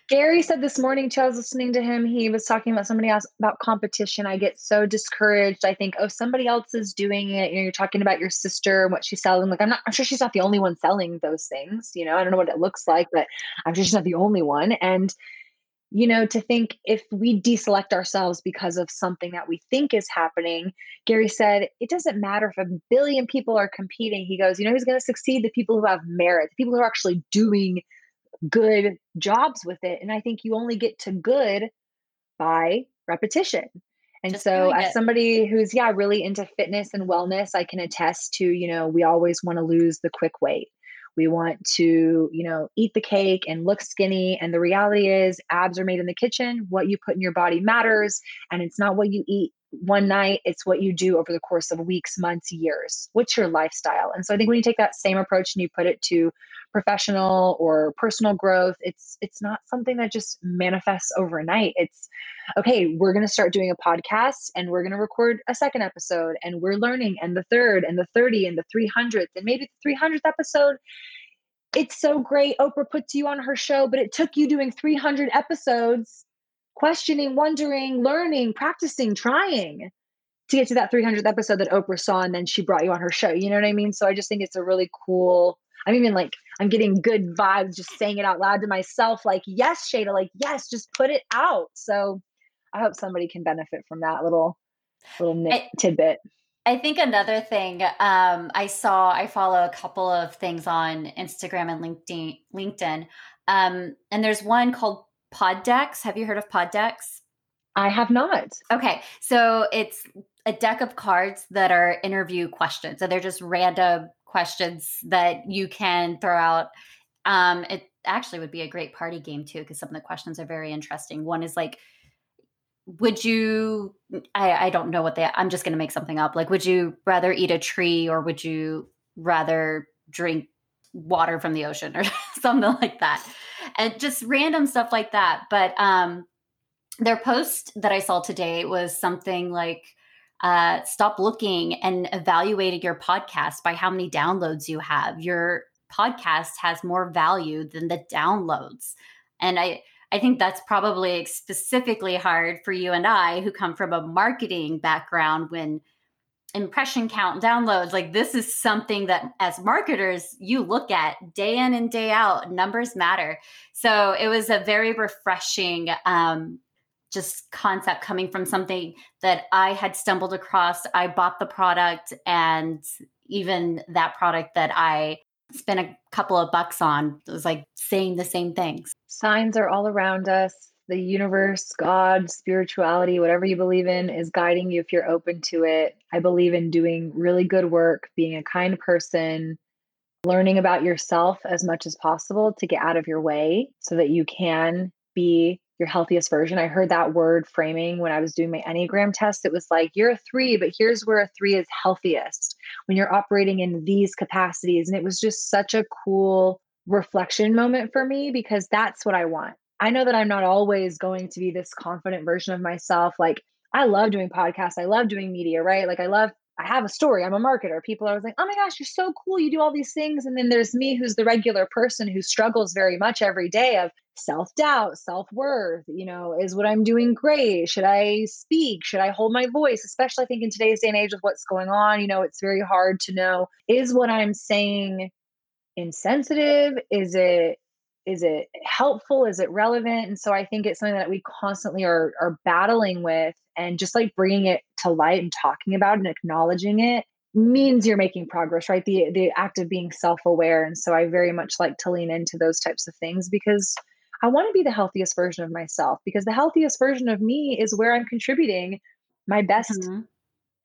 Gary 0.08 0.42
said 0.42 0.60
this 0.60 0.76
morning 0.76 1.08
too, 1.08 1.20
I 1.20 1.26
was 1.26 1.36
listening 1.36 1.72
to 1.74 1.82
him. 1.82 2.04
He 2.04 2.30
was 2.30 2.44
talking 2.44 2.72
about 2.72 2.88
somebody 2.88 3.08
else 3.08 3.24
about 3.38 3.60
competition. 3.60 4.26
I 4.26 4.38
get 4.38 4.58
so 4.58 4.84
discouraged. 4.84 5.64
I 5.64 5.74
think, 5.74 5.94
oh, 6.00 6.08
somebody 6.08 6.48
else 6.48 6.74
is 6.74 6.92
doing 6.92 7.30
it. 7.30 7.52
You 7.52 7.58
know, 7.58 7.62
you're 7.62 7.72
talking 7.72 8.02
about 8.02 8.18
your 8.18 8.28
sister 8.28 8.82
and 8.84 8.92
what 8.92 9.04
she's 9.04 9.22
selling. 9.22 9.48
Like, 9.50 9.60
I'm 9.60 9.68
not, 9.68 9.78
I'm 9.86 9.92
sure 9.92 10.04
she's 10.04 10.20
not 10.20 10.32
the 10.32 10.40
only 10.40 10.58
one 10.58 10.76
selling 10.76 11.20
those 11.22 11.46
things. 11.46 11.92
You 11.94 12.06
know, 12.06 12.16
I 12.16 12.24
don't 12.24 12.32
know 12.32 12.38
what 12.38 12.48
it 12.48 12.58
looks 12.58 12.88
like, 12.88 13.06
but 13.12 13.28
I'm 13.64 13.72
sure 13.72 13.84
she's 13.84 13.94
not 13.94 14.02
the 14.02 14.14
only 14.14 14.42
one. 14.42 14.72
And, 14.72 15.14
you 15.92 16.06
know, 16.06 16.24
to 16.26 16.40
think 16.40 16.78
if 16.84 17.02
we 17.10 17.40
deselect 17.40 17.92
ourselves 17.92 18.40
because 18.40 18.76
of 18.76 18.90
something 18.90 19.32
that 19.32 19.48
we 19.48 19.60
think 19.70 19.92
is 19.92 20.08
happening, 20.08 20.72
Gary 21.04 21.28
said, 21.28 21.68
it 21.80 21.90
doesn't 21.90 22.20
matter 22.20 22.52
if 22.56 22.64
a 22.64 22.70
billion 22.90 23.26
people 23.26 23.56
are 23.56 23.68
competing. 23.68 24.24
He 24.24 24.38
goes, 24.38 24.58
you 24.58 24.64
know, 24.64 24.70
who's 24.70 24.84
going 24.84 24.98
to 24.98 25.04
succeed? 25.04 25.42
The 25.42 25.50
people 25.50 25.80
who 25.80 25.86
have 25.86 26.00
merit, 26.06 26.50
the 26.50 26.62
people 26.62 26.74
who 26.74 26.80
are 26.80 26.86
actually 26.86 27.24
doing 27.32 27.82
good 28.48 28.96
jobs 29.18 29.62
with 29.64 29.82
it. 29.82 29.98
And 30.00 30.12
I 30.12 30.20
think 30.20 30.44
you 30.44 30.54
only 30.54 30.76
get 30.76 30.98
to 31.00 31.12
good 31.12 31.70
by 32.38 32.86
repetition. 33.08 33.68
And 34.22 34.34
Just 34.34 34.44
so, 34.44 34.70
as 34.70 34.88
it. 34.90 34.92
somebody 34.92 35.46
who's, 35.46 35.74
yeah, 35.74 35.90
really 35.94 36.22
into 36.22 36.46
fitness 36.56 36.90
and 36.92 37.08
wellness, 37.08 37.50
I 37.54 37.64
can 37.64 37.80
attest 37.80 38.34
to, 38.34 38.44
you 38.44 38.68
know, 38.68 38.86
we 38.86 39.02
always 39.02 39.42
want 39.42 39.58
to 39.58 39.64
lose 39.64 40.00
the 40.00 40.10
quick 40.10 40.40
weight. 40.40 40.68
We 41.20 41.28
want 41.28 41.62
to, 41.76 42.30
you 42.32 42.48
know, 42.48 42.68
eat 42.76 42.94
the 42.94 43.00
cake 43.02 43.44
and 43.46 43.66
look 43.66 43.82
skinny. 43.82 44.38
And 44.40 44.54
the 44.54 44.60
reality 44.60 45.06
is, 45.08 45.38
abs 45.50 45.78
are 45.78 45.84
made 45.84 46.00
in 46.00 46.06
the 46.06 46.14
kitchen. 46.14 46.66
What 46.70 46.88
you 46.88 46.96
put 47.04 47.14
in 47.14 47.20
your 47.20 47.32
body 47.32 47.60
matters. 47.60 48.22
And 48.50 48.62
it's 48.62 48.78
not 48.78 48.96
what 48.96 49.12
you 49.12 49.22
eat 49.28 49.52
one 49.70 50.08
night, 50.08 50.40
it's 50.44 50.64
what 50.64 50.82
you 50.82 50.92
do 50.92 51.18
over 51.18 51.30
the 51.32 51.40
course 51.40 51.70
of 51.70 51.78
weeks, 51.78 52.18
months, 52.18 52.50
years. 52.50 53.08
What's 53.12 53.36
your 53.36 53.48
lifestyle? 53.48 54.10
And 54.14 54.24
so 54.24 54.34
I 54.34 54.38
think 54.38 54.48
when 54.48 54.56
you 54.56 54.62
take 54.62 54.78
that 54.78 54.96
same 54.96 55.18
approach 55.18 55.54
and 55.54 55.62
you 55.62 55.68
put 55.68 55.86
it 55.86 56.00
to 56.06 56.32
professional 56.72 57.56
or 57.58 57.92
personal 57.96 58.34
growth 58.34 58.76
it's 58.80 59.16
it's 59.20 59.42
not 59.42 59.60
something 59.66 59.96
that 59.96 60.12
just 60.12 60.38
manifests 60.42 61.12
overnight. 61.16 61.72
It's 61.76 62.08
okay 62.56 62.96
we're 62.96 63.12
going 63.12 63.26
to 63.26 63.32
start 63.32 63.52
doing 63.52 63.70
a 63.70 63.88
podcast 63.88 64.50
and 64.56 64.70
we're 64.70 64.82
going 64.82 64.92
to 64.92 64.98
record 64.98 65.38
a 65.48 65.54
second 65.54 65.82
episode 65.82 66.36
and 66.42 66.60
we're 66.60 66.74
learning 66.74 67.16
and 67.20 67.36
the 67.36 67.44
third 67.50 67.84
and 67.84 67.98
the 67.98 68.06
30 68.14 68.46
and 68.46 68.58
the 68.58 68.64
300th 68.74 69.26
and 69.36 69.44
maybe 69.44 69.70
the 69.84 69.90
300th 69.90 70.20
episode. 70.24 70.76
It's 71.76 72.00
so 72.00 72.18
great 72.18 72.56
oprah 72.58 72.90
puts 72.90 73.14
you 73.14 73.26
on 73.28 73.38
her 73.40 73.56
show 73.56 73.88
but 73.88 74.00
it 74.00 74.12
took 74.12 74.36
you 74.36 74.48
doing 74.48 74.72
300 74.72 75.30
episodes 75.32 76.24
questioning 76.74 77.36
wondering 77.36 78.02
learning 78.02 78.54
practicing 78.54 79.14
trying 79.14 79.90
to 80.48 80.56
get 80.56 80.68
to 80.68 80.74
that 80.74 80.90
300th 80.92 81.26
episode 81.26 81.60
that 81.60 81.70
oprah 81.70 82.00
saw 82.00 82.22
and 82.22 82.34
then 82.34 82.46
she 82.46 82.62
brought 82.62 82.84
you 82.84 82.92
on 82.92 83.00
her 83.00 83.10
show. 83.12 83.30
You 83.30 83.50
know 83.50 83.56
what 83.56 83.64
i 83.64 83.72
mean? 83.72 83.92
So 83.92 84.06
i 84.06 84.14
just 84.14 84.28
think 84.28 84.42
it's 84.42 84.56
a 84.56 84.64
really 84.64 84.90
cool 85.06 85.58
I'm 85.86 85.94
even 85.94 86.14
like, 86.14 86.32
I'm 86.60 86.68
getting 86.68 87.00
good 87.00 87.34
vibes 87.36 87.74
just 87.74 87.98
saying 87.98 88.18
it 88.18 88.24
out 88.26 88.38
loud 88.38 88.60
to 88.60 88.66
myself, 88.66 89.24
like, 89.24 89.42
yes, 89.46 89.90
Shada, 89.92 90.12
like, 90.12 90.30
yes, 90.34 90.68
just 90.68 90.92
put 90.92 91.08
it 91.08 91.22
out. 91.32 91.68
So 91.72 92.20
I 92.74 92.80
hope 92.80 92.94
somebody 92.94 93.28
can 93.28 93.42
benefit 93.42 93.84
from 93.88 94.00
that 94.00 94.22
little 94.22 94.58
little 95.18 95.34
nit- 95.34 95.54
I, 95.54 95.70
tidbit. 95.78 96.18
I 96.66 96.76
think 96.76 96.98
another 96.98 97.40
thing 97.40 97.82
um, 97.98 98.50
I 98.54 98.66
saw, 98.66 99.10
I 99.10 99.26
follow 99.26 99.64
a 99.64 99.70
couple 99.70 100.08
of 100.08 100.36
things 100.36 100.66
on 100.66 101.06
Instagram 101.16 101.72
and 101.72 101.82
LinkedIn. 101.82 102.38
LinkedIn, 102.54 103.06
um, 103.48 103.96
and 104.10 104.22
there's 104.22 104.42
one 104.42 104.72
called 104.72 105.04
Poddecks. 105.34 106.02
Have 106.02 106.18
you 106.18 106.26
heard 106.26 106.38
of 106.38 106.50
Poddecks? 106.50 107.22
I 107.74 107.88
have 107.88 108.10
not. 108.10 108.50
Okay, 108.70 109.00
so 109.20 109.66
it's 109.72 110.02
a 110.44 110.52
deck 110.52 110.82
of 110.82 110.96
cards 110.96 111.46
that 111.50 111.70
are 111.70 111.96
interview 112.04 112.48
questions, 112.48 113.00
and 113.00 113.10
they're 113.10 113.20
just 113.20 113.40
random 113.40 114.10
questions 114.30 114.98
that 115.06 115.50
you 115.50 115.68
can 115.68 116.18
throw 116.20 116.36
out. 116.36 116.68
Um, 117.24 117.64
it 117.64 117.90
actually 118.06 118.38
would 118.38 118.52
be 118.52 118.62
a 118.62 118.68
great 118.68 118.94
party 118.94 119.18
game 119.18 119.44
too, 119.44 119.58
because 119.58 119.78
some 119.78 119.88
of 119.88 119.94
the 119.94 120.00
questions 120.00 120.38
are 120.38 120.46
very 120.46 120.72
interesting. 120.72 121.24
One 121.24 121.42
is 121.42 121.56
like, 121.56 121.78
would 122.98 123.24
you 123.24 123.94
I, 124.34 124.66
I 124.66 124.70
don't 124.70 124.90
know 124.90 125.02
what 125.02 125.14
they 125.14 125.28
i'm 125.34 125.50
just 125.50 125.64
going 125.64 125.74
to 125.74 125.78
make 125.78 125.92
something 125.92 126.18
up 126.18 126.34
like 126.34 126.50
would 126.50 126.64
you 126.64 126.96
rather 127.06 127.30
eat 127.30 127.50
a 127.50 127.58
tree 127.58 128.08
or 128.08 128.20
would 128.20 128.42
you 128.42 128.88
rather 129.14 129.86
drink 130.08 130.48
water 130.92 131.38
from 131.38 131.52
the 131.52 131.66
ocean 131.66 131.96
or 131.96 132.02
something 132.40 132.74
like 132.80 132.98
that 132.98 133.24
and 133.76 134.00
just 134.00 134.22
random 134.24 134.66
stuff 134.66 134.90
like 134.90 135.12
that 135.12 135.44
but 135.50 135.72
um 135.78 136.24
their 136.98 137.18
post 137.18 137.70
that 137.76 137.92
i 137.92 138.00
saw 138.00 138.20
today 138.20 138.64
was 138.64 138.98
something 138.98 139.52
like 139.52 139.84
uh, 140.42 140.82
stop 140.84 141.18
looking 141.18 141.74
and 141.82 142.08
evaluating 142.12 142.80
your 142.82 142.94
podcast 142.94 143.62
by 143.62 143.74
how 143.74 143.90
many 143.90 144.08
downloads 144.08 144.68
you 144.68 144.78
have. 144.78 145.20
Your 145.20 145.64
podcast 145.92 146.52
has 146.60 146.82
more 146.84 147.10
value 147.10 147.68
than 147.68 147.88
the 147.88 148.04
downloads. 148.12 148.94
And 149.40 149.58
I, 149.58 149.82
I 150.12 150.18
think 150.18 150.38
that's 150.38 150.60
probably 150.66 151.24
specifically 151.24 152.16
hard 152.16 152.60
for 152.64 152.72
you 152.72 152.92
and 152.92 153.06
I 153.06 153.40
who 153.40 153.52
come 153.52 153.74
from 153.74 153.92
a 153.92 154.06
marketing 154.06 154.78
background 154.78 155.50
when 155.50 155.80
impression 156.52 157.08
count 157.08 157.40
downloads 157.40 157.92
like 157.92 158.12
this 158.12 158.34
is 158.34 158.52
something 158.52 159.06
that 159.06 159.32
as 159.38 159.60
marketers 159.60 160.34
you 160.40 160.62
look 160.62 160.90
at 160.90 161.16
day 161.32 161.56
in 161.56 161.74
and 161.74 161.92
day 161.92 162.10
out 162.10 162.50
numbers 162.50 162.96
matter 162.96 163.38
so 163.72 164.16
it 164.18 164.26
was 164.26 164.50
a 164.50 164.58
very 164.58 164.92
refreshing 164.92 165.88
um, 166.06 166.58
just 167.12 167.50
concept 167.50 168.02
coming 168.02 168.30
from 168.30 168.46
something 168.46 168.94
that 169.22 169.44
I 169.52 169.72
had 169.72 169.96
stumbled 169.96 170.32
across. 170.32 170.86
I 170.94 171.08
bought 171.08 171.38
the 171.38 171.46
product, 171.46 172.12
and 172.26 172.84
even 173.28 173.82
that 173.88 174.16
product 174.16 174.54
that 174.54 174.70
I 174.74 175.18
spent 175.52 175.80
a 175.80 175.96
couple 176.12 176.36
of 176.36 176.52
bucks 176.52 176.80
on 176.80 177.20
was 177.26 177.44
like 177.44 177.64
saying 177.74 178.16
the 178.16 178.24
same 178.24 178.54
things. 178.54 178.92
Signs 179.08 179.56
are 179.56 179.68
all 179.68 179.88
around 179.88 180.28
us. 180.28 180.54
The 180.88 181.00
universe, 181.00 181.72
God, 181.78 182.30
spirituality, 182.30 183.20
whatever 183.20 183.44
you 183.44 183.56
believe 183.56 183.86
in, 183.86 184.10
is 184.10 184.30
guiding 184.30 184.70
you 184.70 184.80
if 184.80 184.92
you're 184.92 185.08
open 185.08 185.40
to 185.42 185.62
it. 185.64 185.96
I 186.12 186.18
believe 186.18 186.52
in 186.52 186.70
doing 186.70 187.12
really 187.14 187.44
good 187.44 187.70
work, 187.70 188.08
being 188.16 188.36
a 188.36 188.42
kind 188.42 188.78
person, 188.78 189.56
learning 190.24 190.58
about 190.58 190.82
yourself 190.82 191.38
as 191.44 191.64
much 191.64 191.86
as 191.86 191.96
possible 191.96 192.52
to 192.58 192.66
get 192.66 192.82
out 192.82 192.96
of 192.96 193.06
your 193.06 193.20
way 193.20 193.70
so 193.78 193.96
that 193.96 194.10
you 194.10 194.24
can 194.24 194.90
be 195.14 195.60
your 195.80 195.88
healthiest 195.88 196.30
version. 196.30 196.58
I 196.58 196.68
heard 196.68 196.90
that 196.90 197.14
word 197.14 197.48
framing 197.48 197.98
when 197.98 198.12
I 198.12 198.20
was 198.20 198.34
doing 198.34 198.50
my 198.50 198.62
Enneagram 198.66 199.12
test. 199.12 199.44
It 199.44 199.52
was 199.52 199.66
like, 199.70 199.90
you're 199.94 200.10
a 200.10 200.18
three, 200.30 200.56
but 200.56 200.74
here's 200.78 201.06
where 201.06 201.18
a 201.18 201.30
three 201.36 201.56
is 201.56 201.66
healthiest 201.82 202.54
when 202.86 202.96
you're 202.96 203.12
operating 203.12 203.60
in 203.60 203.84
these 203.84 204.14
capacities. 204.14 204.88
And 204.88 204.96
it 204.96 205.02
was 205.02 205.18
just 205.18 205.50
such 205.50 205.74
a 205.74 205.86
cool 206.04 206.60
reflection 206.86 207.54
moment 207.54 207.92
for 207.92 208.04
me 208.04 208.30
because 208.30 208.68
that's 208.70 209.04
what 209.04 209.14
I 209.14 209.24
want. 209.24 209.54
I 209.80 209.90
know 209.90 210.04
that 210.04 210.14
I'm 210.14 210.28
not 210.28 210.44
always 210.44 210.98
going 210.98 211.28
to 211.28 211.40
be 211.40 211.50
this 211.50 211.72
confident 211.72 212.24
version 212.26 212.52
of 212.52 212.60
myself. 212.60 213.14
Like, 213.18 213.42
I 213.72 213.86
love 213.86 214.10
doing 214.10 214.28
podcasts, 214.28 214.78
I 214.78 214.84
love 214.84 215.08
doing 215.08 215.32
media, 215.32 215.62
right? 215.62 215.88
Like, 215.88 216.00
I 216.00 216.06
love 216.06 216.30
I 216.60 216.66
have 216.66 216.84
a 216.84 216.88
story. 216.88 217.24
I'm 217.24 217.32
a 217.32 217.40
marketer. 217.40 217.82
People 217.82 218.06
are 218.06 218.20
like, 218.20 218.34
oh 218.36 218.46
my 218.46 218.54
gosh, 218.54 218.78
you're 218.78 218.86
so 218.86 219.12
cool. 219.24 219.40
You 219.40 219.50
do 219.50 219.60
all 219.60 219.72
these 219.72 219.94
things. 219.94 220.26
And 220.26 220.36
then 220.36 220.50
there's 220.50 220.74
me, 220.74 220.94
who's 220.94 221.14
the 221.14 221.24
regular 221.24 221.66
person 221.70 222.06
who 222.06 222.20
struggles 222.20 222.74
very 222.74 222.98
much 222.98 223.22
every 223.22 223.48
day 223.48 223.78
of 223.78 223.90
self 224.16 224.54
doubt, 224.56 224.98
self 224.98 225.26
worth. 225.32 225.84
You 225.88 226.04
know, 226.04 226.36
is 226.38 226.54
what 226.54 226.66
I'm 226.66 226.84
doing 226.84 227.14
great? 227.14 227.70
Should 227.70 227.84
I 227.84 228.26
speak? 228.26 228.84
Should 228.84 229.00
I 229.00 229.10
hold 229.10 229.32
my 229.32 229.46
voice? 229.50 229.84
Especially, 229.84 230.24
I 230.24 230.26
think, 230.26 230.42
in 230.42 230.50
today's 230.50 230.80
day 230.80 230.88
and 230.88 230.96
age 230.96 231.12
with 231.12 231.22
what's 231.22 231.44
going 231.44 231.70
on, 231.70 232.02
you 232.02 232.06
know, 232.06 232.22
it's 232.22 232.40
very 232.40 232.60
hard 232.60 233.00
to 233.00 233.14
know 233.14 233.46
is 233.66 233.94
what 233.94 234.10
I'm 234.10 234.34
saying 234.34 235.10
insensitive? 235.76 236.74
Is 236.90 237.14
it 237.14 237.58
is 238.06 238.22
it 238.22 238.48
helpful 238.64 239.26
is 239.26 239.38
it 239.38 239.50
relevant 239.50 240.08
and 240.08 240.18
so 240.18 240.32
i 240.32 240.44
think 240.44 240.64
it's 240.64 240.80
something 240.80 240.96
that 240.96 241.10
we 241.10 241.22
constantly 241.40 241.84
are 241.84 242.14
are 242.20 242.38
battling 242.46 243.02
with 243.02 243.34
and 243.58 243.78
just 243.78 243.94
like 243.94 244.14
bringing 244.16 244.46
it 244.46 244.62
to 244.82 244.90
light 244.90 245.22
and 245.22 245.32
talking 245.40 245.74
about 245.74 245.98
and 245.98 246.06
acknowledging 246.06 246.80
it 246.80 247.04
means 247.34 247.86
you're 247.86 247.96
making 247.96 248.26
progress 248.26 248.68
right? 248.68 248.84
The 248.84 249.10
the 249.12 249.30
act 249.36 249.58
of 249.58 249.68
being 249.68 249.92
self-aware. 249.92 250.64
And 250.64 250.76
so 250.76 250.94
i 250.94 251.06
very 251.06 251.32
much 251.32 251.54
like 251.60 251.76
to 251.78 251.90
lean 251.90 252.10
into 252.10 252.36
those 252.38 252.60
types 252.60 252.88
of 252.88 252.94
things 252.96 253.28
because 253.28 253.74
i 254.22 254.26
want 254.26 254.48
to 254.48 254.52
be 254.52 254.62
the 254.62 254.70
healthiest 254.70 255.14
version 255.16 255.44
of 255.44 255.52
myself 255.52 255.98
because 256.04 256.24
the 256.24 256.32
healthiest 256.32 256.78
version 256.78 257.08
of 257.08 257.20
me 257.20 257.58
is 257.60 257.76
where 257.76 257.94
i'm 257.94 258.04
contributing 258.06 258.80
my 259.26 259.42
best 259.42 259.70
mm-hmm. 259.70 260.00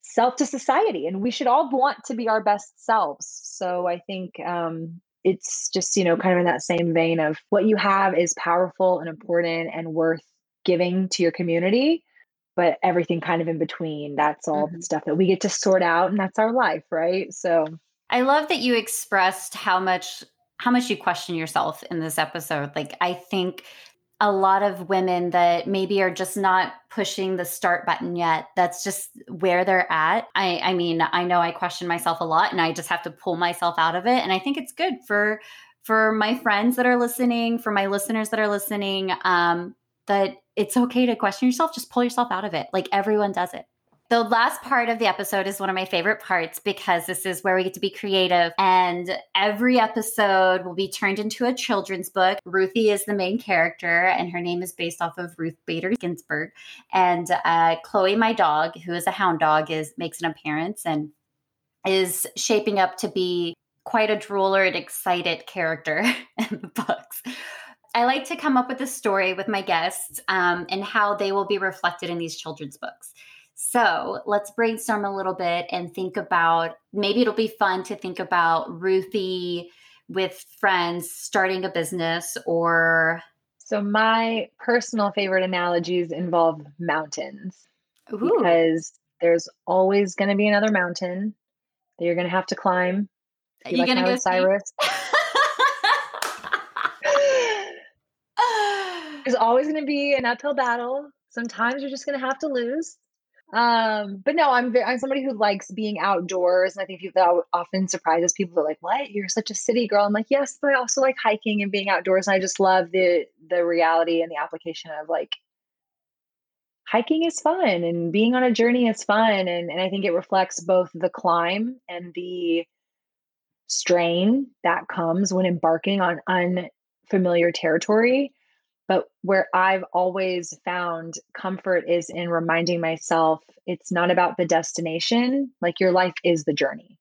self 0.02 0.36
to 0.36 0.46
society 0.46 1.06
and 1.06 1.20
we 1.20 1.30
should 1.30 1.46
all 1.46 1.70
want 1.70 1.98
to 2.04 2.14
be 2.14 2.28
our 2.28 2.42
best 2.42 2.84
selves. 2.84 3.40
So 3.44 3.86
i 3.86 4.00
think 4.06 4.34
um 4.44 5.00
it's 5.24 5.68
just 5.70 5.96
you 5.96 6.04
know 6.04 6.16
kind 6.16 6.34
of 6.34 6.38
in 6.38 6.46
that 6.46 6.62
same 6.62 6.94
vein 6.94 7.18
of 7.20 7.36
what 7.50 7.66
you 7.66 7.76
have 7.76 8.16
is 8.16 8.34
powerful 8.38 9.00
and 9.00 9.08
important 9.08 9.70
and 9.74 9.92
worth 9.92 10.22
giving 10.64 11.08
to 11.08 11.22
your 11.22 11.32
community 11.32 12.04
but 12.56 12.78
everything 12.82 13.20
kind 13.20 13.40
of 13.40 13.48
in 13.48 13.58
between 13.58 14.16
that's 14.16 14.48
all 14.48 14.66
mm-hmm. 14.66 14.76
the 14.76 14.82
stuff 14.82 15.04
that 15.04 15.16
we 15.16 15.26
get 15.26 15.40
to 15.40 15.48
sort 15.48 15.82
out 15.82 16.10
and 16.10 16.18
that's 16.18 16.38
our 16.38 16.52
life 16.52 16.84
right 16.90 17.32
so 17.32 17.66
i 18.10 18.22
love 18.22 18.48
that 18.48 18.58
you 18.58 18.74
expressed 18.74 19.54
how 19.54 19.78
much 19.78 20.24
how 20.58 20.70
much 20.70 20.90
you 20.90 20.96
question 20.96 21.34
yourself 21.34 21.82
in 21.90 22.00
this 22.00 22.18
episode 22.18 22.70
like 22.74 22.96
i 23.00 23.12
think 23.12 23.62
a 24.20 24.32
lot 24.32 24.62
of 24.62 24.88
women 24.88 25.30
that 25.30 25.66
maybe 25.66 26.00
are 26.00 26.10
just 26.10 26.36
not 26.36 26.72
pushing 26.90 27.36
the 27.36 27.44
start 27.44 27.84
button 27.84 28.16
yet. 28.16 28.46
That's 28.56 28.82
just 28.82 29.10
where 29.28 29.64
they're 29.64 29.90
at. 29.92 30.26
I, 30.34 30.58
I 30.62 30.72
mean, 30.72 31.02
I 31.02 31.24
know 31.24 31.40
I 31.40 31.50
question 31.50 31.86
myself 31.86 32.20
a 32.20 32.24
lot 32.24 32.50
and 32.50 32.60
I 32.60 32.72
just 32.72 32.88
have 32.88 33.02
to 33.02 33.10
pull 33.10 33.36
myself 33.36 33.74
out 33.76 33.94
of 33.94 34.06
it. 34.06 34.22
And 34.22 34.32
I 34.32 34.38
think 34.38 34.56
it's 34.56 34.72
good 34.72 34.94
for 35.06 35.40
for 35.82 36.12
my 36.12 36.36
friends 36.38 36.76
that 36.76 36.86
are 36.86 36.96
listening, 36.96 37.58
for 37.58 37.70
my 37.70 37.86
listeners 37.86 38.30
that 38.30 38.40
are 38.40 38.48
listening, 38.48 39.12
um, 39.22 39.76
that 40.08 40.36
it's 40.56 40.76
okay 40.76 41.06
to 41.06 41.16
question 41.16 41.48
yourself. 41.48 41.74
Just 41.74 41.90
pull 41.90 42.02
yourself 42.02 42.32
out 42.32 42.44
of 42.44 42.54
it. 42.54 42.66
Like 42.72 42.88
everyone 42.92 43.32
does 43.32 43.54
it. 43.54 43.66
The 44.08 44.22
last 44.22 44.62
part 44.62 44.88
of 44.88 45.00
the 45.00 45.08
episode 45.08 45.48
is 45.48 45.58
one 45.58 45.68
of 45.68 45.74
my 45.74 45.84
favorite 45.84 46.22
parts 46.22 46.60
because 46.60 47.06
this 47.06 47.26
is 47.26 47.42
where 47.42 47.56
we 47.56 47.64
get 47.64 47.74
to 47.74 47.80
be 47.80 47.90
creative. 47.90 48.52
And 48.56 49.10
every 49.34 49.80
episode 49.80 50.64
will 50.64 50.76
be 50.76 50.88
turned 50.88 51.18
into 51.18 51.44
a 51.44 51.52
children's 51.52 52.08
book. 52.08 52.38
Ruthie 52.44 52.90
is 52.90 53.04
the 53.04 53.14
main 53.14 53.36
character, 53.36 54.04
and 54.04 54.30
her 54.30 54.40
name 54.40 54.62
is 54.62 54.72
based 54.72 55.02
off 55.02 55.18
of 55.18 55.34
Ruth 55.36 55.56
Bader 55.66 55.90
Ginsburg. 55.90 56.50
And 56.92 57.28
uh, 57.44 57.76
Chloe, 57.82 58.14
my 58.14 58.32
dog, 58.32 58.78
who 58.78 58.94
is 58.94 59.08
a 59.08 59.10
hound 59.10 59.40
dog, 59.40 59.72
is 59.72 59.92
makes 59.98 60.20
an 60.20 60.30
appearance 60.30 60.86
and 60.86 61.10
is 61.84 62.28
shaping 62.36 62.78
up 62.78 62.98
to 62.98 63.08
be 63.08 63.54
quite 63.82 64.10
a 64.10 64.16
drooler 64.16 64.66
and 64.66 64.76
excited 64.76 65.46
character 65.48 66.04
in 66.38 66.60
the 66.60 66.68
books. 66.68 67.22
I 67.96 68.04
like 68.04 68.26
to 68.26 68.36
come 68.36 68.58
up 68.58 68.68
with 68.68 68.82
a 68.82 68.86
story 68.86 69.32
with 69.32 69.48
my 69.48 69.62
guests 69.62 70.20
um, 70.28 70.66
and 70.68 70.84
how 70.84 71.14
they 71.14 71.32
will 71.32 71.46
be 71.46 71.56
reflected 71.56 72.10
in 72.10 72.18
these 72.18 72.36
children's 72.36 72.76
books. 72.76 73.14
So 73.54 74.20
let's 74.26 74.50
brainstorm 74.50 75.06
a 75.06 75.16
little 75.16 75.32
bit 75.32 75.64
and 75.70 75.94
think 75.94 76.18
about 76.18 76.76
maybe 76.92 77.22
it'll 77.22 77.32
be 77.32 77.54
fun 77.58 77.84
to 77.84 77.96
think 77.96 78.18
about 78.18 78.82
Ruthie 78.82 79.70
with 80.10 80.44
friends 80.60 81.10
starting 81.10 81.64
a 81.64 81.70
business 81.70 82.36
or. 82.44 83.22
So, 83.56 83.80
my 83.80 84.50
personal 84.60 85.10
favorite 85.12 85.42
analogies 85.42 86.12
involve 86.12 86.60
mountains 86.78 87.66
Ooh. 88.12 88.18
because 88.18 88.92
there's 89.22 89.48
always 89.66 90.14
going 90.14 90.28
to 90.28 90.36
be 90.36 90.46
another 90.46 90.70
mountain 90.70 91.34
that 91.98 92.04
you're 92.04 92.14
going 92.14 92.26
to 92.26 92.30
have 92.30 92.46
to 92.48 92.54
climb. 92.54 93.08
Are 93.64 93.70
you 93.70 93.78
like 93.78 93.86
going 93.86 94.04
to 94.04 94.04
go 94.04 94.16
Cyrus? 94.16 94.70
There's 99.26 99.36
always 99.36 99.66
going 99.66 99.80
to 99.80 99.86
be 99.86 100.14
an 100.14 100.24
uphill 100.24 100.54
battle. 100.54 101.10
Sometimes 101.30 101.82
you're 101.82 101.90
just 101.90 102.06
going 102.06 102.18
to 102.18 102.24
have 102.24 102.38
to 102.38 102.46
lose. 102.46 102.96
Um, 103.52 104.22
but 104.24 104.36
no, 104.36 104.50
I'm 104.50 104.74
I'm 104.84 104.98
somebody 104.98 105.24
who 105.24 105.32
likes 105.32 105.70
being 105.70 105.98
outdoors, 105.98 106.76
and 106.76 106.82
I 106.82 106.86
think 106.86 107.00
that 107.14 107.42
often 107.52 107.88
surprises 107.88 108.32
people. 108.32 108.54
They're 108.54 108.64
like, 108.64 108.78
"What? 108.80 109.10
You're 109.10 109.28
such 109.28 109.50
a 109.50 109.54
city 109.54 109.86
girl." 109.86 110.04
I'm 110.04 110.12
like, 110.12 110.26
"Yes, 110.30 110.58
but 110.60 110.72
I 110.72 110.74
also 110.74 111.00
like 111.00 111.16
hiking 111.22 111.62
and 111.62 111.70
being 111.70 111.88
outdoors." 111.88 112.26
And 112.26 112.34
I 112.34 112.40
just 112.40 112.58
love 112.58 112.90
the 112.90 113.26
the 113.48 113.64
reality 113.64 114.22
and 114.22 114.30
the 114.30 114.40
application 114.42 114.90
of 115.00 115.08
like 115.08 115.30
hiking 116.88 117.24
is 117.24 117.40
fun 117.40 117.68
and 117.84 118.12
being 118.12 118.34
on 118.34 118.42
a 118.42 118.50
journey 118.50 118.88
is 118.88 119.04
fun, 119.04 119.46
and 119.46 119.70
and 119.70 119.80
I 119.80 119.90
think 119.90 120.04
it 120.04 120.12
reflects 120.12 120.60
both 120.60 120.90
the 120.92 121.10
climb 121.10 121.80
and 121.88 122.12
the 122.14 122.64
strain 123.68 124.48
that 124.64 124.88
comes 124.88 125.32
when 125.32 125.46
embarking 125.46 126.00
on 126.00 126.20
unfamiliar 126.28 127.52
territory 127.52 128.32
but 128.88 129.04
where 129.22 129.48
I've 129.54 129.84
always 129.92 130.54
found 130.64 131.14
comfort 131.34 131.84
is 131.88 132.08
in 132.08 132.28
reminding 132.28 132.80
myself 132.80 133.42
it's 133.66 133.90
not 133.90 134.10
about 134.10 134.36
the 134.36 134.46
destination. 134.46 135.50
Like 135.60 135.80
your 135.80 135.92
life 135.92 136.14
is 136.22 136.44
the 136.44 136.54
journey. 136.54 136.98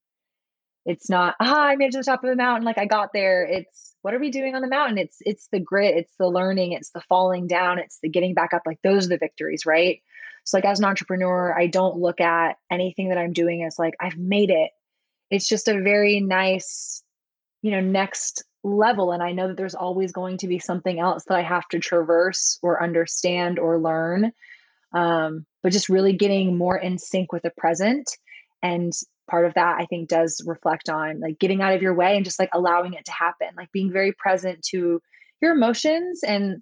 It's 0.86 1.10
not, 1.10 1.36
ah, 1.40 1.66
I 1.66 1.76
made 1.76 1.88
it 1.88 1.92
to 1.94 1.98
the 2.00 2.04
top 2.04 2.24
of 2.24 2.30
the 2.30 2.36
mountain, 2.36 2.64
like 2.64 2.78
I 2.78 2.86
got 2.86 3.10
there. 3.14 3.44
It's 3.44 3.96
what 4.02 4.14
are 4.14 4.20
we 4.20 4.30
doing 4.30 4.54
on 4.56 4.62
the 4.62 4.68
mountain? 4.68 5.00
It's 5.00 5.18
it's 5.22 5.48
the 5.52 5.60
grit, 5.60 5.98
it's 5.98 6.14
the 6.20 6.28
learning, 6.28 6.74
it's 6.74 6.92
the 6.92 7.02
falling 7.02 7.48
down, 7.48 7.80
it's 7.80 7.98
the 8.04 8.10
getting 8.10 8.36
back 8.36 8.54
up. 8.54 8.62
Like 8.66 8.80
those 8.84 9.08
are 9.08 9.10
the 9.10 9.18
victories, 9.18 9.66
right? 9.66 10.02
So 10.44 10.58
like 10.58 10.66
as 10.66 10.78
an 10.78 10.86
entrepreneur, 10.86 11.58
I 11.58 11.66
don't 11.66 11.98
look 11.98 12.22
at 12.22 12.58
anything 12.70 13.10
that 13.10 13.18
I'm 13.18 13.34
doing 13.34 13.64
as 13.64 13.80
like 13.80 13.96
I've 14.00 14.18
made 14.18 14.52
it. 14.52 14.70
It's 15.32 15.50
just 15.50 15.68
a 15.68 15.82
very 15.82 16.20
nice, 16.20 17.02
you 17.64 17.72
know, 17.72 17.82
next 17.82 18.44
level 18.66 19.12
and 19.12 19.22
i 19.22 19.32
know 19.32 19.48
that 19.48 19.58
there's 19.58 19.76
always 19.76 20.12
going 20.12 20.38
to 20.38 20.48
be 20.48 20.60
something 20.60 21.00
else 21.00 21.24
that 21.26 21.38
i 21.38 21.42
have 21.44 21.68
to 21.68 21.80
traverse 21.80 22.58
or 22.62 22.82
understand 22.82 23.60
or 23.60 23.80
learn 23.80 24.32
um, 24.94 25.46
but 25.62 25.74
just 25.74 25.90
really 25.90 26.14
getting 26.14 26.58
more 26.58 26.78
in 26.78 26.98
sync 26.98 27.34
with 27.34 27.44
the 27.44 27.52
present 27.58 28.10
and 28.64 28.94
part 29.30 29.46
of 29.46 29.54
that 29.54 29.78
i 29.80 29.86
think 29.86 30.10
does 30.10 30.42
reflect 30.46 30.90
on 30.90 31.20
like 31.20 31.38
getting 31.40 31.62
out 31.62 31.74
of 31.74 31.82
your 31.82 31.94
way 31.94 32.16
and 32.16 32.26
just 32.26 32.40
like 32.40 32.50
allowing 32.54 32.94
it 32.94 33.06
to 33.06 33.12
happen 33.12 33.48
like 33.56 33.72
being 33.72 33.92
very 33.92 34.14
present 34.14 34.62
to 34.64 35.00
your 35.42 35.52
emotions 35.54 36.22
and 36.24 36.62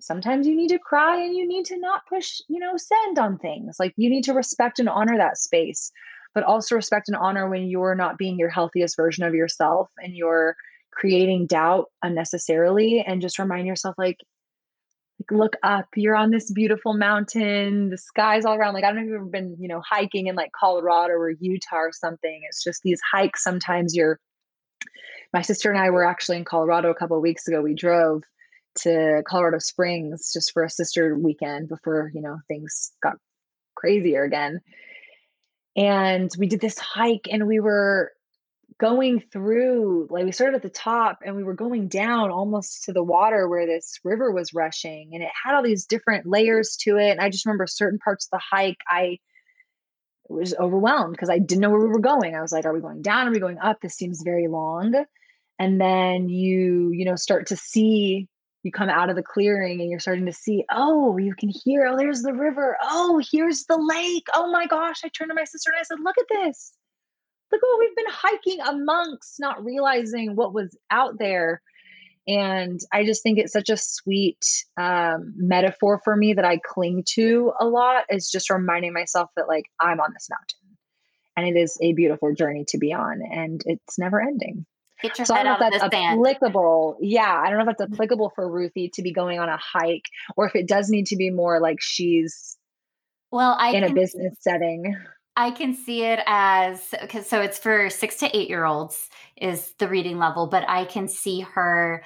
sometimes 0.00 0.46
you 0.46 0.54
need 0.54 0.68
to 0.68 0.78
cry 0.78 1.22
and 1.22 1.34
you 1.34 1.46
need 1.48 1.64
to 1.64 1.78
not 1.78 2.02
push 2.08 2.40
you 2.48 2.58
know 2.58 2.76
send 2.76 3.18
on 3.18 3.38
things 3.38 3.76
like 3.78 3.94
you 3.96 4.10
need 4.10 4.24
to 4.24 4.34
respect 4.34 4.78
and 4.78 4.88
honor 4.88 5.16
that 5.16 5.38
space 5.38 5.90
but 6.34 6.44
also 6.44 6.74
respect 6.74 7.08
and 7.08 7.16
honor 7.16 7.48
when 7.48 7.68
you're 7.68 7.94
not 7.94 8.18
being 8.18 8.38
your 8.38 8.50
healthiest 8.50 8.96
version 8.96 9.24
of 9.24 9.34
yourself 9.34 9.88
and 9.98 10.14
you're 10.14 10.56
creating 10.92 11.46
doubt 11.46 11.86
unnecessarily 12.02 13.04
and 13.06 13.22
just 13.22 13.38
remind 13.38 13.66
yourself 13.66 13.94
like 13.98 14.18
look 15.30 15.56
up 15.62 15.86
you're 15.96 16.16
on 16.16 16.30
this 16.30 16.50
beautiful 16.52 16.94
mountain 16.94 17.90
the 17.90 17.98
sky's 17.98 18.44
all 18.44 18.54
around. 18.54 18.74
Like 18.74 18.84
i 18.84 18.88
don't 18.88 18.96
know 18.96 19.02
if 19.02 19.06
you've 19.08 19.16
ever 19.16 19.24
been 19.26 19.56
you 19.58 19.68
know 19.68 19.82
hiking 19.88 20.26
in 20.26 20.36
like 20.36 20.50
colorado 20.58 21.14
or 21.14 21.30
utah 21.30 21.76
or 21.76 21.92
something. 21.92 22.40
It's 22.48 22.62
just 22.62 22.82
these 22.82 23.00
hikes 23.12 23.42
sometimes 23.42 23.94
you're 23.94 24.18
my 25.32 25.42
sister 25.42 25.70
and 25.70 25.78
i 25.78 25.90
were 25.90 26.04
actually 26.04 26.38
in 26.38 26.44
colorado 26.44 26.90
a 26.90 26.94
couple 26.94 27.20
weeks 27.20 27.48
ago. 27.48 27.60
We 27.60 27.74
drove 27.74 28.22
to 28.80 29.22
colorado 29.26 29.58
springs 29.58 30.30
just 30.32 30.52
for 30.52 30.62
a 30.62 30.70
sister 30.70 31.18
weekend 31.18 31.68
before 31.68 32.10
you 32.14 32.22
know 32.22 32.38
things 32.48 32.92
got 33.02 33.16
crazier 33.74 34.24
again. 34.24 34.60
And 35.76 36.30
we 36.38 36.48
did 36.48 36.60
this 36.60 36.78
hike 36.78 37.28
and 37.30 37.46
we 37.46 37.60
were 37.60 38.12
going 38.78 39.20
through 39.32 40.06
like 40.10 40.24
we 40.24 40.32
started 40.32 40.56
at 40.56 40.62
the 40.62 40.68
top 40.68 41.18
and 41.24 41.34
we 41.34 41.42
were 41.42 41.54
going 41.54 41.88
down 41.88 42.30
almost 42.30 42.84
to 42.84 42.92
the 42.92 43.02
water 43.02 43.48
where 43.48 43.66
this 43.66 43.98
river 44.04 44.30
was 44.30 44.54
rushing 44.54 45.10
and 45.12 45.22
it 45.22 45.30
had 45.44 45.54
all 45.54 45.62
these 45.62 45.84
different 45.84 46.26
layers 46.26 46.76
to 46.80 46.96
it 46.96 47.10
and 47.10 47.20
i 47.20 47.28
just 47.28 47.44
remember 47.44 47.66
certain 47.66 47.98
parts 47.98 48.26
of 48.26 48.38
the 48.38 48.56
hike 48.56 48.78
i 48.88 49.18
was 50.28 50.54
overwhelmed 50.60 51.12
because 51.12 51.28
i 51.30 51.38
didn't 51.38 51.60
know 51.60 51.70
where 51.70 51.80
we 51.80 51.88
were 51.88 51.98
going. 51.98 52.36
I 52.36 52.40
was 52.40 52.52
like 52.52 52.64
are 52.66 52.72
we 52.72 52.80
going 52.80 53.02
down? 53.02 53.28
Are 53.28 53.32
we 53.32 53.40
going 53.40 53.58
up? 53.58 53.80
This 53.80 53.94
seems 53.94 54.22
very 54.22 54.46
long 54.46 54.94
and 55.58 55.80
then 55.80 56.28
you 56.28 56.90
you 56.92 57.04
know 57.04 57.16
start 57.16 57.46
to 57.48 57.56
see 57.56 58.28
you 58.62 58.70
come 58.70 58.88
out 58.88 59.10
of 59.10 59.16
the 59.16 59.22
clearing 59.22 59.80
and 59.80 59.90
you're 59.90 60.00
starting 60.00 60.26
to 60.26 60.32
see 60.32 60.64
oh 60.70 61.16
you 61.16 61.34
can 61.34 61.48
hear 61.48 61.86
oh 61.86 61.96
there's 61.96 62.22
the 62.22 62.34
river. 62.34 62.76
Oh 62.82 63.20
here's 63.32 63.64
the 63.64 63.78
lake. 63.78 64.28
Oh 64.34 64.52
my 64.52 64.66
gosh 64.66 65.00
i 65.04 65.08
turned 65.08 65.30
to 65.30 65.34
my 65.34 65.44
sister 65.44 65.70
and 65.70 65.80
i 65.80 65.82
said 65.82 65.98
look 66.00 66.16
at 66.18 66.26
this 66.30 66.74
look 67.50 67.62
what 67.62 67.78
we've 67.78 67.96
been 67.96 68.06
hiking 68.08 68.60
amongst, 68.60 69.40
not 69.40 69.64
realizing 69.64 70.36
what 70.36 70.52
was 70.52 70.76
out 70.90 71.18
there. 71.18 71.62
And 72.26 72.78
I 72.92 73.06
just 73.06 73.22
think 73.22 73.38
it's 73.38 73.54
such 73.54 73.70
a 73.70 73.76
sweet 73.76 74.44
um, 74.76 75.32
metaphor 75.36 76.00
for 76.04 76.14
me 76.14 76.34
that 76.34 76.44
I 76.44 76.58
cling 76.58 77.04
to 77.14 77.52
a 77.58 77.66
lot 77.66 78.04
is 78.10 78.30
just 78.30 78.50
reminding 78.50 78.92
myself 78.92 79.30
that, 79.36 79.48
like, 79.48 79.64
I'm 79.80 79.98
on 80.00 80.10
this 80.12 80.28
mountain 80.28 80.76
and 81.36 81.56
it 81.56 81.58
is 81.58 81.78
a 81.80 81.94
beautiful 81.94 82.34
journey 82.34 82.66
to 82.68 82.78
be 82.78 82.92
on 82.92 83.22
and 83.22 83.62
it's 83.64 83.98
never 83.98 84.20
ending. 84.20 84.66
Get 85.00 85.16
your 85.16 85.26
so 85.26 85.34
head 85.34 85.40
I 85.40 85.44
don't 85.44 85.60
know 85.60 85.66
out 85.66 85.72
that's 85.80 85.94
sand. 85.94 86.20
Applicable, 86.20 86.98
yeah. 87.00 87.40
I 87.42 87.48
don't 87.48 87.58
know 87.64 87.70
if 87.70 87.78
that's 87.78 87.92
applicable 87.92 88.32
for 88.34 88.50
Ruthie 88.50 88.90
to 88.94 89.02
be 89.02 89.12
going 89.12 89.38
on 89.38 89.48
a 89.48 89.56
hike, 89.56 90.06
or 90.36 90.46
if 90.46 90.56
it 90.56 90.66
does 90.66 90.90
need 90.90 91.06
to 91.06 91.16
be 91.16 91.30
more 91.30 91.60
like 91.60 91.78
she's 91.80 92.56
well, 93.30 93.56
I 93.58 93.70
in 93.70 93.84
can, 93.84 93.92
a 93.92 93.94
business 93.94 94.34
setting. 94.40 94.96
I 95.38 95.52
can 95.52 95.72
see 95.72 96.02
it 96.02 96.18
as 96.26 96.92
because 97.00 97.28
so 97.28 97.40
it's 97.40 97.60
for 97.60 97.88
six 97.90 98.16
to 98.16 98.36
eight 98.36 98.48
year 98.48 98.64
olds 98.64 99.08
is 99.40 99.72
the 99.78 99.86
reading 99.86 100.18
level, 100.18 100.48
but 100.48 100.68
I 100.68 100.84
can 100.84 101.06
see 101.06 101.42
her 101.42 102.02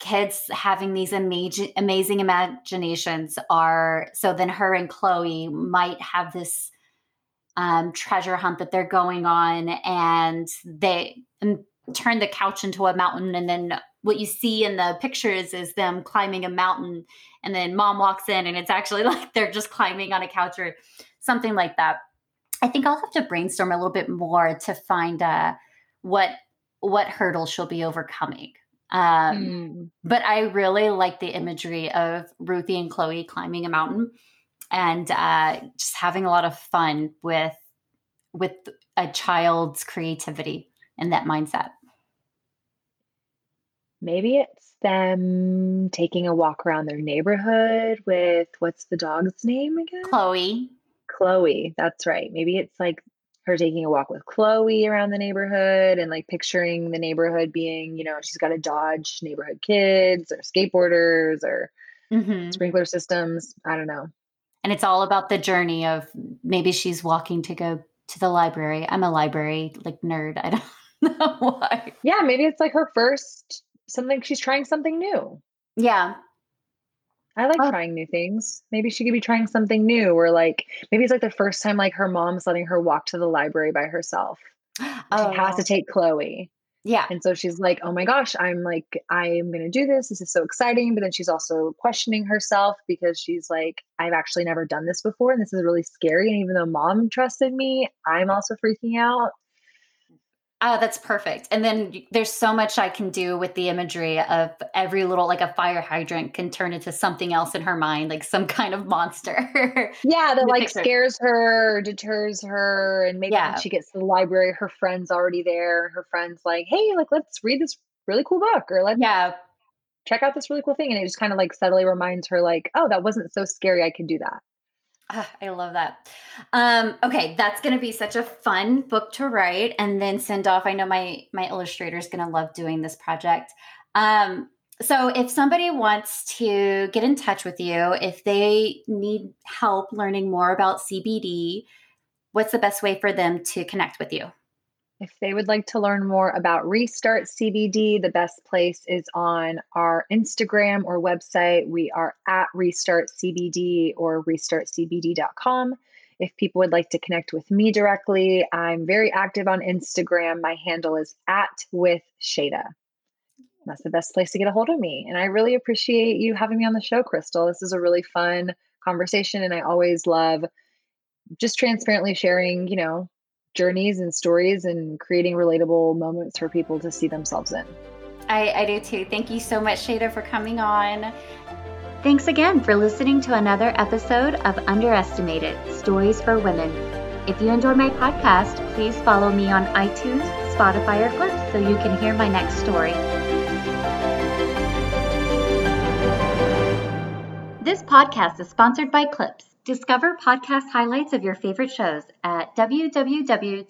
kids 0.00 0.42
having 0.50 0.92
these 0.92 1.14
amazing 1.14 1.72
amazing 1.78 2.20
imaginations 2.20 3.38
are 3.48 4.10
so 4.12 4.34
then 4.34 4.50
her 4.50 4.74
and 4.74 4.90
Chloe 4.90 5.48
might 5.48 5.98
have 6.02 6.34
this 6.34 6.70
um, 7.56 7.90
treasure 7.92 8.36
hunt 8.36 8.58
that 8.58 8.70
they're 8.70 8.86
going 8.86 9.24
on 9.24 9.70
and 9.70 10.46
they 10.66 11.22
turn 11.94 12.18
the 12.18 12.28
couch 12.28 12.64
into 12.64 12.86
a 12.86 12.94
mountain 12.94 13.34
and 13.34 13.48
then 13.48 13.80
what 14.02 14.20
you 14.20 14.26
see 14.26 14.64
in 14.64 14.76
the 14.76 14.98
pictures 15.00 15.54
is 15.54 15.72
them 15.72 16.02
climbing 16.02 16.44
a 16.44 16.50
mountain 16.50 17.06
and 17.42 17.54
then 17.54 17.74
mom 17.74 17.98
walks 17.98 18.28
in 18.28 18.46
and 18.46 18.58
it's 18.58 18.70
actually 18.70 19.02
like 19.04 19.32
they're 19.32 19.50
just 19.50 19.70
climbing 19.70 20.12
on 20.12 20.22
a 20.22 20.28
couch 20.28 20.58
or 20.58 20.76
something 21.18 21.54
like 21.54 21.74
that 21.78 21.96
I 22.62 22.68
think 22.68 22.86
I'll 22.86 23.00
have 23.00 23.12
to 23.12 23.22
brainstorm 23.22 23.72
a 23.72 23.76
little 23.76 23.92
bit 23.92 24.08
more 24.08 24.58
to 24.62 24.74
find 24.74 25.22
uh, 25.22 25.54
what 26.02 26.30
what 26.80 27.08
hurdles 27.08 27.50
she'll 27.50 27.66
be 27.66 27.84
overcoming. 27.84 28.52
Um, 28.90 29.00
mm. 29.36 29.90
But 30.04 30.24
I 30.24 30.40
really 30.40 30.90
like 30.90 31.20
the 31.20 31.28
imagery 31.28 31.92
of 31.92 32.26
Ruthie 32.38 32.78
and 32.78 32.90
Chloe 32.90 33.24
climbing 33.24 33.66
a 33.66 33.68
mountain 33.68 34.12
and 34.70 35.10
uh, 35.10 35.60
just 35.76 35.96
having 35.96 36.24
a 36.24 36.30
lot 36.30 36.44
of 36.44 36.58
fun 36.58 37.10
with 37.22 37.56
with 38.32 38.52
a 38.96 39.08
child's 39.08 39.84
creativity 39.84 40.70
and 40.98 41.12
that 41.12 41.24
mindset. 41.24 41.70
maybe 44.00 44.38
it's 44.38 44.74
them 44.82 45.90
taking 45.90 46.26
a 46.26 46.34
walk 46.34 46.64
around 46.64 46.86
their 46.86 47.00
neighborhood 47.00 47.98
with 48.06 48.48
what's 48.58 48.84
the 48.86 48.96
dog's 48.96 49.44
name 49.44 49.78
again? 49.78 50.04
Chloe. 50.04 50.70
Chloe. 51.18 51.74
That's 51.76 52.06
right. 52.06 52.30
Maybe 52.32 52.56
it's 52.56 52.78
like 52.78 53.02
her 53.46 53.56
taking 53.56 53.84
a 53.84 53.90
walk 53.90 54.08
with 54.08 54.24
Chloe 54.24 54.86
around 54.86 55.10
the 55.10 55.18
neighborhood 55.18 55.98
and 55.98 56.10
like 56.10 56.28
picturing 56.28 56.90
the 56.90 56.98
neighborhood 56.98 57.52
being, 57.52 57.96
you 57.96 58.04
know, 58.04 58.18
she's 58.22 58.36
got 58.36 58.48
to 58.48 58.58
dodge 58.58 59.18
neighborhood 59.22 59.60
kids 59.60 60.30
or 60.30 60.38
skateboarders 60.38 61.42
or 61.42 61.72
mm-hmm. 62.12 62.50
sprinkler 62.50 62.84
systems. 62.84 63.54
I 63.66 63.76
don't 63.76 63.86
know. 63.86 64.06
And 64.62 64.72
it's 64.72 64.84
all 64.84 65.02
about 65.02 65.28
the 65.28 65.38
journey 65.38 65.86
of 65.86 66.06
maybe 66.44 66.72
she's 66.72 67.02
walking 67.02 67.42
to 67.42 67.54
go 67.54 67.82
to 68.08 68.18
the 68.18 68.28
library. 68.28 68.86
I'm 68.88 69.02
a 69.02 69.10
library 69.10 69.74
like 69.84 70.00
nerd. 70.02 70.40
I 70.42 70.50
don't 70.50 70.62
know 71.18 71.36
why. 71.40 71.92
Yeah, 72.02 72.20
maybe 72.22 72.44
it's 72.44 72.60
like 72.60 72.74
her 72.74 72.90
first 72.94 73.62
something 73.88 74.20
she's 74.20 74.40
trying 74.40 74.66
something 74.66 74.98
new. 74.98 75.40
Yeah. 75.76 76.14
I 77.38 77.46
like 77.46 77.60
oh. 77.60 77.70
trying 77.70 77.94
new 77.94 78.06
things. 78.06 78.62
Maybe 78.72 78.90
she 78.90 79.04
could 79.04 79.12
be 79.12 79.20
trying 79.20 79.46
something 79.46 79.86
new 79.86 80.10
or 80.10 80.32
like 80.32 80.66
maybe 80.90 81.04
it's 81.04 81.12
like 81.12 81.20
the 81.20 81.30
first 81.30 81.62
time 81.62 81.76
like 81.76 81.94
her 81.94 82.08
mom's 82.08 82.46
letting 82.46 82.66
her 82.66 82.80
walk 82.80 83.06
to 83.06 83.18
the 83.18 83.28
library 83.28 83.70
by 83.72 83.84
herself. 83.84 84.38
Oh. 84.80 85.04
She 85.32 85.38
has 85.38 85.56
to 85.56 85.62
oh. 85.62 85.64
take 85.64 85.86
Chloe. 85.88 86.50
Yeah. 86.84 87.06
And 87.10 87.22
so 87.22 87.34
she's 87.34 87.58
like, 87.58 87.80
oh 87.82 87.92
my 87.92 88.04
gosh, 88.04 88.34
I'm 88.38 88.62
like, 88.62 89.02
I'm 89.10 89.52
going 89.52 89.70
to 89.70 89.70
do 89.70 89.86
this. 89.86 90.08
This 90.08 90.20
is 90.20 90.32
so 90.32 90.42
exciting. 90.42 90.94
But 90.94 91.02
then 91.02 91.12
she's 91.12 91.28
also 91.28 91.74
questioning 91.78 92.24
herself 92.24 92.76
because 92.86 93.20
she's 93.20 93.48
like, 93.50 93.82
I've 93.98 94.12
actually 94.12 94.44
never 94.44 94.64
done 94.64 94.86
this 94.86 95.02
before. 95.02 95.32
And 95.32 95.42
this 95.42 95.52
is 95.52 95.62
really 95.62 95.82
scary. 95.82 96.30
And 96.30 96.40
even 96.40 96.54
though 96.54 96.66
mom 96.66 97.08
trusted 97.10 97.52
me, 97.52 97.88
I'm 98.06 98.30
also 98.30 98.54
freaking 98.64 98.98
out. 98.98 99.32
Oh, 100.60 100.76
that's 100.80 100.98
perfect. 100.98 101.46
And 101.52 101.64
then 101.64 102.02
there's 102.10 102.32
so 102.32 102.52
much 102.52 102.78
I 102.78 102.88
can 102.88 103.10
do 103.10 103.38
with 103.38 103.54
the 103.54 103.68
imagery 103.68 104.18
of 104.18 104.50
every 104.74 105.04
little, 105.04 105.28
like 105.28 105.40
a 105.40 105.52
fire 105.52 105.80
hydrant 105.80 106.34
can 106.34 106.50
turn 106.50 106.72
into 106.72 106.90
something 106.90 107.32
else 107.32 107.54
in 107.54 107.62
her 107.62 107.76
mind, 107.76 108.10
like 108.10 108.24
some 108.24 108.46
kind 108.48 108.74
of 108.74 108.84
monster. 108.84 109.36
yeah, 110.04 110.34
that 110.34 110.46
like 110.48 110.62
picture. 110.62 110.80
scares 110.80 111.16
her, 111.20 111.80
deters 111.82 112.42
her. 112.42 113.06
And 113.08 113.20
maybe 113.20 113.34
yeah. 113.34 113.52
when 113.52 113.60
she 113.60 113.68
gets 113.68 113.92
to 113.92 113.98
the 113.98 114.04
library, 114.04 114.52
her 114.58 114.68
friend's 114.68 115.12
already 115.12 115.44
there. 115.44 115.90
Her 115.90 116.04
friend's 116.10 116.42
like, 116.44 116.66
hey, 116.68 116.90
like, 116.96 117.12
let's 117.12 117.38
read 117.44 117.60
this 117.60 117.76
really 118.08 118.24
cool 118.24 118.40
book 118.40 118.64
or 118.70 118.82
let's 118.82 119.00
yeah. 119.00 119.34
check 120.08 120.24
out 120.24 120.34
this 120.34 120.50
really 120.50 120.62
cool 120.62 120.74
thing. 120.74 120.90
And 120.90 121.00
it 121.00 121.04
just 121.04 121.20
kind 121.20 121.32
of 121.32 121.38
like 121.38 121.54
subtly 121.54 121.84
reminds 121.84 122.26
her, 122.28 122.42
like, 122.42 122.68
oh, 122.74 122.88
that 122.88 123.04
wasn't 123.04 123.32
so 123.32 123.44
scary. 123.44 123.84
I 123.84 123.92
could 123.92 124.08
do 124.08 124.18
that. 124.18 124.42
Ah, 125.10 125.30
I 125.40 125.48
love 125.48 125.72
that. 125.72 126.08
Um, 126.52 126.96
okay, 127.02 127.34
that's 127.38 127.62
going 127.62 127.74
to 127.74 127.80
be 127.80 127.92
such 127.92 128.14
a 128.14 128.22
fun 128.22 128.82
book 128.82 129.10
to 129.12 129.28
write 129.28 129.74
and 129.78 130.00
then 130.02 130.18
send 130.18 130.46
off. 130.46 130.66
I 130.66 130.74
know 130.74 130.84
my 130.84 131.24
my 131.32 131.48
illustrator 131.48 131.96
is 131.96 132.08
going 132.08 132.24
to 132.24 132.30
love 132.30 132.52
doing 132.52 132.82
this 132.82 132.96
project. 132.96 133.52
Um, 133.94 134.50
so 134.80 135.08
if 135.08 135.30
somebody 135.30 135.70
wants 135.70 136.24
to 136.36 136.88
get 136.92 137.04
in 137.04 137.16
touch 137.16 137.44
with 137.44 137.58
you, 137.58 137.94
if 138.00 138.22
they 138.22 138.82
need 138.86 139.32
help 139.44 139.92
learning 139.92 140.30
more 140.30 140.52
about 140.52 140.80
CBD, 140.80 141.64
what's 142.32 142.52
the 142.52 142.58
best 142.58 142.82
way 142.82 143.00
for 143.00 143.12
them 143.12 143.42
to 143.44 143.64
connect 143.64 143.98
with 143.98 144.12
you? 144.12 144.30
If 145.00 145.12
they 145.20 145.32
would 145.32 145.46
like 145.46 145.66
to 145.66 145.78
learn 145.78 146.06
more 146.06 146.30
about 146.30 146.68
Restart 146.68 147.24
CBD, 147.24 148.02
the 148.02 148.10
best 148.10 148.44
place 148.44 148.82
is 148.88 149.04
on 149.14 149.60
our 149.74 150.04
Instagram 150.10 150.82
or 150.84 151.00
website. 151.00 151.68
We 151.68 151.92
are 151.92 152.16
at 152.26 152.48
Restart 152.52 153.10
CBD 153.10 153.92
or 153.96 154.24
restartcbd.com. 154.24 155.74
If 156.18 156.36
people 156.36 156.58
would 156.58 156.72
like 156.72 156.90
to 156.90 156.98
connect 156.98 157.32
with 157.32 157.48
me 157.48 157.70
directly, 157.70 158.44
I'm 158.52 158.86
very 158.86 159.12
active 159.12 159.46
on 159.46 159.60
Instagram. 159.60 160.40
My 160.40 160.56
handle 160.66 160.96
is 160.96 161.14
at 161.28 161.64
with 161.70 162.02
Shada. 162.20 162.64
That's 163.66 163.82
the 163.82 163.90
best 163.90 164.14
place 164.14 164.32
to 164.32 164.38
get 164.38 164.48
a 164.48 164.52
hold 164.52 164.68
of 164.68 164.80
me. 164.80 165.06
And 165.08 165.16
I 165.16 165.26
really 165.26 165.54
appreciate 165.54 166.16
you 166.16 166.34
having 166.34 166.58
me 166.58 166.66
on 166.66 166.72
the 166.72 166.80
show, 166.80 167.04
Crystal. 167.04 167.46
This 167.46 167.62
is 167.62 167.72
a 167.72 167.80
really 167.80 168.02
fun 168.02 168.52
conversation, 168.82 169.44
and 169.44 169.54
I 169.54 169.60
always 169.60 170.08
love 170.08 170.44
just 171.38 171.56
transparently 171.56 172.14
sharing, 172.14 172.66
you 172.66 172.76
know, 172.76 173.08
journeys 173.54 173.98
and 173.98 174.14
stories 174.14 174.64
and 174.64 174.98
creating 175.00 175.34
relatable 175.34 175.98
moments 175.98 176.38
for 176.38 176.48
people 176.48 176.78
to 176.80 176.90
see 176.90 177.08
themselves 177.08 177.52
in. 177.52 177.64
I, 178.28 178.52
I 178.52 178.64
do 178.66 178.80
too. 178.80 179.06
Thank 179.08 179.30
you 179.30 179.40
so 179.40 179.60
much, 179.60 179.86
Shada, 179.86 180.12
for 180.12 180.22
coming 180.22 180.60
on. 180.60 181.12
Thanks 182.02 182.28
again 182.28 182.60
for 182.60 182.76
listening 182.76 183.20
to 183.22 183.34
another 183.34 183.72
episode 183.76 184.34
of 184.34 184.56
Underestimated 184.68 185.56
Stories 185.74 186.20
for 186.20 186.38
Women. 186.38 186.70
If 187.26 187.42
you 187.42 187.48
enjoy 187.48 187.74
my 187.74 187.90
podcast, 187.90 188.56
please 188.74 188.96
follow 189.00 189.30
me 189.30 189.50
on 189.50 189.66
iTunes, 189.74 190.22
Spotify, 190.54 191.06
or 191.06 191.16
Clips 191.16 191.52
so 191.52 191.58
you 191.58 191.76
can 191.76 191.98
hear 191.98 192.14
my 192.14 192.28
next 192.28 192.54
story. 192.60 192.92
This 197.62 197.82
podcast 197.82 198.40
is 198.40 198.48
sponsored 198.48 198.90
by 198.90 199.04
Clips. 199.04 199.47
Discover 199.68 200.16
podcast 200.16 200.70
highlights 200.72 201.12
of 201.12 201.22
your 201.22 201.34
favorite 201.34 201.70
shows 201.70 202.04
at 202.24 202.56
www.clip.ps. 202.56 203.68